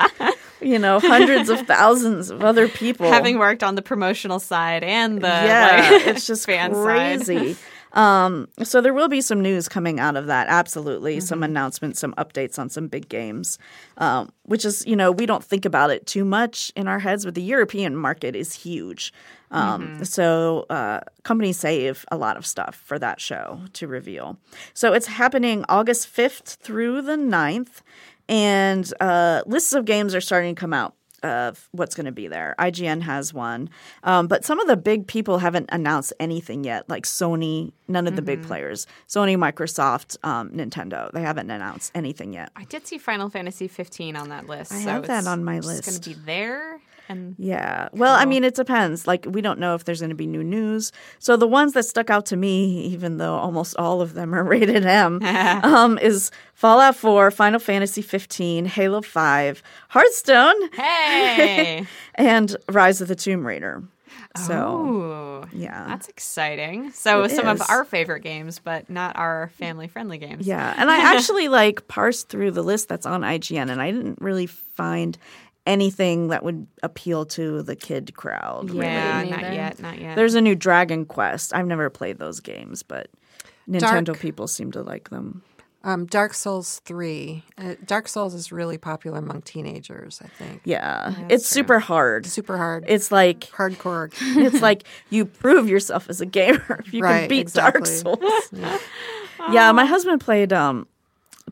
you 0.66 0.80
know, 0.80 1.00
hundreds 1.00 1.50
of 1.50 1.60
thousands 1.68 2.30
of 2.30 2.44
other 2.44 2.68
people. 2.68 3.08
having 3.08 3.38
worked 3.40 3.64
on 3.64 3.76
the 3.76 3.82
promotional 3.82 4.40
side 4.40 4.84
and 4.84 5.22
the 5.22 5.28
yeah, 5.28 5.90
like, 5.92 6.08
it's 6.16 6.28
just 6.28 6.46
fan 6.46 6.74
crazy. 6.74 7.56
Um, 7.94 8.50
so 8.62 8.82
there 8.82 8.94
will 8.94 9.08
be 9.08 9.22
some 9.22 9.42
news 9.42 9.70
coming 9.70 10.02
out 10.02 10.18
of 10.18 10.26
that. 10.28 10.48
Absolutely, 10.50 11.22
some 11.22 11.38
Mm-hmm. 11.38 11.44
announcements, 11.46 12.00
some 12.00 12.14
updates 12.16 12.60
on 12.60 12.68
some 12.70 12.88
big 12.90 13.08
games. 13.08 13.58
Um, 13.98 14.32
which 14.44 14.66
is, 14.66 14.86
you 14.86 14.98
know, 14.98 15.12
we 15.14 15.26
don't 15.26 15.44
think 15.44 15.64
about 15.64 15.92
it 15.92 16.06
too 16.06 16.26
much 16.26 16.74
in 16.76 16.88
our 16.90 17.00
heads, 17.00 17.24
but 17.24 17.36
the 17.36 17.42
European 17.42 17.96
market 17.96 18.36
is 18.36 18.54
huge. 18.54 19.14
Um, 19.52 19.88
Mm-hmm. 19.88 20.04
So 20.04 20.66
uh, 20.70 21.00
companies 21.24 21.58
save 21.58 22.04
a 22.12 22.18
lot 22.18 22.36
of 22.36 22.46
stuff 22.46 22.76
for 22.86 23.00
that 23.00 23.22
show 23.22 23.62
to 23.74 23.88
reveal. 23.88 24.38
So 24.74 24.92
it's 24.92 25.08
happening 25.08 25.64
August 25.70 26.08
fifth 26.08 26.58
through 26.62 27.02
the 27.04 27.16
9th, 27.16 27.82
and 28.30 28.92
uh, 29.00 29.44
lists 29.46 29.74
of 29.74 29.86
games 29.86 30.16
are 30.16 30.22
starting 30.22 30.56
to 30.56 30.60
come 30.60 30.74
out 30.74 30.96
of 31.24 31.68
what's 31.72 31.96
going 31.96 32.06
to 32.06 32.12
be 32.12 32.28
there. 32.28 32.54
IGN 32.60 33.02
has 33.02 33.34
one, 33.34 33.70
um, 34.04 34.28
but 34.28 34.46
some 34.46 34.60
of 34.60 34.68
the 34.68 34.78
big 34.78 35.08
people 35.08 35.40
haven't 35.40 35.70
announced 35.72 36.14
anything 36.20 36.64
yet. 36.64 36.88
Like 36.88 37.04
Sony, 37.04 37.72
none 37.88 38.06
of 38.06 38.16
the 38.16 38.22
big 38.22 38.44
players. 38.44 38.86
Sony, 39.08 39.36
Microsoft, 39.36 40.18
um, 40.24 40.52
Nintendo. 40.52 41.12
They 41.12 41.22
haven't 41.22 41.50
announced 41.50 41.92
anything 41.96 42.34
yet. 42.34 42.52
I 42.56 42.66
did 42.66 42.86
see 42.86 43.00
Final 43.00 43.30
Fantasy 43.30 43.68
15 43.68 44.16
on 44.16 44.30
that 44.30 44.48
list. 44.48 44.72
I 44.72 44.84
so 44.84 44.90
have 44.90 45.08
that 45.08 45.26
on 45.26 45.44
my 45.44 45.60
list. 45.60 45.86
going 45.86 46.00
to 46.00 46.10
be 46.10 46.16
there. 46.26 46.80
And 47.08 47.36
Yeah. 47.38 47.90
Well, 47.94 48.16
I 48.16 48.26
mean, 48.26 48.44
it 48.44 48.56
depends. 48.56 49.08
Like, 49.08 49.26
we 49.30 49.42
don't 49.42 49.60
know 49.60 49.76
if 49.76 49.84
there's 49.84 50.00
going 50.00 50.10
to 50.10 50.16
be 50.16 50.28
new 50.28 50.44
news. 50.44 50.92
So 51.20 51.38
the 51.38 51.48
ones 51.48 51.74
that 51.74 51.86
stuck 51.86 52.10
out 52.10 52.26
to 52.28 52.36
me, 52.38 52.86
even 52.86 53.18
though 53.18 53.36
almost 53.36 53.76
all 53.78 54.02
of 54.02 54.14
them 54.14 54.34
are 54.34 54.44
rated 54.56 54.86
M, 54.86 55.22
um, 55.64 55.98
is 56.00 56.32
Fallout 56.54 56.96
4, 56.96 57.32
Final 57.32 57.60
Fantasy 57.60 58.02
15, 58.02 58.66
Halo 58.66 59.02
5, 59.02 59.64
Hearthstone, 59.90 60.72
hey, 60.74 61.86
and 62.16 62.56
Rise 62.70 63.02
of 63.02 63.08
the 63.08 63.16
Tomb 63.16 63.46
Raider. 63.46 63.84
So, 64.38 64.78
Ooh, 64.78 65.58
yeah. 65.58 65.86
that's 65.88 66.10
exciting. 66.10 66.92
So 66.92 67.24
It 67.24 67.32
some 67.32 67.48
of 67.48 67.62
our 67.70 67.86
favorite 67.86 68.20
games, 68.20 68.60
but 68.60 68.90
not 68.90 69.16
our 69.16 69.50
family-friendly 69.58 70.18
games. 70.18 70.46
Yeah, 70.46 70.74
and 70.78 70.92
I 70.92 70.98
actually 70.98 71.48
like 71.48 71.88
parsed 71.88 72.28
through 72.28 72.52
the 72.52 72.62
list 72.62 72.90
that's 72.90 73.06
on 73.06 73.22
IGN, 73.22 73.72
and 73.72 73.82
I 73.82 73.92
didn't 73.92 74.20
really 74.22 74.48
find 74.48 75.18
anything 75.66 76.28
that 76.30 76.44
would 76.44 76.68
appeal 76.84 77.26
to 77.26 77.62
the 77.64 77.76
kid 77.76 78.16
crowd. 78.16 78.70
yeah, 78.70 79.18
really. 79.20 79.30
not 79.32 79.42
neither. 79.42 79.54
yet, 79.54 79.80
not 79.80 80.00
yet. 80.00 80.16
There's 80.16 80.36
a 80.36 80.42
new 80.42 80.56
Dragon 80.56 81.06
Quest. 81.06 81.54
I've 81.54 81.68
never 81.68 81.90
played 81.90 82.20
those 82.20 82.40
games, 82.40 82.84
but 82.84 83.10
Nintendo 83.70 84.06
Dark. 84.06 84.20
people 84.20 84.48
seem 84.48 84.72
to 84.74 84.82
like 84.84 85.10
them. 85.10 85.42
Um, 85.84 86.08
Dark 86.08 86.34
Souls 86.34 86.82
3. 86.86 87.44
Uh, 87.60 87.76
Dark 87.86 88.08
Souls 88.08 88.34
is 88.34 88.52
really 88.52 88.78
popular 88.80 89.20
among 89.20 89.44
teenagers, 89.44 90.20
I 90.24 90.28
think. 90.30 90.62
Yeah, 90.66 91.14
it's 91.30 91.46
super 91.48 91.78
hard. 91.80 92.26
Super 92.26 92.58
hard. 92.58 92.86
It's 92.88 93.12
like 93.12 93.42
hardcore. 93.42 94.12
it's 94.20 94.62
like 94.64 94.84
you 95.12 95.26
prove 95.26 95.70
yourself 95.70 96.10
as 96.10 96.22
a 96.22 96.26
gamer 96.26 96.82
if 96.86 96.92
you 96.92 97.02
can 97.02 97.12
Right, 97.12 97.30
beat 97.30 97.54
Dark 97.54 97.76
exactly. 97.76 98.18
Souls. 98.18 98.82
yeah, 99.52 99.72
my 99.74 99.86
husband 99.86 100.22
played 100.22 100.52
um 100.52 100.88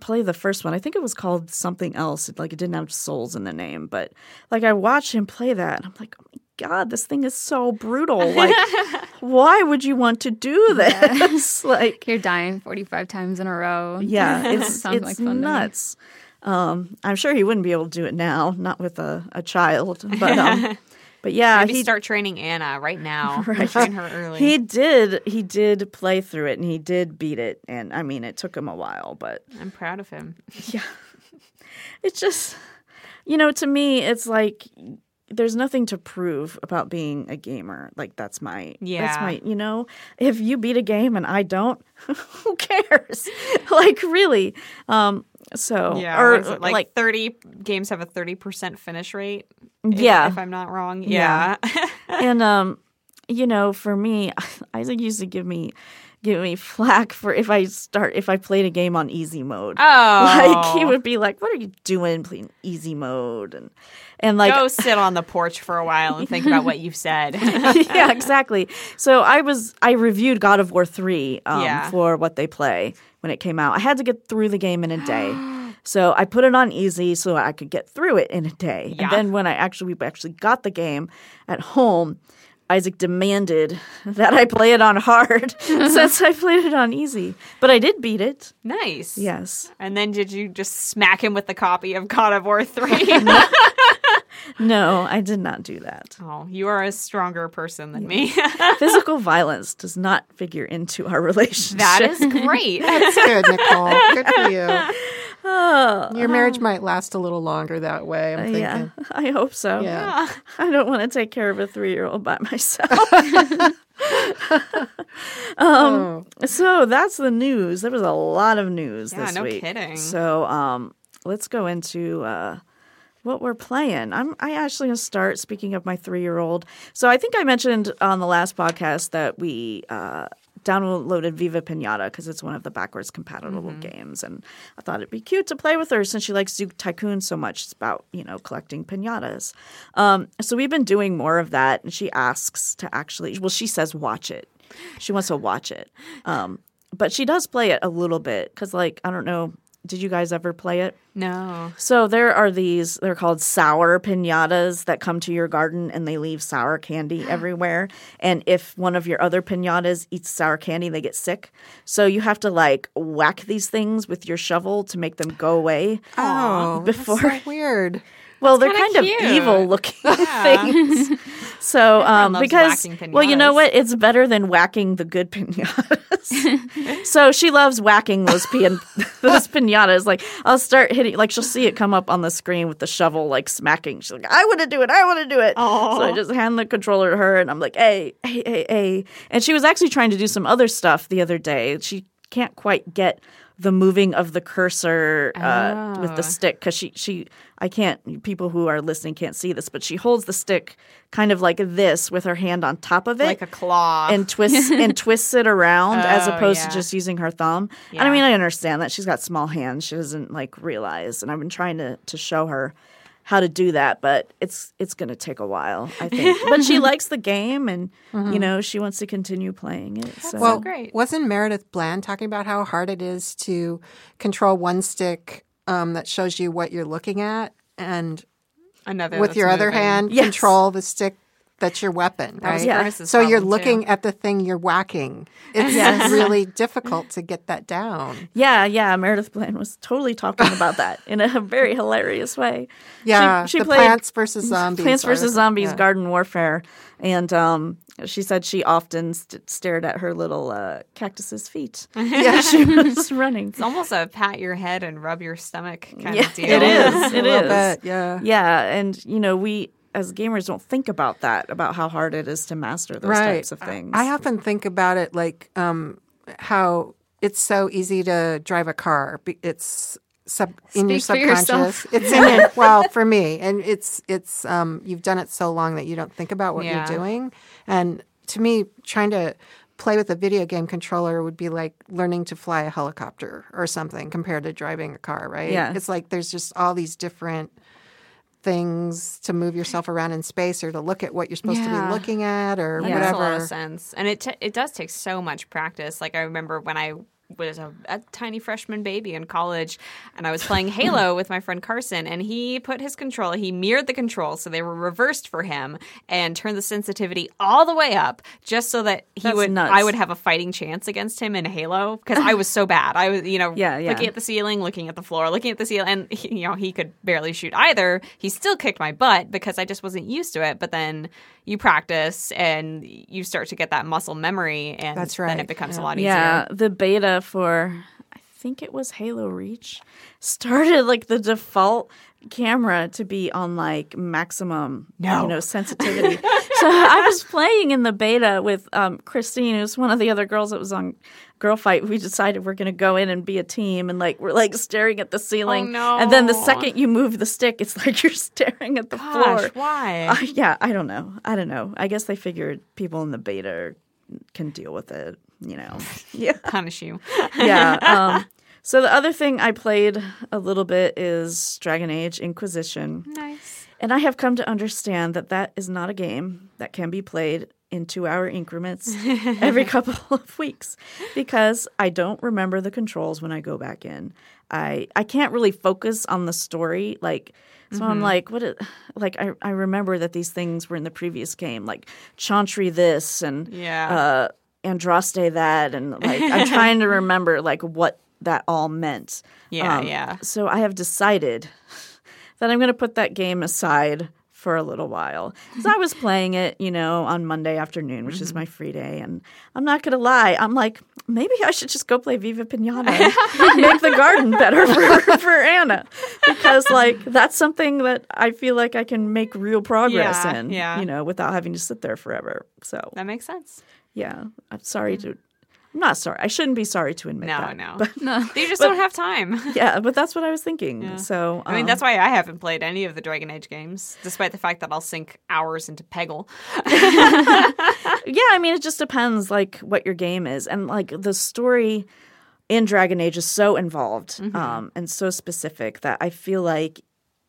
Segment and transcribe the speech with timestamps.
[0.03, 0.73] played the first one.
[0.73, 2.27] I think it was called something else.
[2.27, 4.11] It, like it didn't have souls in the name, but
[4.51, 7.33] like I watched him play that and I'm like, "Oh my god, this thing is
[7.33, 8.19] so brutal.
[8.35, 8.53] Like
[9.21, 13.99] why would you want to do this?" like You're dying 45 times in a row.
[14.01, 15.95] yeah, it's Sounds it's like fun nuts.
[16.41, 19.41] Um, I'm sure he wouldn't be able to do it now, not with a, a
[19.41, 20.03] child.
[20.19, 20.77] But um,
[21.23, 23.43] but yeah, Maybe he start training Anna right now.
[23.47, 23.67] Right.
[23.67, 24.37] Train her early.
[24.39, 27.61] he did he did play through it and he did beat it.
[27.67, 30.35] And I mean, it took him a while, but I'm proud of him.
[30.71, 30.81] Yeah,
[32.03, 32.55] it's just
[33.25, 34.67] you know to me it's like
[35.29, 39.17] there's nothing to prove about being a gamer like that's my that's Yeah.
[39.21, 39.87] my you know
[40.19, 43.27] if you beat a game and i don't who cares
[43.71, 44.53] like really
[44.89, 49.13] um so Yeah, or what is it, like, like 30 games have a 30% finish
[49.13, 49.45] rate.
[49.83, 50.27] If- Yeah.
[50.27, 51.03] if I'm not wrong.
[51.03, 51.57] Yeah.
[51.63, 51.85] Yeah.
[52.09, 52.77] and um
[53.27, 54.31] you know for me
[54.73, 55.71] isaac used to give me
[56.23, 59.77] give me flack for if i start if i played a game on easy mode
[59.79, 59.83] oh.
[59.83, 63.69] like he would be like what are you doing playing easy mode and
[64.19, 66.95] and like Go sit on the porch for a while and think about what you've
[66.95, 67.35] said.
[67.41, 68.69] yeah, exactly.
[68.95, 71.89] So I was I reviewed God of War three um, Yeah.
[71.91, 73.75] for what they play when it came out.
[73.75, 75.33] I had to get through the game in a day.
[75.83, 78.93] So I put it on easy so I could get through it in a day.
[78.97, 79.03] Yeah.
[79.03, 81.09] And then when I actually we actually got the game
[81.47, 82.19] at home,
[82.69, 87.35] Isaac demanded that I play it on hard since I played it on easy.
[87.59, 88.53] But I did beat it.
[88.63, 89.17] nice.
[89.17, 89.71] Yes.
[89.79, 93.19] And then did you just smack him with the copy of God of War 3?
[94.59, 96.17] No, I did not do that.
[96.21, 98.33] oh, you are a stronger person than me.
[98.77, 101.77] Physical violence does not figure into our relationship.
[101.77, 102.81] that is great.
[102.81, 103.91] That's good, Nicole.
[104.13, 104.93] Good for you.
[105.43, 108.61] Your marriage might last a little longer that way, I'm thinking.
[108.61, 109.81] Yeah, I hope so.
[109.81, 110.27] Yeah.
[110.57, 112.91] I don't want to take care of a three year old by myself.
[115.57, 117.81] um, so that's the news.
[117.81, 119.61] There was a lot of news Yeah, this no week.
[119.61, 119.97] kidding.
[119.97, 120.93] So um,
[121.25, 122.59] let's go into uh,
[123.23, 124.13] what we're playing.
[124.13, 125.39] I'm I actually gonna start.
[125.39, 129.11] Speaking of my three year old, so I think I mentioned on the last podcast
[129.11, 129.83] that we.
[129.89, 130.27] Uh,
[130.63, 133.79] downloaded Viva Pinata because it's one of the backwards compatible Mm-hmm.
[133.79, 134.43] games, and
[134.77, 137.37] I thought it'd be cute to play with her since she likes Zoo Tycoon so
[137.37, 137.63] much.
[137.63, 139.53] It's about you know collecting pinatas.
[139.95, 143.37] Um, so we've been doing more of that, and she asks to actually.
[143.39, 144.49] Well, she says watch it.
[144.99, 145.91] She wants to watch it.
[146.25, 146.59] Um,
[146.95, 149.53] but she does play it a little bit because, like, I don't know.
[149.85, 150.95] Did you guys ever play it?
[151.13, 151.73] No.
[151.77, 156.17] So there are these, they're called sour pinatas that come to your garden and they
[156.17, 157.89] leave sour candy everywhere.
[158.21, 161.51] And if one of your other pinatas eats sour candy, they get sick.
[161.83, 165.57] So you have to like whack these things with your shovel to make them go
[165.57, 165.99] away.
[166.17, 168.01] Oh, before- that's so weird.
[168.43, 171.19] Well, they're kinda of evil looking things.
[171.59, 173.73] So, um, because well, you know what?
[173.73, 177.05] It's better than whacking the good pinatas.
[177.05, 178.79] so she loves whacking those pin-
[179.21, 180.05] those pinatas.
[180.05, 182.87] Like I'll start hitting, like she'll see it come up on the screen with the
[182.87, 184.01] shovel, like smacking.
[184.01, 184.89] She's like, "I want to do it!
[184.89, 187.61] I want to do it!" So I just hand the controller to her, and I'm
[187.61, 191.07] like, "Hey, hey, hey, hey!" And she was actually trying to do some other stuff
[191.07, 191.77] the other day.
[191.79, 193.21] She can't quite get
[193.59, 197.27] the moving of the cursor uh, with the stick because she she
[197.63, 200.75] I can't people who are listening can't see this, but she holds the stick
[201.11, 204.09] kind of like this with her hand on top of it, Like a claw.
[204.11, 206.67] and twists and twists it around as Oh, opposed yeah.
[206.67, 207.69] to just using her thumb.
[207.91, 211.23] And I mean, I understand that she's got small hands; she doesn't like realize.
[211.23, 212.73] And I've been trying to to show her
[213.25, 216.37] how to do that, but it's it's going to take a while, I think.
[216.49, 220.13] but she likes the game, and you know she wants to continue playing it.
[220.21, 220.37] So.
[220.37, 220.93] Well, great.
[220.93, 223.79] wasn't Meredith Bland talking about how hard it is to
[224.19, 228.23] control one stick um, that shows you what you're looking at, and
[228.85, 230.25] Another with your other hand Yes.
[230.25, 231.15] control the stick
[231.59, 232.65] that's your weapon, That right?
[232.65, 232.89] Yeah.
[232.89, 233.87] So you're looking too.
[233.87, 235.27] at the thing you're whacking.
[235.53, 238.27] It's really difficult to get that down.
[238.33, 238.95] Yeah, yeah.
[238.97, 242.67] Meredith Bland was totally talking about that in a very hilarious way.
[243.05, 244.83] Yeah, she, she the played Plants versus Zombies.
[244.83, 245.33] Plants vs article.
[245.35, 245.75] Zombies Yeah.
[245.77, 246.63] Garden Warfare,
[246.99, 251.87] and um, she said she often st- stared at her little uh, cactus's feet.
[251.95, 253.49] Yeah, she was running.
[253.49, 256.49] It's almost a pat your head and rub your stomach kind Yeah, of deal.
[256.49, 256.93] it is.
[256.95, 257.75] A It little is.
[257.77, 258.19] bit, yeah.
[258.21, 262.27] Yeah, and you know we as gamers don't think about that about how hard it
[262.27, 263.35] is to master those right.
[263.35, 263.91] types of things.
[263.93, 265.99] I often think about it like um,
[266.39, 269.21] how it's so easy to drive a car.
[269.41, 271.87] It's sub in your Speak for subconscious.
[271.91, 275.75] It's in your well for me, and it's it's um, you've done it so long
[275.75, 276.87] that you don't think about what Yeah.
[276.87, 277.31] you're doing.
[277.67, 279.35] And to me, trying to
[279.77, 283.67] play with a video game controller would be like learning to fly a helicopter or
[283.67, 285.27] something compared to driving a car.
[285.29, 285.51] Right?
[285.51, 285.73] Yeah.
[285.75, 287.51] It's like there's just all these different
[288.43, 291.69] things to move yourself around in space or to look at what you're supposed to
[291.69, 292.99] be looking at or That whatever.
[293.05, 295.99] makes a lot of sense, and it t- it does take so much practice.
[296.01, 296.93] Like I remember when I
[297.37, 299.79] was a, a tiny freshman baby in college,
[300.17, 303.51] and I was playing Halo with my friend Carson, and he put his control, he
[303.51, 305.77] mirrored the controls so they were reversed for him,
[306.09, 309.71] and turned the sensitivity all the way up just so that he That's would nuts.
[309.73, 312.95] I would have a fighting chance against him in Halo because I was so bad.
[312.95, 313.89] I was you know Yeah, yeah.
[313.91, 316.47] looking at the ceiling, looking at the floor, looking at the ceiling, and he, you
[316.47, 318.01] know he could barely shoot either.
[318.17, 320.59] He still kicked my butt because I just wasn't used to it.
[320.59, 321.09] But then
[321.45, 325.47] you practice and you start to get that muscle memory, and That's then right, it
[325.47, 326.09] becomes a lot easier.
[326.11, 329.81] Yeah, the beta for I think it was Halo Reach
[330.19, 331.89] started like the default
[332.29, 335.23] camera to be on like maximum No.
[335.23, 336.15] you know sensitivity.
[336.55, 340.25] so I was playing in the beta with um, Christine, who's one of the other
[340.25, 340.95] girls that was on
[341.39, 341.85] Girl Fight.
[341.87, 344.53] We decided we're going to go in and be a team, and like we're like
[344.55, 345.67] staring at the ceiling.
[345.67, 345.97] Oh, no.
[345.99, 349.39] And then the second you move the stick, it's like you're staring at the Gosh,
[349.41, 349.49] floor.
[349.53, 350.07] why?
[350.07, 351.13] Uh, yeah, I don't know.
[351.25, 351.73] I don't know.
[351.75, 353.75] I guess they figured people in the beta
[354.33, 355.17] can deal with it.
[355.49, 355.77] You know.
[356.13, 356.99] Yeah Punish you.
[357.37, 357.77] yeah.
[357.81, 358.25] Um,
[358.61, 363.67] so the other thing I played a little bit is Dragon Age Inquisition, nice.
[363.79, 367.01] and I have come to understand that that is not a game that can be
[367.01, 368.93] played in two-hour increments
[369.41, 370.77] every couple of weeks
[371.15, 374.13] because I don't remember the controls when I go back in.
[374.51, 377.33] I I can't really focus on the story like.
[377.71, 378.43] So I'm like, what?
[378.43, 378.59] It,
[378.95, 383.23] like I, I remember that these things were in the previous game, like Chantry this
[383.23, 383.89] and Yeah.
[383.89, 384.27] uh,
[384.63, 389.21] Andraste that, and like I'm trying to remember like what that all meant.
[389.49, 390.17] Yeah, yeah.
[390.21, 391.47] So I have decided
[392.39, 395.33] that I'm going to put that game aside for a little while.
[395.53, 398.23] Cuz I was playing it, you know, on Monday afternoon, which Mm-hmm.
[398.23, 399.21] is my free day, and
[399.55, 402.87] I'm not going to lie, I'm like, maybe I should just go play Viva Pinata,
[402.89, 405.85] and make the garden better for for Anna,
[406.27, 410.49] because like that's something that I feel like I can make real progress Yeah, in,
[410.49, 410.79] yeah.
[410.79, 412.45] you know, without having to sit there forever.
[412.63, 413.63] So That makes sense.
[413.93, 415.17] Yeah, I'm sorry to.
[415.73, 416.19] I'm not sorry.
[416.19, 417.57] I shouldn't be sorry to admit No, that.
[417.57, 417.75] no.
[417.79, 419.41] But no, they just don't have time.
[419.55, 420.99] yeah, but that's what I was thinking.
[420.99, 423.97] So I mean, um, that's why I haven't played any of the Dragon Age games,
[424.03, 426.27] despite the fact that I'll sink hours into Peggle.
[426.67, 428.21] yeah.
[428.31, 431.85] I mean, it just depends like what your game is, and like the story
[432.49, 434.35] in Dragon Age is so involved Mm-hmm.
[434.35, 436.81] um, and so specific that I feel like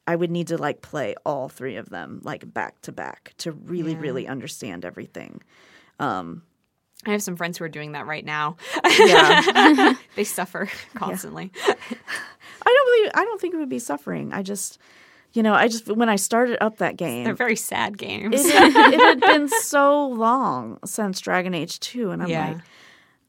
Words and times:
I 0.07 0.17
would 0.17 0.31
need 0.31 0.49
to 0.49 0.59
like 0.59 0.83
play 0.83 1.15
all 1.25 1.49
three 1.49 1.77
of 1.77 1.89
them 1.89 2.21
like 2.25 2.53
back 2.53 2.81
to 2.83 2.93
back 2.93 3.33
to 3.39 3.53
really, 3.53 3.95
really 3.95 4.27
understand 4.29 4.85
everything. 4.85 5.41
Um, 5.99 6.43
I 7.07 7.11
have 7.13 7.23
some 7.23 7.37
friends 7.37 7.59
who 7.59 7.65
are 7.65 7.69
doing 7.69 7.93
that 7.93 8.07
right 8.07 8.25
now. 8.25 8.57
Yeah. 8.99 9.95
they 10.17 10.25
suffer 10.25 10.69
constantly. 10.95 11.51
I 11.67 12.73
don't 12.73 12.87
believe 12.97 13.11
I 13.15 13.25
don't 13.25 13.41
think 13.41 13.55
it 13.55 13.59
would 13.59 13.69
be 13.69 13.79
suffering. 13.79 14.33
I 14.33 14.43
just 14.43 14.79
you 15.33 15.43
know, 15.43 15.53
I 15.53 15.67
just 15.69 15.89
when 15.89 16.09
I 16.09 16.17
started 16.17 16.63
up 16.63 16.79
that 16.79 16.97
game 16.97 17.25
They're 17.25 17.35
very 17.35 17.57
sad 17.57 17.99
games. 17.99 18.45
it, 18.45 18.55
had, 18.55 18.95
it 18.95 19.01
had 19.01 19.21
been 19.33 19.49
so 19.49 20.07
long 20.09 20.79
since 20.85 21.21
Dragon 21.21 21.55
Age 21.55 21.81
2 21.81 22.11
and 22.13 22.23
I'm 22.23 22.29
Yeah. 22.29 22.49
like 22.53 22.59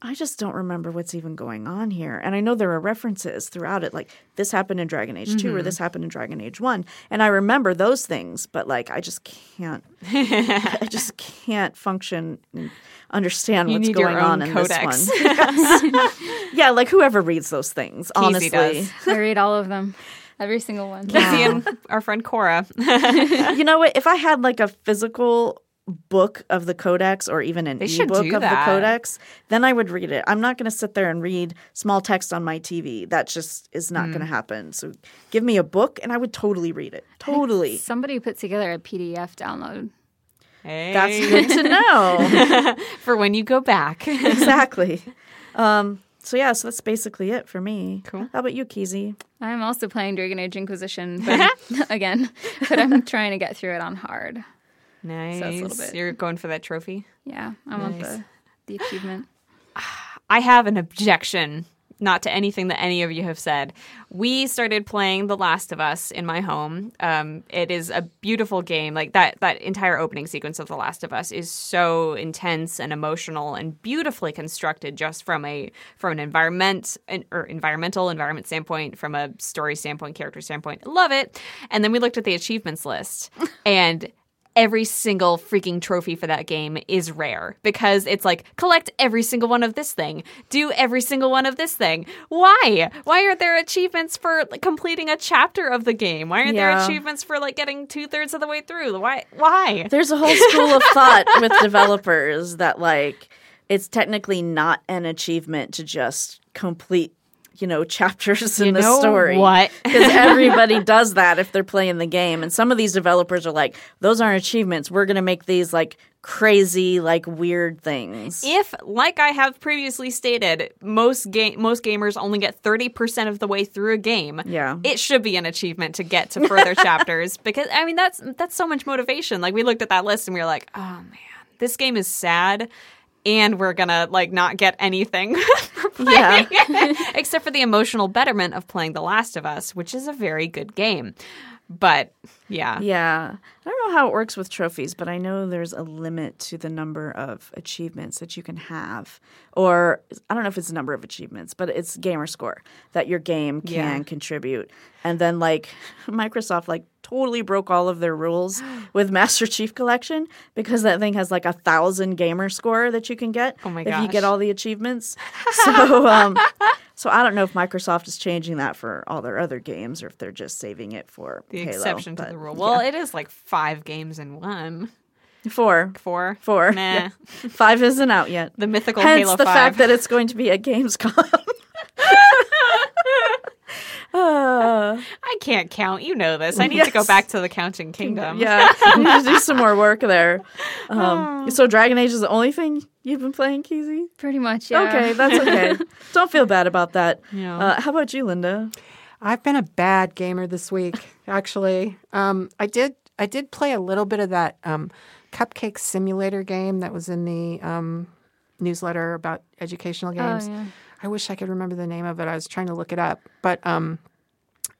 I 0.06 0.14
just 0.14 0.38
don't 0.40 0.54
remember 0.56 0.92
what's 0.92 1.16
even 1.16 1.36
going 1.36 1.68
on 1.68 1.90
here. 1.92 2.18
And 2.24 2.36
I 2.36 2.40
know 2.40 2.54
there 2.56 2.72
are 2.72 2.80
references 2.80 3.50
throughout 3.50 3.84
it 3.84 3.94
like 3.94 4.10
this 4.36 4.52
happened 4.52 4.80
in 4.80 4.88
Dragon 4.88 5.18
Age 5.18 5.36
2 5.42 5.50
or 5.50 5.58
Mm-hmm. 5.58 5.66
this 5.66 5.78
happened 5.78 6.04
in 6.04 6.10
Dragon 6.10 6.40
Age 6.42 6.62
1 6.62 6.86
and 7.10 7.24
I 7.24 7.28
remember 7.28 7.74
those 7.74 8.06
things, 8.06 8.46
but 8.46 8.68
like 8.68 8.92
I 8.92 9.02
just 9.02 9.24
can't 9.24 9.84
I 10.12 10.88
just 10.90 11.18
can't 11.46 11.76
function 11.76 12.38
and 12.54 12.70
understand 13.12 13.70
You 13.72 13.80
what's 13.80 13.90
going 13.90 14.18
on 14.18 14.42
in 14.42 14.54
codex. 14.54 15.08
this 15.08 15.82
one. 15.84 16.10
yeah, 16.54 16.70
like 16.72 16.90
whoever 16.90 17.22
reads 17.22 17.50
those 17.50 17.74
things, 17.74 18.12
honestly. 18.16 18.50
does. 18.50 18.92
I 19.08 19.18
read 19.18 19.38
all 19.38 19.56
of 19.56 19.68
them, 19.70 19.96
every 20.40 20.60
single 20.60 20.90
one. 20.90 21.08
Casey 21.08 21.44
and 21.44 21.66
our 21.90 22.02
friend 22.02 22.24
Cora. 22.24 22.66
you 22.78 23.64
know 23.64 23.80
what? 23.80 23.96
If 23.96 24.06
I 24.08 24.16
had 24.16 24.42
like 24.44 24.60
a 24.60 24.68
physical 24.68 25.62
book 25.88 26.44
of 26.50 26.66
the 26.66 26.74
codex 26.74 27.28
or 27.30 27.42
even 27.42 27.68
an 27.68 27.78
They 27.78 27.86
ebook 27.86 28.34
of 28.34 28.42
that. 28.42 28.66
the 28.66 28.72
codex, 28.72 29.20
then 29.50 29.64
I 29.64 29.72
would 29.72 29.90
read 29.92 30.12
it. 30.12 30.24
I'm 30.28 30.42
not 30.42 30.58
going 30.58 30.66
to 30.66 30.76
sit 30.76 30.96
there 30.96 31.10
and 31.12 31.22
read 31.22 31.54
small 31.74 32.02
text 32.02 32.34
on 32.34 32.44
my 32.44 32.60
TV. 32.60 33.08
That 33.10 33.28
just 33.28 33.70
is 33.72 33.92
not 33.92 34.06
Mm. 34.08 34.14
going 34.14 34.20
to 34.22 34.26
happen. 34.26 34.74
So 34.74 34.94
give 35.32 35.44
me 35.44 35.58
a 35.58 35.64
book 35.64 36.00
and 36.02 36.12
I 36.12 36.18
would 36.18 36.34
totally 36.34 36.72
read 36.72 36.94
it. 36.96 37.06
Totally. 37.20 37.78
Somebody 37.78 38.20
put 38.20 38.38
together 38.40 38.72
a 38.74 38.80
PDF 38.80 39.36
download. 39.36 39.90
Hey. 40.64 40.94
That's 40.94 41.20
good 41.20 41.50
to 41.50 41.64
know. 41.70 42.76
for 43.02 43.16
when 43.16 43.36
you 43.36 43.44
go 43.44 43.60
back. 43.62 44.08
exactly. 44.08 45.04
Um, 45.54 46.02
so 46.24 46.36
yeah, 46.38 46.54
so 46.54 46.68
that's 46.68 46.82
basically 46.82 47.30
it 47.30 47.48
for 47.48 47.62
me. 47.62 48.02
Cool. 48.06 48.28
How 48.34 48.40
about 48.40 48.56
you, 48.56 48.66
Keezy? 48.66 49.16
I'm 49.40 49.62
also 49.62 49.88
playing 49.88 50.16
Dragon 50.16 50.40
Age 50.40 50.56
Inquisition, 50.56 51.22
but 51.24 51.52
again, 51.92 52.32
but 52.68 52.80
I'm 52.80 53.04
trying 53.04 53.30
to 53.32 53.38
get 53.38 53.56
through 53.56 53.76
it 53.76 53.82
on 53.82 53.96
hard. 53.96 54.44
Nice. 55.06 55.42
a 55.42 55.50
little 55.52 55.78
bit- 55.78 55.96
You're 55.96 56.12
going 56.14 56.38
for 56.38 56.48
that 56.48 56.64
trophy. 56.64 57.06
Yeah, 57.26 57.54
I 57.70 57.78
want 57.78 58.00
the 58.00 58.24
the 58.68 58.76
achievement. 58.78 59.28
I 60.30 60.40
have 60.40 60.66
an 60.68 60.76
objection, 60.78 61.66
not 62.00 62.24
to 62.24 62.32
anything 62.32 62.70
that 62.70 62.82
any 62.82 63.04
of 63.04 63.12
you 63.12 63.22
have 63.24 63.38
said. 63.38 63.74
We 64.10 64.48
started 64.48 64.86
playing 64.86 65.28
The 65.28 65.38
Last 65.38 65.72
of 65.72 65.80
Us 65.80 66.10
in 66.12 66.26
my 66.26 66.42
home. 66.42 66.92
Um, 67.00 67.44
it 67.50 67.70
is 67.70 67.90
a 67.92 68.02
beautiful 68.22 68.62
game. 68.64 68.94
Like 68.96 69.14
that, 69.14 69.40
that 69.42 69.62
entire 69.62 69.98
opening 70.00 70.26
sequence 70.28 70.58
of 70.60 70.68
The 70.68 70.76
Last 70.78 71.04
of 71.04 71.14
Us 71.14 71.32
is 71.32 71.52
so 71.52 72.14
intense 72.14 72.80
and 72.80 72.92
emotional 72.92 73.54
and 73.56 73.80
beautifully 73.84 74.32
constructed, 74.32 74.96
just 74.96 75.24
from 75.24 75.46
a 75.46 75.70
from 75.98 76.14
an 76.14 76.20
environment 76.20 76.98
an, 77.08 77.24
or 77.32 77.44
environmental 77.44 78.10
environment 78.10 78.48
standpoint, 78.48 78.98
from 78.98 79.14
a 79.14 79.30
story 79.38 79.76
standpoint, 79.76 80.16
character 80.16 80.42
standpoint. 80.42 80.88
Love 80.88 81.12
it. 81.12 81.40
And 81.70 81.84
then 81.84 81.92
we 81.92 82.00
looked 82.00 82.18
at 82.18 82.24
the 82.24 82.34
achievements 82.34 82.84
list 82.86 83.30
and 83.66 84.12
every 84.56 84.86
single 84.86 85.38
freaking 85.38 85.82
trophy 85.82 86.16
for 86.16 86.28
that 86.28 86.48
game 86.48 86.78
is 86.88 87.12
rare 87.12 87.58
because 87.64 88.06
it's 88.08 88.24
like 88.26 88.46
collect 88.56 88.90
every 89.00 89.24
single 89.24 89.50
one 89.50 89.64
of 89.64 89.76
this 89.76 89.92
thing, 89.92 90.24
do 90.50 90.72
every 90.72 91.02
single 91.02 91.30
one 91.30 91.46
of 91.46 91.56
this 91.56 91.74
thing. 91.74 92.06
Why? 92.30 92.90
Why 93.04 93.26
aren't 93.26 93.40
there 93.40 93.58
achievements 93.58 94.18
for 94.18 94.46
like, 94.52 94.62
completing 94.62 95.10
a 95.10 95.18
chapter 95.18 95.68
of 95.68 95.84
the 95.84 95.94
game? 95.94 96.30
Why 96.30 96.42
aren't 96.44 96.56
there 96.56 96.78
achievements 96.78 97.24
for 97.24 97.40
like 97.40 97.56
getting 97.56 97.88
two 97.88 98.08
thirds 98.08 98.34
of 98.34 98.42
the 98.42 98.48
way 98.48 98.62
through? 98.62 99.00
Why? 99.00 99.26
Why? 99.36 99.88
There's 99.90 100.12
a 100.12 100.18
whole 100.18 100.36
school 100.36 100.76
of 100.76 100.84
thought 100.94 101.26
with 101.42 101.52
developers 101.62 102.58
that 102.58 102.80
like 102.80 103.30
it's 103.70 103.88
technically 103.88 104.42
not 104.42 104.82
an 104.88 105.06
achievement 105.06 105.74
to 105.76 105.84
just 105.84 106.42
complete, 106.54 107.14
you 107.58 107.68
know, 107.68 107.84
chapters 107.98 108.60
in 108.60 108.68
You 108.68 108.72
the 108.74 109.00
story. 109.00 109.38
what? 109.38 109.72
Because 109.84 110.10
everybody 110.12 110.80
does 110.84 111.14
that 111.16 111.40
if 111.40 111.52
they're 111.52 111.64
playing 111.64 111.98
the 111.98 112.06
game. 112.08 112.44
And 112.44 112.52
some 112.52 112.72
of 112.72 112.78
these 112.78 112.94
developers 112.94 113.46
are 113.48 113.52
like, 113.52 113.76
those 114.00 114.22
aren't 114.22 114.38
achievements. 114.44 114.90
We're 114.92 115.06
gonna 115.06 115.22
make 115.22 115.46
these 115.46 115.74
like 115.74 115.98
crazy, 116.22 117.00
like 117.00 117.28
weird 117.28 117.80
things. 117.82 118.42
If, 118.44 118.74
like 118.84 119.20
I 119.20 119.28
have 119.30 119.60
previously 119.60 120.10
stated, 120.10 120.74
most 120.82 121.30
game 121.30 121.62
most 121.62 121.84
gamers 121.84 122.18
only 122.20 122.40
get 122.40 122.56
thirty 122.62 122.90
percent 122.90 123.30
of 123.30 123.38
the 123.40 123.48
way 123.48 123.64
through 123.64 123.94
a 123.94 123.98
game, 123.98 124.42
Yeah. 124.46 124.78
it 124.84 125.00
should 125.00 125.22
be 125.22 125.38
an 125.38 125.46
achievement 125.46 125.96
to 125.96 126.04
get 126.04 126.32
to 126.32 126.48
further 126.48 126.74
chapters 126.88 127.38
because 127.38 127.68
I 127.72 127.86
mean 127.86 127.96
that's 127.96 128.22
that's 128.38 128.56
so 128.56 128.68
much 128.68 128.86
motivation. 128.88 129.40
Like 129.40 129.54
we 129.54 129.62
looked 129.64 129.82
at 129.84 129.90
that 129.90 130.04
list 130.04 130.28
and 130.28 130.34
we 130.34 130.40
were 130.40 130.46
like, 130.48 130.68
oh 130.74 130.80
man, 130.80 131.06
this 131.60 131.78
game 131.78 131.96
is 131.96 132.08
sad. 132.08 132.70
And 133.26 133.60
we're 133.60 133.74
gonna 133.74 134.08
like 134.10 134.32
not 134.32 134.58
get 134.58 134.76
anything 134.80 135.36
it, 136.00 137.16
except 137.16 137.44
for 137.44 137.52
the 137.52 137.62
emotional 137.62 138.08
betterment 138.08 138.54
of 138.54 138.68
playing 138.68 138.94
The 138.94 139.02
Last 139.02 139.38
of 139.38 139.46
Us, 139.46 139.76
which 139.76 139.94
is 139.94 140.08
a 140.08 140.14
very 140.14 140.48
good 140.48 140.76
game. 140.76 141.16
But 141.70 142.14
yeah, 142.48 142.80
Yeah. 142.80 143.36
I 143.66 143.70
don't 143.70 143.90
know 143.92 143.98
how 143.98 144.08
it 144.08 144.14
works 144.14 144.38
with 144.38 144.50
trophies, 144.50 144.94
but 144.94 145.08
I 145.10 145.18
know 145.18 145.48
there's 145.48 145.74
a 145.74 145.82
limit 145.82 146.38
to 146.40 146.58
the 146.58 146.70
number 146.70 147.10
of 147.12 147.52
achievements 147.56 148.20
that 148.20 148.38
you 148.38 148.44
can 148.44 148.58
have. 148.58 149.20
Or 149.54 150.02
I 150.30 150.34
don't 150.36 150.44
know 150.44 150.50
if 150.50 150.58
it's 150.58 150.70
a 150.70 150.74
number 150.74 150.94
of 150.94 151.04
achievements, 151.04 151.54
but 151.56 151.70
it's 151.70 151.98
gamer 151.98 152.28
score 152.28 152.62
that 152.92 153.08
your 153.08 153.20
game 153.20 153.62
can 153.62 153.98
Yeah. 153.98 154.04
contribute. 154.04 154.70
And 155.04 155.18
then 155.20 155.40
like 155.40 155.70
Microsoft 156.08 156.68
like 156.68 156.84
totally 157.02 157.42
broke 157.42 157.70
all 157.72 157.90
of 157.90 158.00
their 158.00 158.16
rules 158.16 158.62
with 158.94 159.10
Master 159.12 159.48
Chief 159.48 159.74
Collection 159.74 160.28
because 160.54 160.84
that 160.84 161.00
thing 161.00 161.14
has 161.16 161.32
like 161.32 161.46
a 161.46 161.54
thousand 161.54 162.16
gamer 162.16 162.50
score 162.50 162.92
that 162.92 163.10
you 163.10 163.16
can 163.16 163.32
get 163.32 163.58
Oh 163.66 163.70
my 163.70 163.82
if 163.82 164.00
you 164.02 164.08
get 164.08 164.24
all 164.24 164.38
the 164.38 164.50
achievements. 164.52 165.16
So 165.64 166.08
um 166.08 166.38
so 166.98 167.10
I 167.10 167.24
don't 167.24 167.36
know 167.36 167.44
if 167.44 167.54
Microsoft 167.54 168.08
is 168.08 168.18
changing 168.18 168.58
that 168.58 168.76
for 168.76 169.04
all 169.08 169.22
their 169.22 169.38
other 169.38 169.60
games 169.60 170.02
or 170.02 170.08
if 170.08 170.18
they're 170.18 170.32
just 170.32 170.60
saving 170.60 170.94
it 170.94 171.10
for 171.12 171.44
the 171.50 171.58
Halo, 171.60 171.76
exception 171.76 172.16
to 172.18 172.24
but 172.24 172.35
the 172.36 172.42
rule. 172.42 172.56
Well, 172.56 172.80
it 172.82 172.94
is 172.94 173.14
like 173.14 173.30
five 173.30 173.84
games 173.86 174.20
in 174.20 174.40
one. 174.40 174.90
Four. 175.50 175.94
Four. 175.98 176.38
Four. 176.42 176.72
Nah. 176.72 176.82
Yeah. 176.82 177.10
Five 177.50 177.84
isn't 177.84 178.10
out 178.10 178.32
yet. 178.32 178.52
The 178.58 178.66
mythical 178.66 179.04
Hence 179.04 179.20
Halo 179.22 179.38
the 179.38 179.46
5. 179.46 179.54
fact 179.54 179.78
that 179.78 179.92
it's 179.92 180.08
going 180.08 180.26
to 180.28 180.36
be 180.36 180.50
a 180.50 180.58
Gamescom. 180.58 181.14
Uh, 184.14 184.98
I 185.24 185.38
can't 185.42 185.70
count. 185.70 186.04
You 186.04 186.16
know 186.16 186.38
this. 186.38 186.58
I 186.58 186.68
need 186.68 186.86
to 186.86 186.92
go 186.92 187.04
back 187.04 187.28
to 187.30 187.42
the 187.42 187.50
counting 187.50 187.92
kingdom. 187.92 188.40
yeah, 188.40 188.72
we 188.96 189.04
need 189.04 189.24
to 189.26 189.30
do 189.30 189.40
some 189.40 189.58
more 189.58 189.76
work 189.76 190.00
there. 190.00 190.42
Um, 190.88 191.50
so 191.50 191.66
Dragon 191.66 191.98
Age 191.98 192.12
is 192.12 192.22
the 192.22 192.30
only 192.30 192.52
thing 192.52 192.84
you've 193.02 193.20
been 193.20 193.32
playing, 193.32 193.64
Keezy? 193.64 194.06
Pretty 194.18 194.38
much, 194.38 194.70
yeah. 194.70 194.84
Okay, 194.84 195.14
that's 195.14 195.40
okay. 195.40 195.74
Don't 196.14 196.32
feel 196.32 196.46
bad 196.46 196.68
about 196.68 196.94
that. 196.94 197.22
Yeah. 197.34 197.58
Uh, 197.58 197.82
how 197.82 197.90
about 197.90 198.14
you, 198.14 198.24
Linda? 198.24 198.70
I've 199.22 199.44
been 199.44 199.56
a 199.56 199.64
bad 199.64 200.16
gamer 200.16 200.48
this 200.48 200.72
week, 200.72 200.96
actually. 201.28 201.98
Um, 202.14 202.50
I 202.60 202.68
did 202.68 202.96
I 203.18 203.26
did 203.26 203.52
play 203.52 203.72
a 203.72 203.80
little 203.80 204.06
bit 204.06 204.20
of 204.20 204.30
that 204.32 204.58
um, 204.64 204.92
cupcake 205.32 205.78
simulator 205.78 206.44
game 206.44 206.80
that 206.82 206.92
was 206.92 207.08
in 207.08 207.26
the 207.26 207.62
um, 207.62 208.08
newsletter 208.60 209.14
about 209.14 209.42
educational 209.60 210.12
games. 210.12 210.48
yeah. 210.48 210.66
I 211.02 211.08
wish 211.08 211.30
I 211.30 211.36
could 211.36 211.50
remember 211.50 211.76
the 211.76 211.88
name 211.88 212.06
of 212.06 212.20
it. 212.20 212.28
I 212.28 212.36
was 212.36 212.48
trying 212.48 212.68
to 212.68 212.74
look 212.74 212.92
it 212.92 213.00
up, 213.00 213.22
but 213.42 213.66
um, 213.66 214.00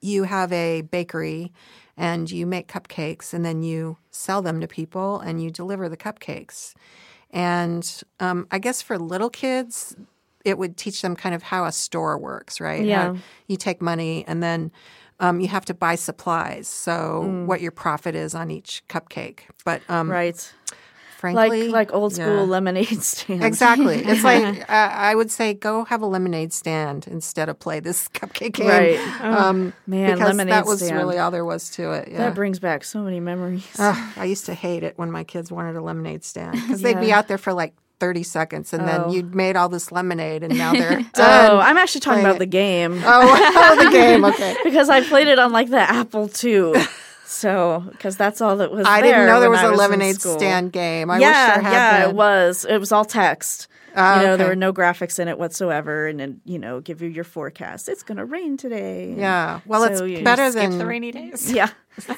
you 0.02 0.24
have 0.24 0.52
a 0.52 0.82
bakery 0.82 1.52
and 1.98 2.30
you 2.30 2.46
make 2.46 2.68
cupcakes 2.68 3.34
and 3.34 3.46
then 3.46 3.64
you 3.64 3.98
sell 4.12 4.42
them 4.42 4.60
to 4.62 4.68
people 4.68 5.20
and 5.20 5.42
you 5.42 5.52
deliver 5.52 5.88
the 5.88 5.98
cupcakes. 5.98 6.74
And 7.32 8.04
um, 8.20 8.48
I 8.50 8.60
guess 8.60 8.82
for 8.82 8.98
little 8.98 9.30
kids, 9.30 9.96
it 10.46 10.58
would 10.58 10.78
teach 10.78 11.02
them 11.02 11.16
kind 11.16 11.36
of 11.36 11.44
how 11.44 11.66
a 11.66 11.72
store 11.72 12.18
works, 12.18 12.62
right? 12.62 12.86
Yeah. 12.86 13.14
How 13.14 13.18
you 13.48 13.58
take 13.58 13.82
money 13.82 14.24
and 14.28 14.42
then 14.42 14.72
um, 15.20 15.40
you 15.40 15.48
have 15.48 15.66
to 15.66 15.74
buy 15.74 15.96
supplies. 15.96 16.68
So 16.68 17.44
what 17.46 17.62
your 17.62 17.72
profit 17.72 18.16
is 18.16 18.36
on 18.36 18.52
each 18.52 18.84
cupcake. 18.88 19.40
But 19.64 19.82
um, 19.90 20.10
Right, 20.12 20.54
frankly, 21.18 21.64
like 21.70 21.90
like 21.90 21.94
old 21.94 22.14
school 22.14 22.36
yeah. 22.36 22.42
lemonade 22.42 23.02
stand. 23.14 23.44
Exactly. 23.44 24.04
It's 24.06 24.24
like 24.24 24.70
uh, 24.70 24.74
I 24.74 25.16
would 25.16 25.32
say, 25.32 25.54
go 25.54 25.86
have 25.86 26.02
a 26.02 26.06
lemonade 26.06 26.54
stand 26.54 27.08
instead 27.08 27.50
of 27.50 27.60
play 27.60 27.80
this 27.80 28.08
cupcake 28.14 28.54
game. 28.54 28.68
Right. 28.68 29.22
Um, 29.22 29.74
Man, 29.88 30.14
because 30.14 30.28
lemonade 30.28 30.54
that 30.54 30.66
was 30.66 30.82
stand. 30.82 30.98
really 30.98 31.18
all 31.18 31.32
there 31.32 31.46
was 31.46 31.70
to 31.72 31.92
it. 31.94 32.10
Yeah. 32.12 32.18
That 32.18 32.36
brings 32.36 32.60
back 32.60 32.84
so 32.84 33.00
many 33.02 33.20
memories. 33.20 33.66
Ugh, 33.80 34.14
I 34.18 34.26
used 34.26 34.46
to 34.48 34.54
hate 34.54 34.84
it 34.84 34.98
when 34.98 35.12
my 35.12 35.24
kids 35.24 35.52
wanted 35.52 35.76
a 35.76 35.82
lemonade 35.82 36.24
stand 36.24 36.54
because 36.54 36.82
they'd 36.82 37.00
be 37.00 37.12
out 37.14 37.28
there 37.30 37.38
for 37.40 37.54
like 37.54 37.74
30 38.00 38.24
seconds 38.24 38.74
and 38.74 38.84
Oh. 38.84 38.86
then 38.86 39.10
you'd 39.12 39.34
made 39.36 39.56
all 39.56 39.70
this 39.70 39.92
lemonade 39.92 40.44
and 40.44 40.58
now 40.58 40.74
they're 40.74 41.02
done. 41.14 41.52
oh, 41.52 41.60
I'm 41.60 41.78
actually 41.78 42.02
talking 42.02 42.22
playing 42.22 42.26
about 42.26 42.36
it. 42.36 42.40
the 42.40 42.46
game. 42.46 43.02
oh, 43.06 43.54
oh, 43.78 43.84
the 43.84 43.90
game. 43.92 44.26
Okay. 44.26 44.56
because 44.64 44.90
I 44.90 45.02
played 45.02 45.28
it 45.28 45.40
on 45.40 45.52
like 45.52 45.70
the 45.70 45.80
Apple 45.80 46.30
II. 46.44 46.74
So, 47.28 47.84
because 47.92 48.18
that's 48.18 48.40
all 48.40 48.58
that 48.58 48.72
was 48.72 48.86
I 48.86 49.02
there 49.02 49.12
didn't 49.14 49.28
know 49.28 49.40
there 49.40 49.50
when 49.50 49.64
was 49.64 49.72
a 49.74 49.76
lemonade 49.76 50.22
stand 50.22 50.72
game. 50.72 51.10
I 51.10 51.18
yeah, 51.20 51.28
wish 51.48 51.56
there 51.56 51.64
had 51.64 51.74
yeah, 51.74 52.00
been. 52.02 52.10
it 52.12 52.16
was. 52.16 52.66
It 52.70 52.78
was 52.78 52.92
all 52.92 53.04
text. 53.06 53.68
Ah, 53.98 54.20
you 54.20 54.28
know, 54.28 54.38
there 54.38 54.48
were 54.48 54.56
no 54.58 54.72
graphics 54.74 55.20
in 55.20 55.28
it 55.28 55.40
whatsoever, 55.40 56.06
and 56.08 56.20
then 56.20 56.42
you 56.46 56.60
know, 56.60 56.82
give 56.82 57.02
you 57.02 57.08
your 57.10 57.24
forecast. 57.24 57.90
It's 57.90 58.04
gonna 58.04 58.26
rain 58.26 58.58
today. 58.58 59.16
Yeah. 59.18 59.62
Well, 59.66 59.82
So 59.86 60.04
it's 60.06 60.20
you 60.20 60.24
better 60.24 60.52
Skip 60.52 60.70
than 60.70 60.78
the 60.78 60.86
rainy 60.86 61.12
days. 61.12 61.52
yeah. 61.52 61.70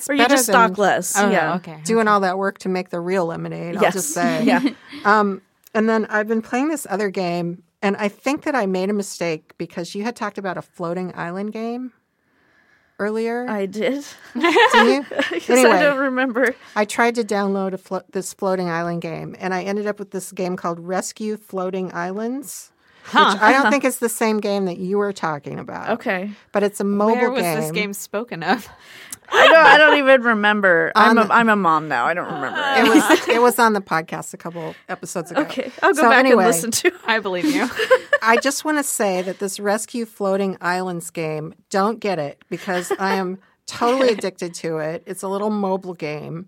or 0.09 0.15
you 0.15 0.23
better 0.23 0.34
just 0.36 0.47
stock 0.47 0.71
than- 0.73 0.82
less. 0.84 1.17
Oh, 1.17 1.30
yeah. 1.30 1.55
okay. 1.55 1.80
doing 1.86 2.07
all 2.07 2.19
that 2.21 2.38
work 2.38 2.57
to 2.59 2.69
make 2.69 2.89
the 2.89 2.99
real 2.99 3.28
lemonade. 3.28 3.78
I'll 3.78 3.84
Yes. 3.84 3.93
just 3.93 4.09
say. 4.09 4.43
Yeah. 4.43 4.61
Um, 5.05 5.41
And 5.78 5.88
then 5.88 6.05
I've 6.09 6.28
been 6.28 6.41
playing 6.41 6.69
this 6.69 6.88
other 6.89 7.11
game, 7.11 7.61
and 7.84 7.95
I 7.97 8.07
think 8.07 8.43
that 8.45 8.55
I 8.55 8.65
made 8.65 8.89
a 8.89 8.93
mistake 8.93 9.53
because 9.59 9.93
you 9.93 10.03
had 10.03 10.15
talked 10.15 10.39
about 10.39 10.57
a 10.57 10.61
floating 10.63 11.13
island 11.15 11.53
game 11.53 11.93
earlier. 12.99 13.45
I 13.47 13.67
did. 13.67 14.03
Did 14.34 14.43
you? 14.73 15.05
Because 15.30 15.49
I 15.49 15.59
anyway, 15.61 15.80
don't 15.82 15.99
remember. 15.99 16.55
I 16.75 16.86
tried 16.86 17.13
to 17.15 17.23
download 17.23 17.73
a 17.73 17.78
flo- 17.78 18.01
this 18.11 18.34
floating 18.34 18.69
island 18.69 19.01
game, 19.03 19.36
and 19.39 19.53
I 19.53 19.61
ended 19.63 19.86
up 19.86 19.99
with 19.99 20.09
this 20.11 20.32
game 20.32 20.55
called 20.55 20.80
Rescue 20.80 21.38
Floating 21.38 21.93
Islands, 21.93 22.71
which 23.05 23.15
I 23.15 23.53
don't 23.53 23.69
think 23.71 23.84
it's 23.86 23.99
the 23.99 24.09
same 24.09 24.39
game 24.39 24.65
that 24.65 24.78
you 24.78 24.97
were 24.97 25.13
talking 25.13 25.59
about. 25.59 25.89
Okay. 25.91 26.32
but 26.51 26.63
it's 26.63 26.80
a 26.80 26.84
mobile 26.84 27.15
Where 27.15 27.30
was 27.32 27.43
game. 27.43 27.59
this 27.61 27.71
game 27.71 27.93
spoken 27.93 28.41
of? 28.41 28.67
I 29.32 29.47
don't, 29.47 29.57
I 29.65 29.78
don't 29.78 29.97
even 29.97 30.21
remember. 30.21 30.91
I'm 30.95 31.17
a, 31.17 31.25
the- 31.25 31.34
I'm 31.34 31.49
a 31.49 31.55
mom 31.55 31.88
now. 31.88 32.05
I 32.05 32.13
don't 32.13 32.25
remember. 32.32 32.59
It 32.78 32.88
was 32.88 33.28
it 33.28 33.41
was 33.41 33.59
on 33.59 33.73
the 33.73 33.82
podcast 33.82 34.34
a 34.34 34.38
couple 34.38 34.75
episodes 34.89 35.32
ago. 35.32 35.41
okay. 35.41 35.71
I'll 35.84 35.93
go 35.93 36.01
So 36.03 36.09
back 36.09 36.19
anyway, 36.19 36.45
and 36.45 36.53
listen 36.53 36.71
to 36.71 36.91
I 37.05 37.19
believe 37.19 37.45
you. 37.45 37.67
I 38.21 38.38
just 38.38 38.65
want 38.65 38.78
to 38.78 38.84
say 38.84 39.21
that 39.21 39.39
this 39.39 39.59
Rescue 39.59 40.05
Floating 40.05 40.57
Islands 40.61 41.09
game, 41.09 41.53
don't 41.69 41.99
get 41.99 42.19
it 42.19 42.41
because 42.49 42.91
I 42.99 43.15
am 43.15 43.39
totally 43.65 44.09
addicted 44.13 44.53
to 44.55 44.78
it. 44.78 45.03
It's 45.05 45.23
a 45.23 45.28
little 45.28 45.49
mobile 45.49 45.93
game, 45.93 46.47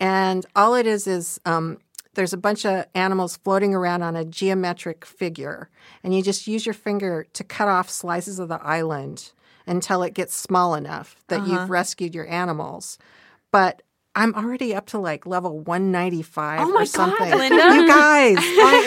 and 0.00 0.44
all 0.56 0.74
it 0.74 0.86
is 0.86 1.06
is 1.06 1.40
um, 1.46 1.78
there's 2.14 2.32
a 2.32 2.36
bunch 2.38 2.64
of 2.66 2.86
animals 2.94 3.36
floating 3.36 3.74
around 3.74 4.02
on 4.02 4.16
a 4.16 4.24
geometric 4.24 5.04
figure, 5.04 5.68
and 6.02 6.14
you 6.14 6.22
just 6.22 6.46
use 6.46 6.66
your 6.66 6.74
finger 6.74 7.26
to 7.34 7.44
cut 7.44 7.68
off 7.68 7.88
slices 7.88 8.38
of 8.38 8.48
the 8.48 8.60
island 8.62 9.30
until 9.66 10.02
it 10.02 10.14
gets 10.14 10.34
small 10.34 10.74
enough 10.74 11.16
that 11.28 11.40
Uh-huh. 11.40 11.52
you've 11.60 11.70
rescued 11.70 12.14
your 12.14 12.28
animals. 12.28 12.98
But 13.50 13.82
I'm 14.18 14.34
already 14.34 14.74
up 14.74 14.86
to 14.86 14.98
like 14.98 15.26
level 15.26 15.58
195 15.58 16.60
Oh 16.60 16.64
my 16.64 16.70
or 16.70 16.78
God, 16.78 16.88
something. 16.88 17.30
Linda. 17.36 17.56
You 17.74 17.86
guys, 17.86 18.36
I 18.38 18.84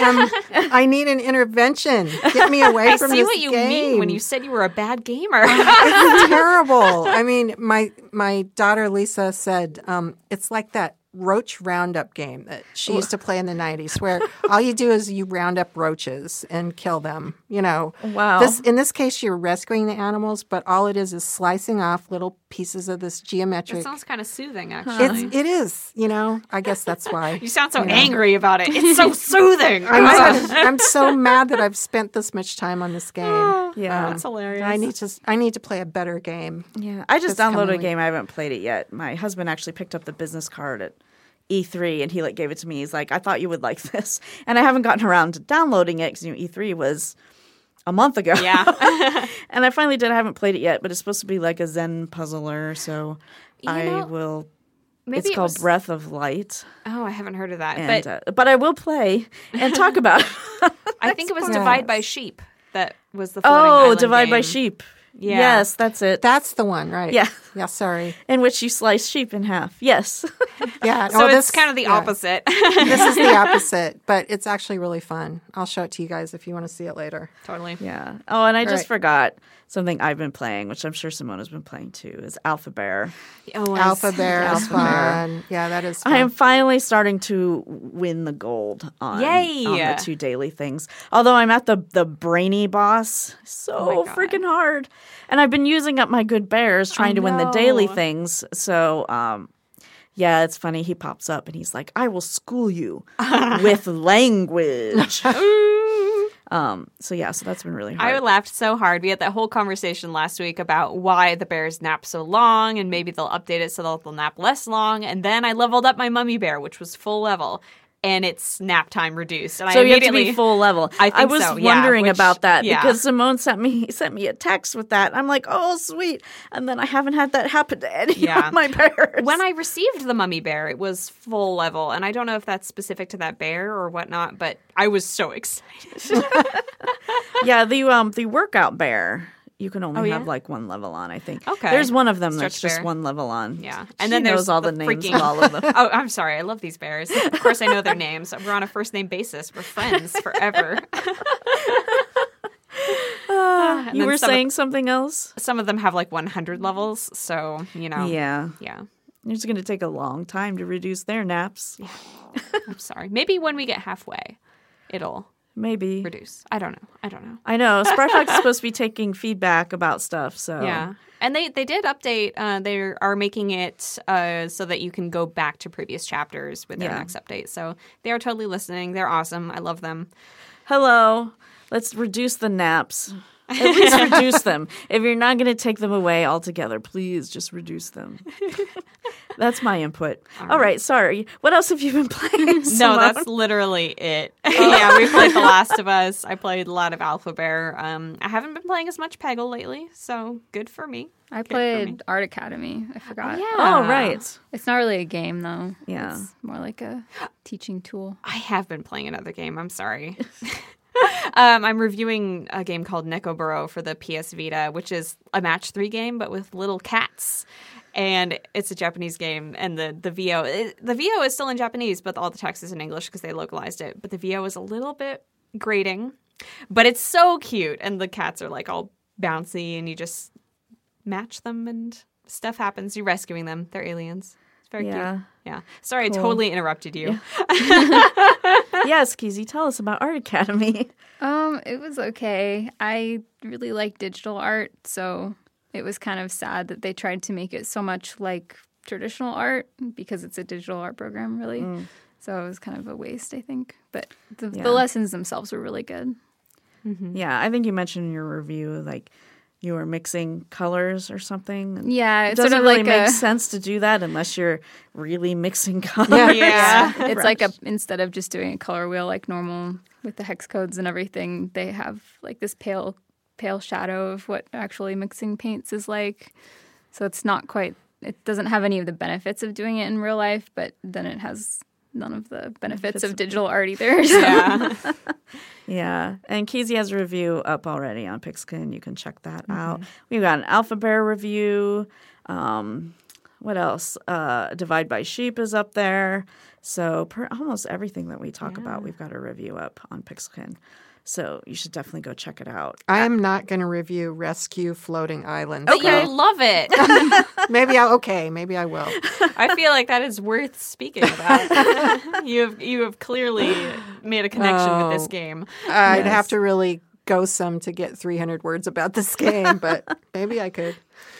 am 0.53 0.69
I 0.73 0.85
need 0.87 1.07
an 1.07 1.19
intervention. 1.19 2.09
Get 2.33 2.49
me 2.49 2.63
away 2.63 2.87
I 2.89 2.97
from 2.97 3.11
this 3.11 3.17
game. 3.19 3.25
I 3.27 3.33
see 3.33 3.37
what 3.37 3.37
you 3.39 3.51
game. 3.51 3.69
mean 3.69 3.99
when 3.99 4.09
you 4.09 4.17
said 4.17 4.43
you 4.43 4.49
were 4.49 4.63
a 4.63 4.69
bad 4.69 5.03
gamer. 5.03 5.43
it's 5.45 6.27
terrible. 6.29 7.05
I 7.07 7.21
mean, 7.23 7.53
my 7.59 7.91
my 8.11 8.43
daughter 8.55 8.89
Lisa 8.89 9.31
said 9.31 9.81
um, 9.85 10.15
it's 10.31 10.49
like 10.49 10.71
that 10.71 10.95
roach 11.13 11.59
roundup 11.59 12.13
game 12.13 12.45
that 12.45 12.63
she 12.75 12.93
used 12.93 13.09
to 13.09 13.17
play 13.17 13.39
in 13.39 13.47
the 13.47 13.53
90s 13.53 13.99
where 13.99 14.19
all 14.47 14.61
you 14.61 14.73
do 14.75 14.91
is 14.91 15.11
you 15.11 15.25
round 15.25 15.57
up 15.57 15.75
roaches 15.75 16.45
and 16.51 16.75
kill 16.77 16.99
them 16.99 17.33
you 17.47 17.61
know 17.63 17.93
Wow. 18.03 18.39
this 18.39 18.59
in 18.59 18.75
this 18.75 18.91
case 18.91 19.23
you're 19.23 19.35
rescuing 19.35 19.87
the 19.87 19.93
animals 19.93 20.43
but 20.43 20.61
all 20.67 20.85
it 20.85 20.95
is 20.95 21.11
is 21.11 21.23
slicing 21.23 21.81
off 21.81 22.11
little 22.11 22.37
pieces 22.49 22.87
of 22.89 22.99
this 22.99 23.21
geometric 23.21 23.79
It 23.79 23.83
sounds 23.83 24.03
kind 24.03 24.21
of 24.21 24.27
soothing, 24.27 24.71
actually. 24.71 25.25
it's 25.25 25.35
it 25.35 25.45
is 25.47 25.91
you 25.95 26.07
know 26.07 26.41
i 26.51 26.61
guess 26.61 26.83
that's 26.83 27.11
why 27.11 27.33
you 27.41 27.47
sound 27.47 27.73
so 27.73 27.81
angry 27.83 28.35
about 28.35 28.61
it. 28.61 28.69
It's 28.69 28.95
so 28.97 29.11
soothing. 29.29 29.87
I'm, 29.87 30.45
so, 30.47 30.53
I'm 30.55 30.79
so 30.79 31.15
mad 31.15 31.49
that 31.49 31.59
I've 31.59 31.75
spent 31.77 32.13
this 32.13 32.33
much 32.35 32.55
time 32.57 32.83
on 32.83 32.93
this 32.93 33.09
game. 33.19 33.25
Yeah. 33.75 34.09
That's 34.09 34.23
um, 34.25 34.31
hilarious. 34.31 34.63
I 34.63 34.77
need 34.77 34.93
to 34.95 35.09
I 35.25 35.35
need 35.35 35.53
to 35.55 35.59
play 35.59 35.79
a 35.81 35.85
better 35.85 36.19
game. 36.19 36.65
Yeah, 36.77 37.05
I 37.09 37.19
just 37.19 37.37
downloaded 37.37 37.73
a 37.75 37.77
game. 37.77 37.97
I 37.97 38.05
haven't 38.05 38.27
played 38.27 38.51
it 38.51 38.61
yet. 38.61 38.91
My 38.93 39.15
husband 39.15 39.49
actually 39.49 39.73
picked 39.73 39.95
up 39.95 40.05
the 40.05 40.13
business 40.13 40.49
card 40.49 40.81
at 40.81 40.93
E3 41.49 42.03
and 42.03 42.11
he 42.11 42.21
like 42.21 42.35
gave 42.35 42.51
it 42.51 42.57
to 42.59 42.67
me. 42.67 42.77
He's 42.79 42.93
like, 42.93 43.11
"I 43.11 43.19
thought 43.19 43.41
you 43.41 43.49
would 43.49 43.63
like 43.63 43.81
this," 43.91 44.19
and 44.47 44.57
I 44.59 44.61
haven't 44.61 44.83
gotten 44.83 45.05
around 45.05 45.33
to 45.33 45.39
downloading 45.39 45.99
it 45.99 46.11
because 46.13 46.25
you 46.25 46.33
know, 46.33 46.39
E3 46.39 46.73
was 46.75 47.15
a 47.87 47.91
month 47.91 48.17
ago. 48.17 48.33
Yeah. 48.35 48.63
and 49.49 49.65
I 49.65 49.69
finally 49.69 49.97
did. 49.97 50.11
I 50.11 50.15
haven't 50.15 50.35
played 50.35 50.55
it 50.55 50.61
yet, 50.61 50.81
but 50.81 50.91
it's 50.91 50.99
supposed 50.99 51.21
to 51.21 51.25
be 51.25 51.39
like 51.39 51.59
a 51.59 51.67
Zen 51.67 52.07
puzzler, 52.07 52.75
so 52.75 53.17
I 53.65 53.85
know, 53.85 54.05
will. 54.05 54.47
Maybe 55.05 55.19
it's 55.19 55.29
it 55.29 55.35
called 55.35 55.51
was- 55.53 55.57
Breath 55.57 55.89
of 55.89 56.11
Light, 56.11 56.63
Oh, 56.85 57.03
I 57.03 57.09
haven't 57.09 57.33
heard 57.33 57.51
of 57.51 57.59
that. 57.59 57.77
and 57.79 58.03
but 58.03 58.27
uh, 58.27 58.31
but 58.31 58.47
I 58.47 58.55
will 58.55 58.75
play 58.75 59.25
and 59.53 59.73
talk 59.73 59.97
about. 59.97 60.21
it. 60.21 60.27
I 61.01 61.13
think 61.13 61.29
it 61.31 61.33
was. 61.33 61.47
Divide 61.47 61.87
by 61.87 62.01
Sheep 62.01 62.41
that 62.73 62.95
was 63.13 63.31
the 63.31 63.41
floating 63.41 63.91
oh, 63.91 63.95
Divide 63.95 64.29
by. 64.29 64.41
Sheep. 64.41 64.83
Yeah. 65.17 65.37
Yes, 65.39 65.75
that's 65.75 66.01
it. 66.01 66.21
That's 66.21 66.53
the 66.53 66.65
one, 66.65 66.91
right? 66.91 67.11
Yeah. 67.13 67.27
Yeah, 67.55 67.65
sorry. 67.65 68.15
in 68.27 68.41
which 68.41 68.61
you 68.61 68.69
slice 68.69 69.07
sheep 69.07 69.33
in 69.33 69.43
half. 69.43 69.75
Yes. 69.81 70.25
Yeah. 70.83 71.07
So 71.07 71.21
oh, 71.23 71.25
it's 71.25 71.35
this- 71.35 71.51
kind 71.51 71.69
of 71.69 71.75
the 71.77 71.83
yeah. 71.83 71.93
opposite. 71.93 72.43
this 72.45 73.01
is 73.01 73.15
the 73.15 73.33
opposite, 73.35 73.99
but 74.05 74.25
it's 74.29 74.45
actually 74.45 74.77
really 74.77 74.99
fun. 74.99 75.39
I'll 75.53 75.65
show 75.65 75.83
it 75.83 75.91
to 75.91 76.03
you 76.03 76.09
guys 76.09 76.33
if 76.33 76.47
you 76.47 76.53
want 76.53 76.65
to 76.65 76.73
see 76.73 76.85
it 76.85 76.95
later. 76.97 77.29
totally. 77.45 77.77
Yeah. 77.79 78.17
Oh, 78.27 78.45
and 78.45 78.57
I 78.57 78.65
just 78.65 78.83
right. 78.83 78.87
forgot 78.87 79.35
something 79.67 80.01
I've 80.01 80.17
been 80.17 80.31
playing, 80.31 80.67
which 80.67 80.83
I'm 80.83 80.93
sure 80.93 81.11
Simona's 81.11 81.47
been 81.49 81.61
playing 81.61 81.91
too, 81.91 82.19
is 82.23 82.37
Alpha 82.43 82.71
Bear. 82.71 83.13
Oh, 83.55 83.75
Alpha 83.77 84.11
see. 84.11 84.17
Bear 84.17 84.43
is 84.43 84.69
Alpha 84.69 84.73
Bear. 84.73 85.43
Yeah, 85.49 85.69
that 85.69 85.85
is 85.85 86.03
fun. 86.03 86.13
I 86.13 86.17
am 86.17 86.29
finally 86.29 86.79
starting 86.79 87.19
to 87.21 87.63
win 87.65 88.25
the 88.25 88.33
gold 88.33 88.91
on, 88.99 89.21
Yay! 89.21 89.65
on 89.65 89.77
the 89.77 90.01
two 90.01 90.15
daily 90.15 90.49
things. 90.49 90.87
Although 91.11 91.35
I'm 91.35 91.51
at 91.51 91.65
the 91.67 91.77
the 91.93 92.05
brainy 92.05 92.67
boss, 92.67 93.35
so 93.43 93.75
Oh 93.77 94.05
freaking 94.05 94.43
hard. 94.43 94.89
And 95.29 95.39
I've 95.39 95.49
been 95.49 95.65
using 95.65 95.99
up 95.99 96.09
my 96.09 96.23
good 96.23 96.49
bears 96.49 96.91
trying 96.91 97.15
to 97.15 97.21
win 97.21 97.37
the 97.37 97.51
daily 97.51 97.87
things. 97.87 98.43
So 98.53 99.05
um 99.09 99.49
yeah, 100.19 100.43
it's 100.43 100.57
funny. 100.57 100.81
He 100.83 100.93
pops 100.95 101.29
up 101.29 101.47
and 101.47 101.55
he's 101.55 101.73
like, 101.73 101.93
"I 101.95 102.09
will 102.09 102.19
school 102.19 102.69
you 102.69 103.05
with 103.63 103.87
language." 103.87 105.23
um. 106.51 106.89
So 106.99 107.15
yeah. 107.15 107.31
So 107.31 107.45
that's 107.45 107.63
been 107.63 107.73
really 107.73 107.93
hard. 107.93 108.15
I 108.15 108.19
laughed 108.19 108.53
so 108.53 108.75
hard. 108.75 109.01
We 109.01 109.09
had 109.09 109.19
that 109.19 109.31
whole 109.31 109.47
conversation 109.47 110.11
last 110.11 110.39
week 110.39 110.59
about 110.59 110.97
why 110.97 111.35
the 111.35 111.45
bears 111.45 111.81
nap 111.81 112.05
so 112.05 112.21
long, 112.21 112.79
and 112.79 112.89
maybe 112.89 113.11
they'll 113.11 113.29
update 113.29 113.61
it 113.61 113.71
so 113.71 113.81
they'll, 113.81 113.97
they'll 113.99 114.11
nap 114.11 114.37
less 114.37 114.67
long. 114.67 115.05
And 115.05 115.23
then 115.23 115.45
I 115.45 115.53
leveled 115.53 115.85
up 115.85 115.97
my 115.97 116.09
mummy 116.09 116.37
bear, 116.37 116.59
which 116.59 116.81
was 116.81 116.97
full 116.97 117.21
level, 117.21 117.63
and 118.03 118.23
its 118.23 118.61
nap 118.61 118.89
time 118.89 119.15
reduced. 119.15 119.61
And 119.61 119.71
So 119.73 119.81
I 119.81 119.83
you 119.83 119.93
have 119.95 120.03
to 120.03 120.11
be 120.11 120.31
full 120.31 120.57
level. 120.57 120.89
I 120.99 121.09
think 121.09 121.29
was 121.29 121.43
so, 121.43 121.57
yeah, 121.57 121.75
wondering 121.75 122.03
which- 122.03 122.15
about 122.15 122.41
that 122.41 122.63
yeah. 122.63 122.81
because 122.81 123.01
Simone 123.01 123.37
sent 123.37 123.59
me 123.59 123.87
sent 123.91 124.13
me 124.13 124.27
a 124.27 124.33
text 124.33 124.75
with 124.75 124.89
that. 124.89 125.15
I'm 125.15 125.27
like, 125.27 125.45
oh 125.49 125.77
sweet, 125.77 126.23
and 126.51 126.67
then 126.69 126.79
I 126.79 126.85
haven't 126.85 127.13
had 127.13 127.33
that 127.33 127.49
happen 127.49 127.79
to 127.81 127.97
any 127.97 128.13
Yeah. 128.15 128.47
of 128.47 128.53
my 128.53 128.67
bears. 128.67 129.23
when 129.23 129.41
I 129.41 129.49
received 129.49 130.05
the 130.05 130.13
mummy 130.13 130.39
bear, 130.39 130.69
it 130.69 130.77
was 130.79 131.09
full 131.09 131.55
level, 131.55 131.91
and 131.91 132.05
I 132.05 132.11
don't 132.11 132.25
know 132.25 132.35
if 132.35 132.45
that's 132.45 132.67
specific 132.67 133.09
to 133.09 133.17
that 133.17 133.37
bear 133.37 133.73
or 133.73 133.89
whatnot, 133.89 134.37
but 134.37 134.57
I 134.77 134.87
was 134.87 135.05
so 135.05 135.31
excited. 135.39 136.23
yeah, 137.43 137.65
the 137.65 137.83
um 137.83 138.11
the 138.11 138.25
workout 138.27 138.77
bear, 138.77 139.27
you 139.59 139.69
can 139.69 139.83
only 139.83 140.09
Oh, 140.09 140.13
have 140.13 140.25
like 140.25 140.49
one 140.49 140.67
level 140.67 140.93
on. 140.95 141.11
I 141.11 141.19
think. 141.19 141.47
Okay. 141.47 141.69
There's 141.69 141.91
one 141.91 142.07
of 142.07 142.19
them 142.19 142.31
Stretch 142.31 142.61
that's 142.61 142.61
just 142.75 142.83
one 142.83 143.03
level 143.03 143.29
on. 143.29 143.59
Yeah, 143.61 143.85
She 143.85 143.91
and 143.99 144.11
then 144.11 144.23
there's 144.23 144.37
knows 144.41 144.49
all 144.49 144.61
the, 144.61 144.71
the 144.71 144.77
names 144.85 145.05
freaking- 145.05 145.15
of 145.15 145.21
all 145.21 145.43
of 145.43 145.51
them. 145.51 145.61
oh, 145.75 145.89
I'm 145.91 146.09
sorry. 146.09 146.35
I 146.35 146.41
love 146.41 146.61
these 146.61 146.77
bears. 146.77 147.11
Of 147.11 147.39
course, 147.41 147.61
I 147.61 147.65
know 147.67 147.81
their 147.81 147.93
names. 147.95 148.33
We're 148.45 148.53
on 148.53 148.63
a 148.63 148.67
first 148.67 148.93
name 148.93 149.07
basis. 149.07 149.53
We're 149.53 149.61
friends 149.61 150.17
forever. 150.21 150.79
Uh, 153.31 153.33
ah, 153.35 153.85
and 153.89 153.97
you 153.97 154.05
were 154.05 154.17
some 154.17 154.29
of- 154.29 154.33
saying 154.33 154.49
something 154.51 154.89
else? 154.89 155.33
Some 155.37 155.59
of 155.59 155.65
them 155.65 155.77
have 155.77 155.93
like 155.93 156.11
100 156.11 156.61
levels, 156.61 157.09
so 157.17 157.65
you 157.75 157.89
know. 157.89 158.05
Yeah, 158.07 158.49
Yeah. 158.59 158.81
it's 159.27 159.45
going 159.45 159.55
to 159.55 159.63
take 159.63 159.81
a 159.83 159.87
long 159.87 160.25
time 160.25 160.57
to 160.57 160.65
reduce 160.65 161.03
their 161.03 161.23
naps. 161.23 161.79
I'm 162.67 162.79
sorry. 162.79 163.09
Maybe 163.09 163.37
when 163.37 163.55
we 163.55 163.65
get 163.65 163.79
halfway, 163.79 164.37
it'll 164.89 165.27
Maybe. 165.59 166.01
reduce. 166.01 166.43
I 166.51 166.57
don't 166.59 166.71
know. 166.71 166.87
I 167.03 167.09
don't 167.09 167.23
know. 167.25 167.37
I 167.45 167.57
know. 167.57 167.83
Spry 167.87 168.07
Fox 168.07 168.29
is 168.31 168.37
supposed 168.37 168.59
to 168.59 168.63
be 168.63 168.71
taking 168.71 169.13
feedback 169.13 169.73
about 169.73 170.01
stuff. 170.01 170.37
So 170.37 170.61
Yeah. 170.61 170.93
And 171.21 171.35
they, 171.35 171.49
they 171.49 171.65
did 171.65 171.83
update. 171.83 172.31
Uh, 172.37 172.61
they 172.61 172.79
are 172.79 173.15
making 173.17 173.51
it 173.51 173.99
uh, 174.07 174.47
so 174.47 174.63
that 174.65 174.79
you 174.79 174.89
can 174.89 175.09
go 175.09 175.25
back 175.25 175.57
to 175.59 175.69
previous 175.69 176.05
chapters 176.05 176.67
with 176.69 176.79
their 176.79 176.91
Yeah. 176.91 176.97
next 176.99 177.15
update. 177.17 177.49
So 177.49 177.75
they 178.03 178.11
are 178.11 178.19
totally 178.19 178.45
listening. 178.45 178.93
They're 178.93 179.09
awesome. 179.09 179.51
I 179.51 179.59
love 179.59 179.81
them. 179.81 180.07
hello, 180.65 181.31
let's 181.71 181.93
reduce 181.95 182.35
the 182.37 182.47
naps. 182.49 183.13
At 183.49 183.75
least 183.75 183.99
reduce 184.13 184.41
them. 184.43 184.67
If 184.89 185.01
you're 185.01 185.15
not 185.15 185.37
going 185.37 185.47
to 185.47 185.55
take 185.55 185.79
them 185.79 185.91
away 185.91 186.25
altogether, 186.25 186.79
please 186.79 187.29
just 187.29 187.51
reduce 187.51 187.89
them. 187.91 188.19
That's 189.37 189.61
my 189.63 189.81
input. 189.81 190.21
All 190.49 190.59
right, 190.59 190.79
sorry. 190.81 191.25
What 191.41 191.53
else 191.53 191.69
have 191.69 191.81
you 191.81 191.91
been 191.93 192.07
playing? 192.09 192.63
No, 192.79 192.95
that's 192.97 193.27
literally 193.27 193.87
it. 193.91 194.33
yeah, 194.45 194.97
we 194.97 195.09
played 195.09 195.33
The 195.33 195.39
Last 195.39 195.79
of 195.79 195.87
Us. 195.87 196.23
I 196.23 196.35
played 196.35 196.67
a 196.67 196.71
lot 196.73 196.93
of 196.93 197.01
Alpha 197.01 197.33
Bear. 197.33 197.75
Um, 197.77 198.15
I 198.21 198.29
haven't 198.29 198.53
been 198.53 198.63
playing 198.63 198.87
as 198.87 198.97
much 198.97 199.19
Peggle 199.19 199.49
lately, 199.49 199.87
so 199.93 200.39
good 200.51 200.69
for 200.69 200.87
me. 200.87 201.09
I 201.31 201.41
Good 201.43 201.47
for 201.49 201.53
me. 201.55 201.73
played 201.85 202.03
Art 202.07 202.23
Academy. 202.23 202.85
I 202.95 202.99
forgot. 202.99 203.39
Oh, 203.39 203.85
right. 203.87 204.39
It's 204.51 204.67
not 204.67 204.75
really 204.75 204.97
a 204.97 205.05
game 205.05 205.41
though. 205.41 205.75
Yeah. 205.87 206.13
It's 206.19 206.33
more 206.41 206.57
like 206.57 206.81
a 206.81 207.03
teaching 207.43 207.81
tool. 207.81 208.17
I 208.23 208.37
have 208.37 208.67
been 208.67 208.83
playing 208.83 209.07
another 209.07 209.31
game. 209.31 209.57
I'm 209.57 209.69
sorry. 209.69 210.17
um, 211.35 211.63
I'm 211.65 211.77
reviewing 211.77 212.47
a 212.51 212.63
game 212.63 212.83
called 212.83 213.05
Necoboro 213.07 213.69
for 213.69 213.81
the 213.81 213.95
PS 213.95 214.33
Vita, 214.33 214.69
which 214.71 214.91
is 214.91 215.15
a 215.33 215.41
match 215.41 215.71
three 215.71 215.89
game, 215.89 216.17
but 216.17 216.31
with 216.31 216.53
little 216.53 216.79
cats. 216.79 217.45
And 217.95 218.39
it's 218.53 218.69
a 218.71 218.75
Japanese 218.75 219.17
game, 219.17 219.55
and 219.57 219.77
the 219.77 219.97
the 219.99 220.11
VO 220.11 220.43
it, 220.43 220.83
the 220.85 220.93
VO 220.93 221.23
is 221.23 221.33
still 221.33 221.49
in 221.49 221.57
Japanese, 221.57 222.01
but 222.01 222.17
all 222.17 222.29
the 222.29 222.37
text 222.37 222.61
is 222.63 222.71
in 222.71 222.79
English 222.81 223.07
because 223.07 223.21
they 223.21 223.33
localized 223.33 223.81
it. 223.81 223.99
But 223.99 224.11
the 224.11 224.17
VO 224.17 224.43
is 224.45 224.55
a 224.55 224.59
little 224.61 224.93
bit 224.93 225.23
grating, 225.57 226.13
but 226.69 226.85
it's 226.85 227.01
so 227.01 227.39
cute, 227.39 227.79
and 227.81 227.99
the 227.99 228.07
cats 228.07 228.43
are 228.43 228.49
like 228.49 228.69
all 228.69 228.91
bouncy, 229.19 229.79
and 229.79 229.89
you 229.89 229.95
just 229.95 230.31
match 231.03 231.41
them, 231.41 231.67
and 231.67 232.01
stuff 232.27 232.57
happens. 232.57 232.95
You're 232.95 233.05
rescuing 233.05 233.45
them. 233.45 233.67
They're 233.71 233.85
aliens. 233.87 234.37
It's 234.59 234.69
very 234.69 234.85
Yeah. 234.85 235.13
cute. 235.13 235.23
Yeah. 235.47 235.61
Sorry, 235.81 236.05
I 236.05 236.09
totally 236.09 236.51
interrupted 236.51 236.95
you. 236.95 237.19
yes, 238.85 239.15
Keezy, 239.15 239.47
tell 239.47 239.65
us 239.65 239.79
about 239.79 240.01
Art 240.01 240.15
Academy. 240.17 240.89
Um, 241.21 241.59
it 241.65 241.79
was 241.81 241.99
okay. 241.99 242.69
I 242.79 243.21
really 243.43 243.73
like 243.73 243.97
digital 243.97 244.37
art, 244.37 244.71
so 244.85 245.35
it 245.73 245.81
was 245.83 245.97
kind 245.97 246.19
of 246.19 246.31
sad 246.31 246.69
that 246.69 246.81
they 246.81 246.93
tried 246.93 247.21
to 247.23 247.33
make 247.33 247.53
it 247.53 247.67
so 247.67 247.81
much 247.81 248.19
like 248.21 248.55
traditional 248.85 249.33
art 249.35 249.67
because 249.95 250.23
it's 250.23 250.37
a 250.37 250.43
digital 250.45 250.77
art 250.79 250.95
program, 250.97 251.37
really. 251.39 251.63
So 252.21 252.41
it 252.43 252.47
was 252.47 252.57
kind 252.59 252.77
of 252.77 252.87
a 252.87 252.95
waste, 252.95 253.33
I 253.33 253.41
think. 253.41 253.75
But 253.91 254.13
the, 254.37 254.49
Yeah. 254.53 254.63
the 254.63 254.71
lessons 254.71 255.11
themselves 255.11 255.51
were 255.51 255.59
really 255.59 255.83
good. 255.83 256.15
Yeah, 257.13 257.37
I 257.39 257.49
think 257.49 257.65
you 257.65 257.73
mentioned 257.73 258.07
in 258.07 258.13
your 258.13 258.37
review 258.37 258.81
like 258.81 259.09
you 259.61 259.73
were 259.73 259.85
mixing 259.85 260.45
colors 260.49 261.11
or 261.11 261.19
something. 261.19 261.89
Yeah, 261.89 262.27
It 262.27 262.35
doesn't 262.35 262.51
sort 262.51 262.59
of 262.59 262.65
really 262.65 262.77
like 262.77 262.85
make 262.85 263.07
a, 263.09 263.11
sense 263.11 263.49
to 263.49 263.59
do 263.59 263.81
that 263.81 264.01
unless 264.03 264.37
you're 264.37 264.61
really 264.93 265.35
mixing 265.35 265.81
colors. 265.95 266.35
Yeah. 266.35 266.93
it's 266.97 267.23
like 267.23 267.41
a 267.41 267.51
instead 267.63 267.99
of 267.99 268.11
just 268.11 268.31
doing 268.31 268.53
a 268.53 268.57
color 268.57 268.87
wheel 268.87 269.05
like 269.05 269.27
normal 269.27 269.77
with 270.03 270.15
the 270.15 270.23
hex 270.23 270.47
codes 270.47 270.77
and 270.77 270.87
everything, 270.87 271.51
they 271.53 271.71
have 271.71 272.01
like 272.21 272.39
this 272.39 272.55
pale 272.55 272.95
pale 273.37 273.59
shadow 273.59 274.11
of 274.11 274.27
what 274.29 274.47
actually 274.53 274.95
mixing 274.95 275.35
paints 275.35 275.73
is 275.73 275.87
like. 275.87 276.33
So 276.91 277.05
it's 277.05 277.25
not 277.25 277.47
quite 277.47 277.75
it 278.01 278.23
doesn't 278.23 278.45
have 278.45 278.63
any 278.63 278.79
of 278.79 278.85
the 278.85 278.93
benefits 278.93 279.43
of 279.43 279.53
doing 279.53 279.77
it 279.77 279.87
in 279.87 279.99
real 279.99 280.15
life, 280.15 280.49
but 280.55 280.73
then 280.83 281.05
it 281.05 281.19
has 281.19 281.59
none 281.93 282.13
of 282.13 282.29
the 282.29 282.53
benefits 282.59 283.03
of 283.03 283.15
digital 283.15 283.45
art 283.47 283.69
either. 283.69 284.03
So- 284.03 284.19
Yeah. 284.19 284.93
Yeah, 285.67 286.15
and 286.27 286.47
Keezy 286.47 286.75
has 286.77 286.91
a 286.91 286.97
review 286.97 287.43
up 287.45 287.67
already 287.67 288.07
on 288.07 288.19
Pixelkin. 288.19 288.73
You 288.73 288.79
can 288.79 288.95
check 288.95 289.21
that 289.21 289.45
out. 289.49 289.81
We've 290.09 290.21
got 290.21 290.39
an 290.39 290.45
Alpha 290.45 290.75
Bear 290.75 291.05
review. 291.05 291.87
Um, 292.25 292.95
what 293.37 293.55
else? 293.55 293.95
Uh, 294.07 294.51
Divide 294.55 294.89
by 294.89 295.03
Sheep 295.03 295.37
is 295.37 295.53
up 295.53 295.75
there. 295.75 296.25
So 296.61 297.05
per, 297.05 297.27
almost 297.29 297.67
everything 297.67 298.07
that 298.09 298.19
we 298.19 298.31
talk 298.31 298.57
about, 298.57 298.81
we've 298.81 298.97
got 298.97 299.13
a 299.13 299.19
review 299.19 299.57
up 299.57 299.79
on 299.91 300.01
Pixelkin. 300.01 300.55
So 301.09 301.41
you 301.47 301.55
should 301.55 301.71
definitely 301.71 302.01
go 302.01 302.13
check 302.13 302.39
it 302.39 302.47
out. 302.47 302.81
I 302.87 302.99
am 302.99 303.17
not 303.17 303.47
going 303.47 303.61
to 303.61 303.65
review 303.65 304.11
Rescue 304.11 304.75
Floating 304.75 305.25
Island. 305.25 305.65
But 305.65 305.81
so 305.81 306.01
you 306.01 306.07
love 306.07 306.35
it. 306.39 307.25
maybe 307.49 307.79
I 307.79 307.91
okay, 307.93 308.29
maybe 308.29 308.55
I 308.55 308.65
will. 308.67 308.87
I 309.35 309.55
feel 309.55 309.71
like 309.71 309.87
that 309.87 310.03
is 310.03 310.21
worth 310.21 310.61
speaking 310.61 311.03
about. 311.05 311.49
you 312.27 312.41
have 312.41 312.61
you 312.61 312.83
have 312.83 312.99
clearly 312.99 313.55
made 314.03 314.25
a 314.25 314.29
connection 314.29 314.77
with 314.77 314.91
this 314.91 315.05
Oh. 315.05 315.07
game. 315.07 315.47
I'd 315.67 316.05
Yes. 316.05 316.13
have 316.13 316.27
to 316.27 316.39
really 316.39 316.79
go 317.05 317.25
some 317.25 317.59
to 317.61 317.71
get 317.71 317.97
300 317.97 318.43
words 318.43 318.67
about 318.67 318.93
this 318.93 319.15
game, 319.15 319.57
but 319.57 319.97
maybe 320.13 320.39
I 320.39 320.51
could. 320.51 320.75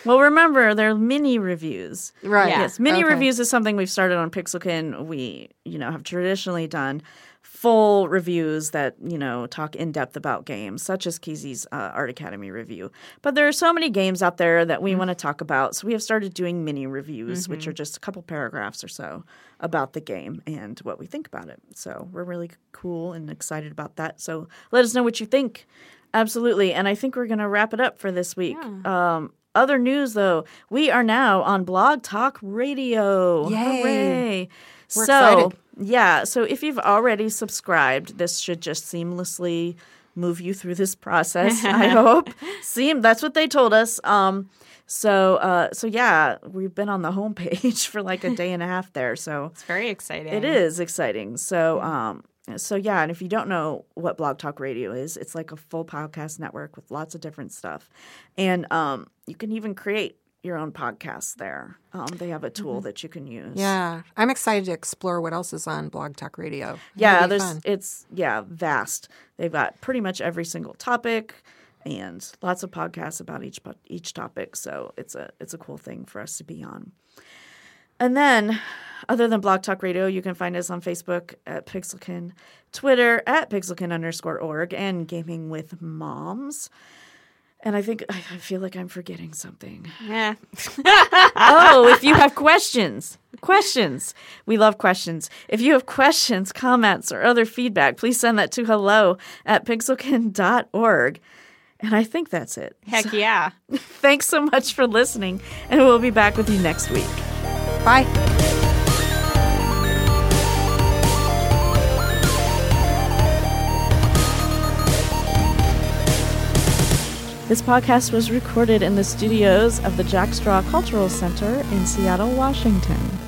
Well, 0.06 0.20
remember, 0.20 0.76
they're 0.76 0.94
mini 0.94 1.40
reviews. 1.40 2.12
Right. 2.22 2.50
Yeah. 2.50 2.62
Yes, 2.62 2.80
mini 2.80 3.00
Okay. 3.00 3.12
reviews 3.12 3.40
is 3.40 3.50
something 3.50 3.76
we've 3.76 3.90
started 3.90 4.18
on 4.20 4.30
Pixelkin. 4.30 5.06
We, 5.08 5.50
you 5.66 5.80
know, 5.80 5.92
have 5.92 6.04
traditionally 6.04 6.68
done 6.68 7.02
full 7.50 8.08
reviews 8.08 8.70
that 8.70 8.96
you 9.04 9.18
know 9.18 9.48
talk 9.48 9.76
in 9.76 9.92
depth 9.92 10.16
about 10.16 10.46
games, 10.46 10.84
such 10.84 11.08
as 11.08 11.18
Keezy's 11.18 11.66
uh, 11.72 11.92
Art 11.94 12.10
Academy 12.10 12.52
review. 12.52 12.92
But 13.24 13.34
there 13.34 13.48
are 13.48 13.52
so 13.52 13.74
many 13.74 13.90
games 13.90 14.22
out 14.22 14.38
there 14.38 14.64
that 14.66 14.84
we 14.84 14.94
want 14.94 15.10
to 15.10 15.16
talk 15.16 15.42
about, 15.42 15.76
so 15.76 15.88
we 15.88 15.94
have 15.94 16.04
started 16.04 16.34
doing 16.34 16.64
mini 16.64 16.86
reviews, 16.86 17.50
which 17.50 17.68
are 17.68 17.74
just 17.74 17.98
a 17.98 18.00
couple 18.00 18.22
paragraphs 18.22 18.84
or 18.84 18.88
so 18.88 19.26
about 19.60 19.94
the 19.94 20.00
game 20.00 20.42
and 20.46 20.80
what 20.80 21.00
we 21.00 21.08
think 21.08 21.28
about 21.28 21.50
it. 21.50 21.60
So 21.74 22.08
we're 22.12 22.24
really 22.24 22.52
cool 22.72 23.14
and 23.14 23.30
excited 23.30 23.72
about 23.72 23.96
that. 23.96 24.22
So 24.22 24.48
let 24.72 24.86
us 24.86 24.94
know 24.94 25.04
what 25.04 25.20
you 25.20 25.26
think. 25.26 25.66
Absolutely, 26.14 26.72
and 26.72 26.88
I 26.88 26.96
think 26.96 27.16
we're 27.16 27.28
going 27.28 27.40
to 27.40 27.48
wrap 27.50 27.74
it 27.74 27.82
up 27.82 28.00
for 28.00 28.12
this 28.12 28.38
week. 28.38 28.58
Um, 28.86 29.34
other 29.56 29.80
news, 29.80 30.14
though, 30.14 30.46
we 30.70 30.92
are 30.92 31.04
now 31.04 31.42
on 31.42 31.64
Blog 31.64 32.04
Talk 32.04 32.40
Radio. 32.42 33.50
Yay. 33.50 33.82
Hooray! 33.82 34.50
We're 34.96 35.06
so, 35.06 35.40
excited. 35.40 35.60
Yeah, 35.80 36.24
so 36.24 36.44
if 36.44 36.62
you've 36.64 36.80
already 36.80 37.30
subscribed, 37.30 38.18
this 38.18 38.40
should 38.40 38.62
just 38.62 38.86
seamlessly 38.86 39.76
move 40.16 40.42
you 40.42 40.54
through 40.54 40.76
this 40.76 40.96
process. 40.96 41.64
I 41.64 41.88
hope. 42.02 42.30
Seem 42.62 43.02
that's 43.02 43.24
what 43.24 43.34
they 43.34 43.48
told 43.48 43.74
us. 43.74 44.00
Um, 44.04 44.50
so, 44.86 45.36
uh, 45.36 45.70
so 45.72 45.88
yeah, 45.88 46.38
we've 46.48 46.74
been 46.74 46.90
on 46.90 47.02
the 47.04 47.12
homepage 47.12 47.86
for 47.92 48.02
like 48.02 48.24
a 48.24 48.36
day 48.36 48.52
and 48.52 48.62
a 48.64 48.68
half 48.68 48.92
there. 48.94 49.16
So 49.16 49.46
It's 49.54 49.64
very 49.64 49.90
exciting. 49.90 50.34
it 50.34 50.44
is 50.44 50.80
exciting. 50.80 51.38
So, 51.38 51.80
um, 51.82 52.24
so 52.58 52.76
yeah, 52.76 53.02
and 53.04 53.12
if 53.12 53.22
you 53.22 53.28
don't 53.28 53.48
know 53.48 53.86
what 53.94 54.18
Blog 54.18 54.40
Talk 54.40 54.60
Radio 54.60 54.92
is, 54.92 55.16
it's 55.16 55.36
like 55.36 55.52
a 55.52 55.56
full 55.56 55.86
podcast 55.86 56.40
network 56.40 56.76
with 56.76 56.90
lots 56.90 57.14
of 57.14 57.22
different 57.22 57.52
stuff, 57.52 57.88
and 58.40 58.66
um, 58.74 59.06
you 59.28 59.36
can 59.36 59.52
even 59.52 59.76
create 59.76 60.18
your 60.44 60.58
own 60.58 60.72
podcasts 60.72 61.36
there. 61.36 61.78
Um, 61.94 62.08
they 62.18 62.30
have 62.30 62.44
a 62.44 62.50
tool 62.50 62.82
that 62.82 63.04
you 63.04 63.10
can 63.10 63.28
use. 63.28 63.56
Yeah. 63.56 64.04
I'm 64.16 64.30
excited 64.30 64.66
to 64.66 64.72
explore 64.72 65.22
what 65.22 65.34
else 65.34 65.52
is 65.54 65.68
on 65.68 65.90
Blog 65.90 66.16
Talk 66.16 66.38
Radio. 66.38 66.70
It'll 66.70 66.80
yeah. 66.96 67.28
There's 67.28 67.44
fun. 67.44 67.62
it's 67.66 68.06
yeah 68.14 68.44
vast. 68.48 69.10
They've 69.38 69.52
got 69.52 69.80
pretty 69.82 70.02
much 70.02 70.22
every 70.22 70.46
single 70.46 70.74
topic. 70.76 71.44
And 71.86 72.30
lots 72.42 72.64
of 72.64 72.72
podcasts 72.72 73.22
about 73.22 73.44
each 73.44 73.60
each 73.86 74.14
topic, 74.14 74.58
so 74.58 74.94
it's 74.98 75.16
a 75.16 75.32
it's 75.40 75.54
a 75.54 75.58
cool 75.58 75.78
thing 75.78 76.04
for 76.06 76.20
us 76.20 76.38
to 76.38 76.44
be 76.44 76.62
on. 76.62 76.92
And 78.02 78.16
then, 78.16 78.60
other 79.10 79.28
than 79.28 79.42
Blog 79.42 79.62
Talk 79.62 79.84
Radio, 79.84 80.06
you 80.06 80.22
can 80.22 80.34
find 80.34 80.56
us 80.56 80.70
on 80.70 80.82
Facebook 80.82 81.36
at 81.46 81.66
Pixelkin, 81.66 82.32
Twitter 82.72 83.22
at 83.28 83.50
Pixelkin 83.50 83.92
underscore 83.94 84.40
org, 84.40 84.74
and 84.74 85.08
Gaming 85.08 85.50
with 85.50 85.82
Moms. 85.82 86.70
And 87.62 87.76
I 87.76 87.82
think 87.82 88.04
I 88.10 88.38
feel 88.38 88.62
like 88.62 88.76
I'm 88.76 88.88
forgetting 88.88 89.34
something. 89.34 89.86
Yeah. 90.06 90.36
oh, 91.36 91.90
if 91.94 92.04
you 92.04 92.16
have 92.16 92.36
questions, 92.48 93.18
questions. 93.42 94.14
We 94.46 94.58
love 94.58 94.78
questions. 94.78 95.30
If 95.48 95.62
you 95.62 95.74
have 95.74 95.86
questions, 95.86 96.52
comments, 96.52 97.12
or 97.12 97.24
other 97.24 97.46
feedback, 97.46 97.98
please 97.98 98.20
send 98.20 98.40
that 98.40 98.52
to 98.54 98.66
hello 98.66 99.18
at 99.46 99.66
pixelkin.org. 99.66 101.20
And 101.82 101.96
I 101.96 102.04
think 102.04 102.30
that's 102.30 102.58
it. 102.58 102.76
Heck 102.88 103.14
yeah. 103.14 103.52
Thanks 103.72 104.28
so 104.28 104.42
much 104.42 104.74
for 104.74 104.86
listening, 104.86 105.42
and 105.70 105.80
we'll 105.80 106.00
be 106.00 106.10
back 106.10 106.36
with 106.36 106.50
you 106.50 106.60
next 106.60 106.90
week. 106.92 107.08
Bye. 107.86 108.59
This 117.50 117.64
podcast 117.64 118.12
was 118.12 118.30
recorded 118.30 118.84
in 118.84 118.94
the 118.94 119.04
studios 119.04 119.84
of 119.84 119.98
the 119.98 120.04
Jack 120.04 120.36
Straw 120.36 120.62
Cultural 120.70 121.10
Center 121.10 121.62
in 121.72 121.84
Seattle, 121.88 122.30
Washington. 122.30 123.19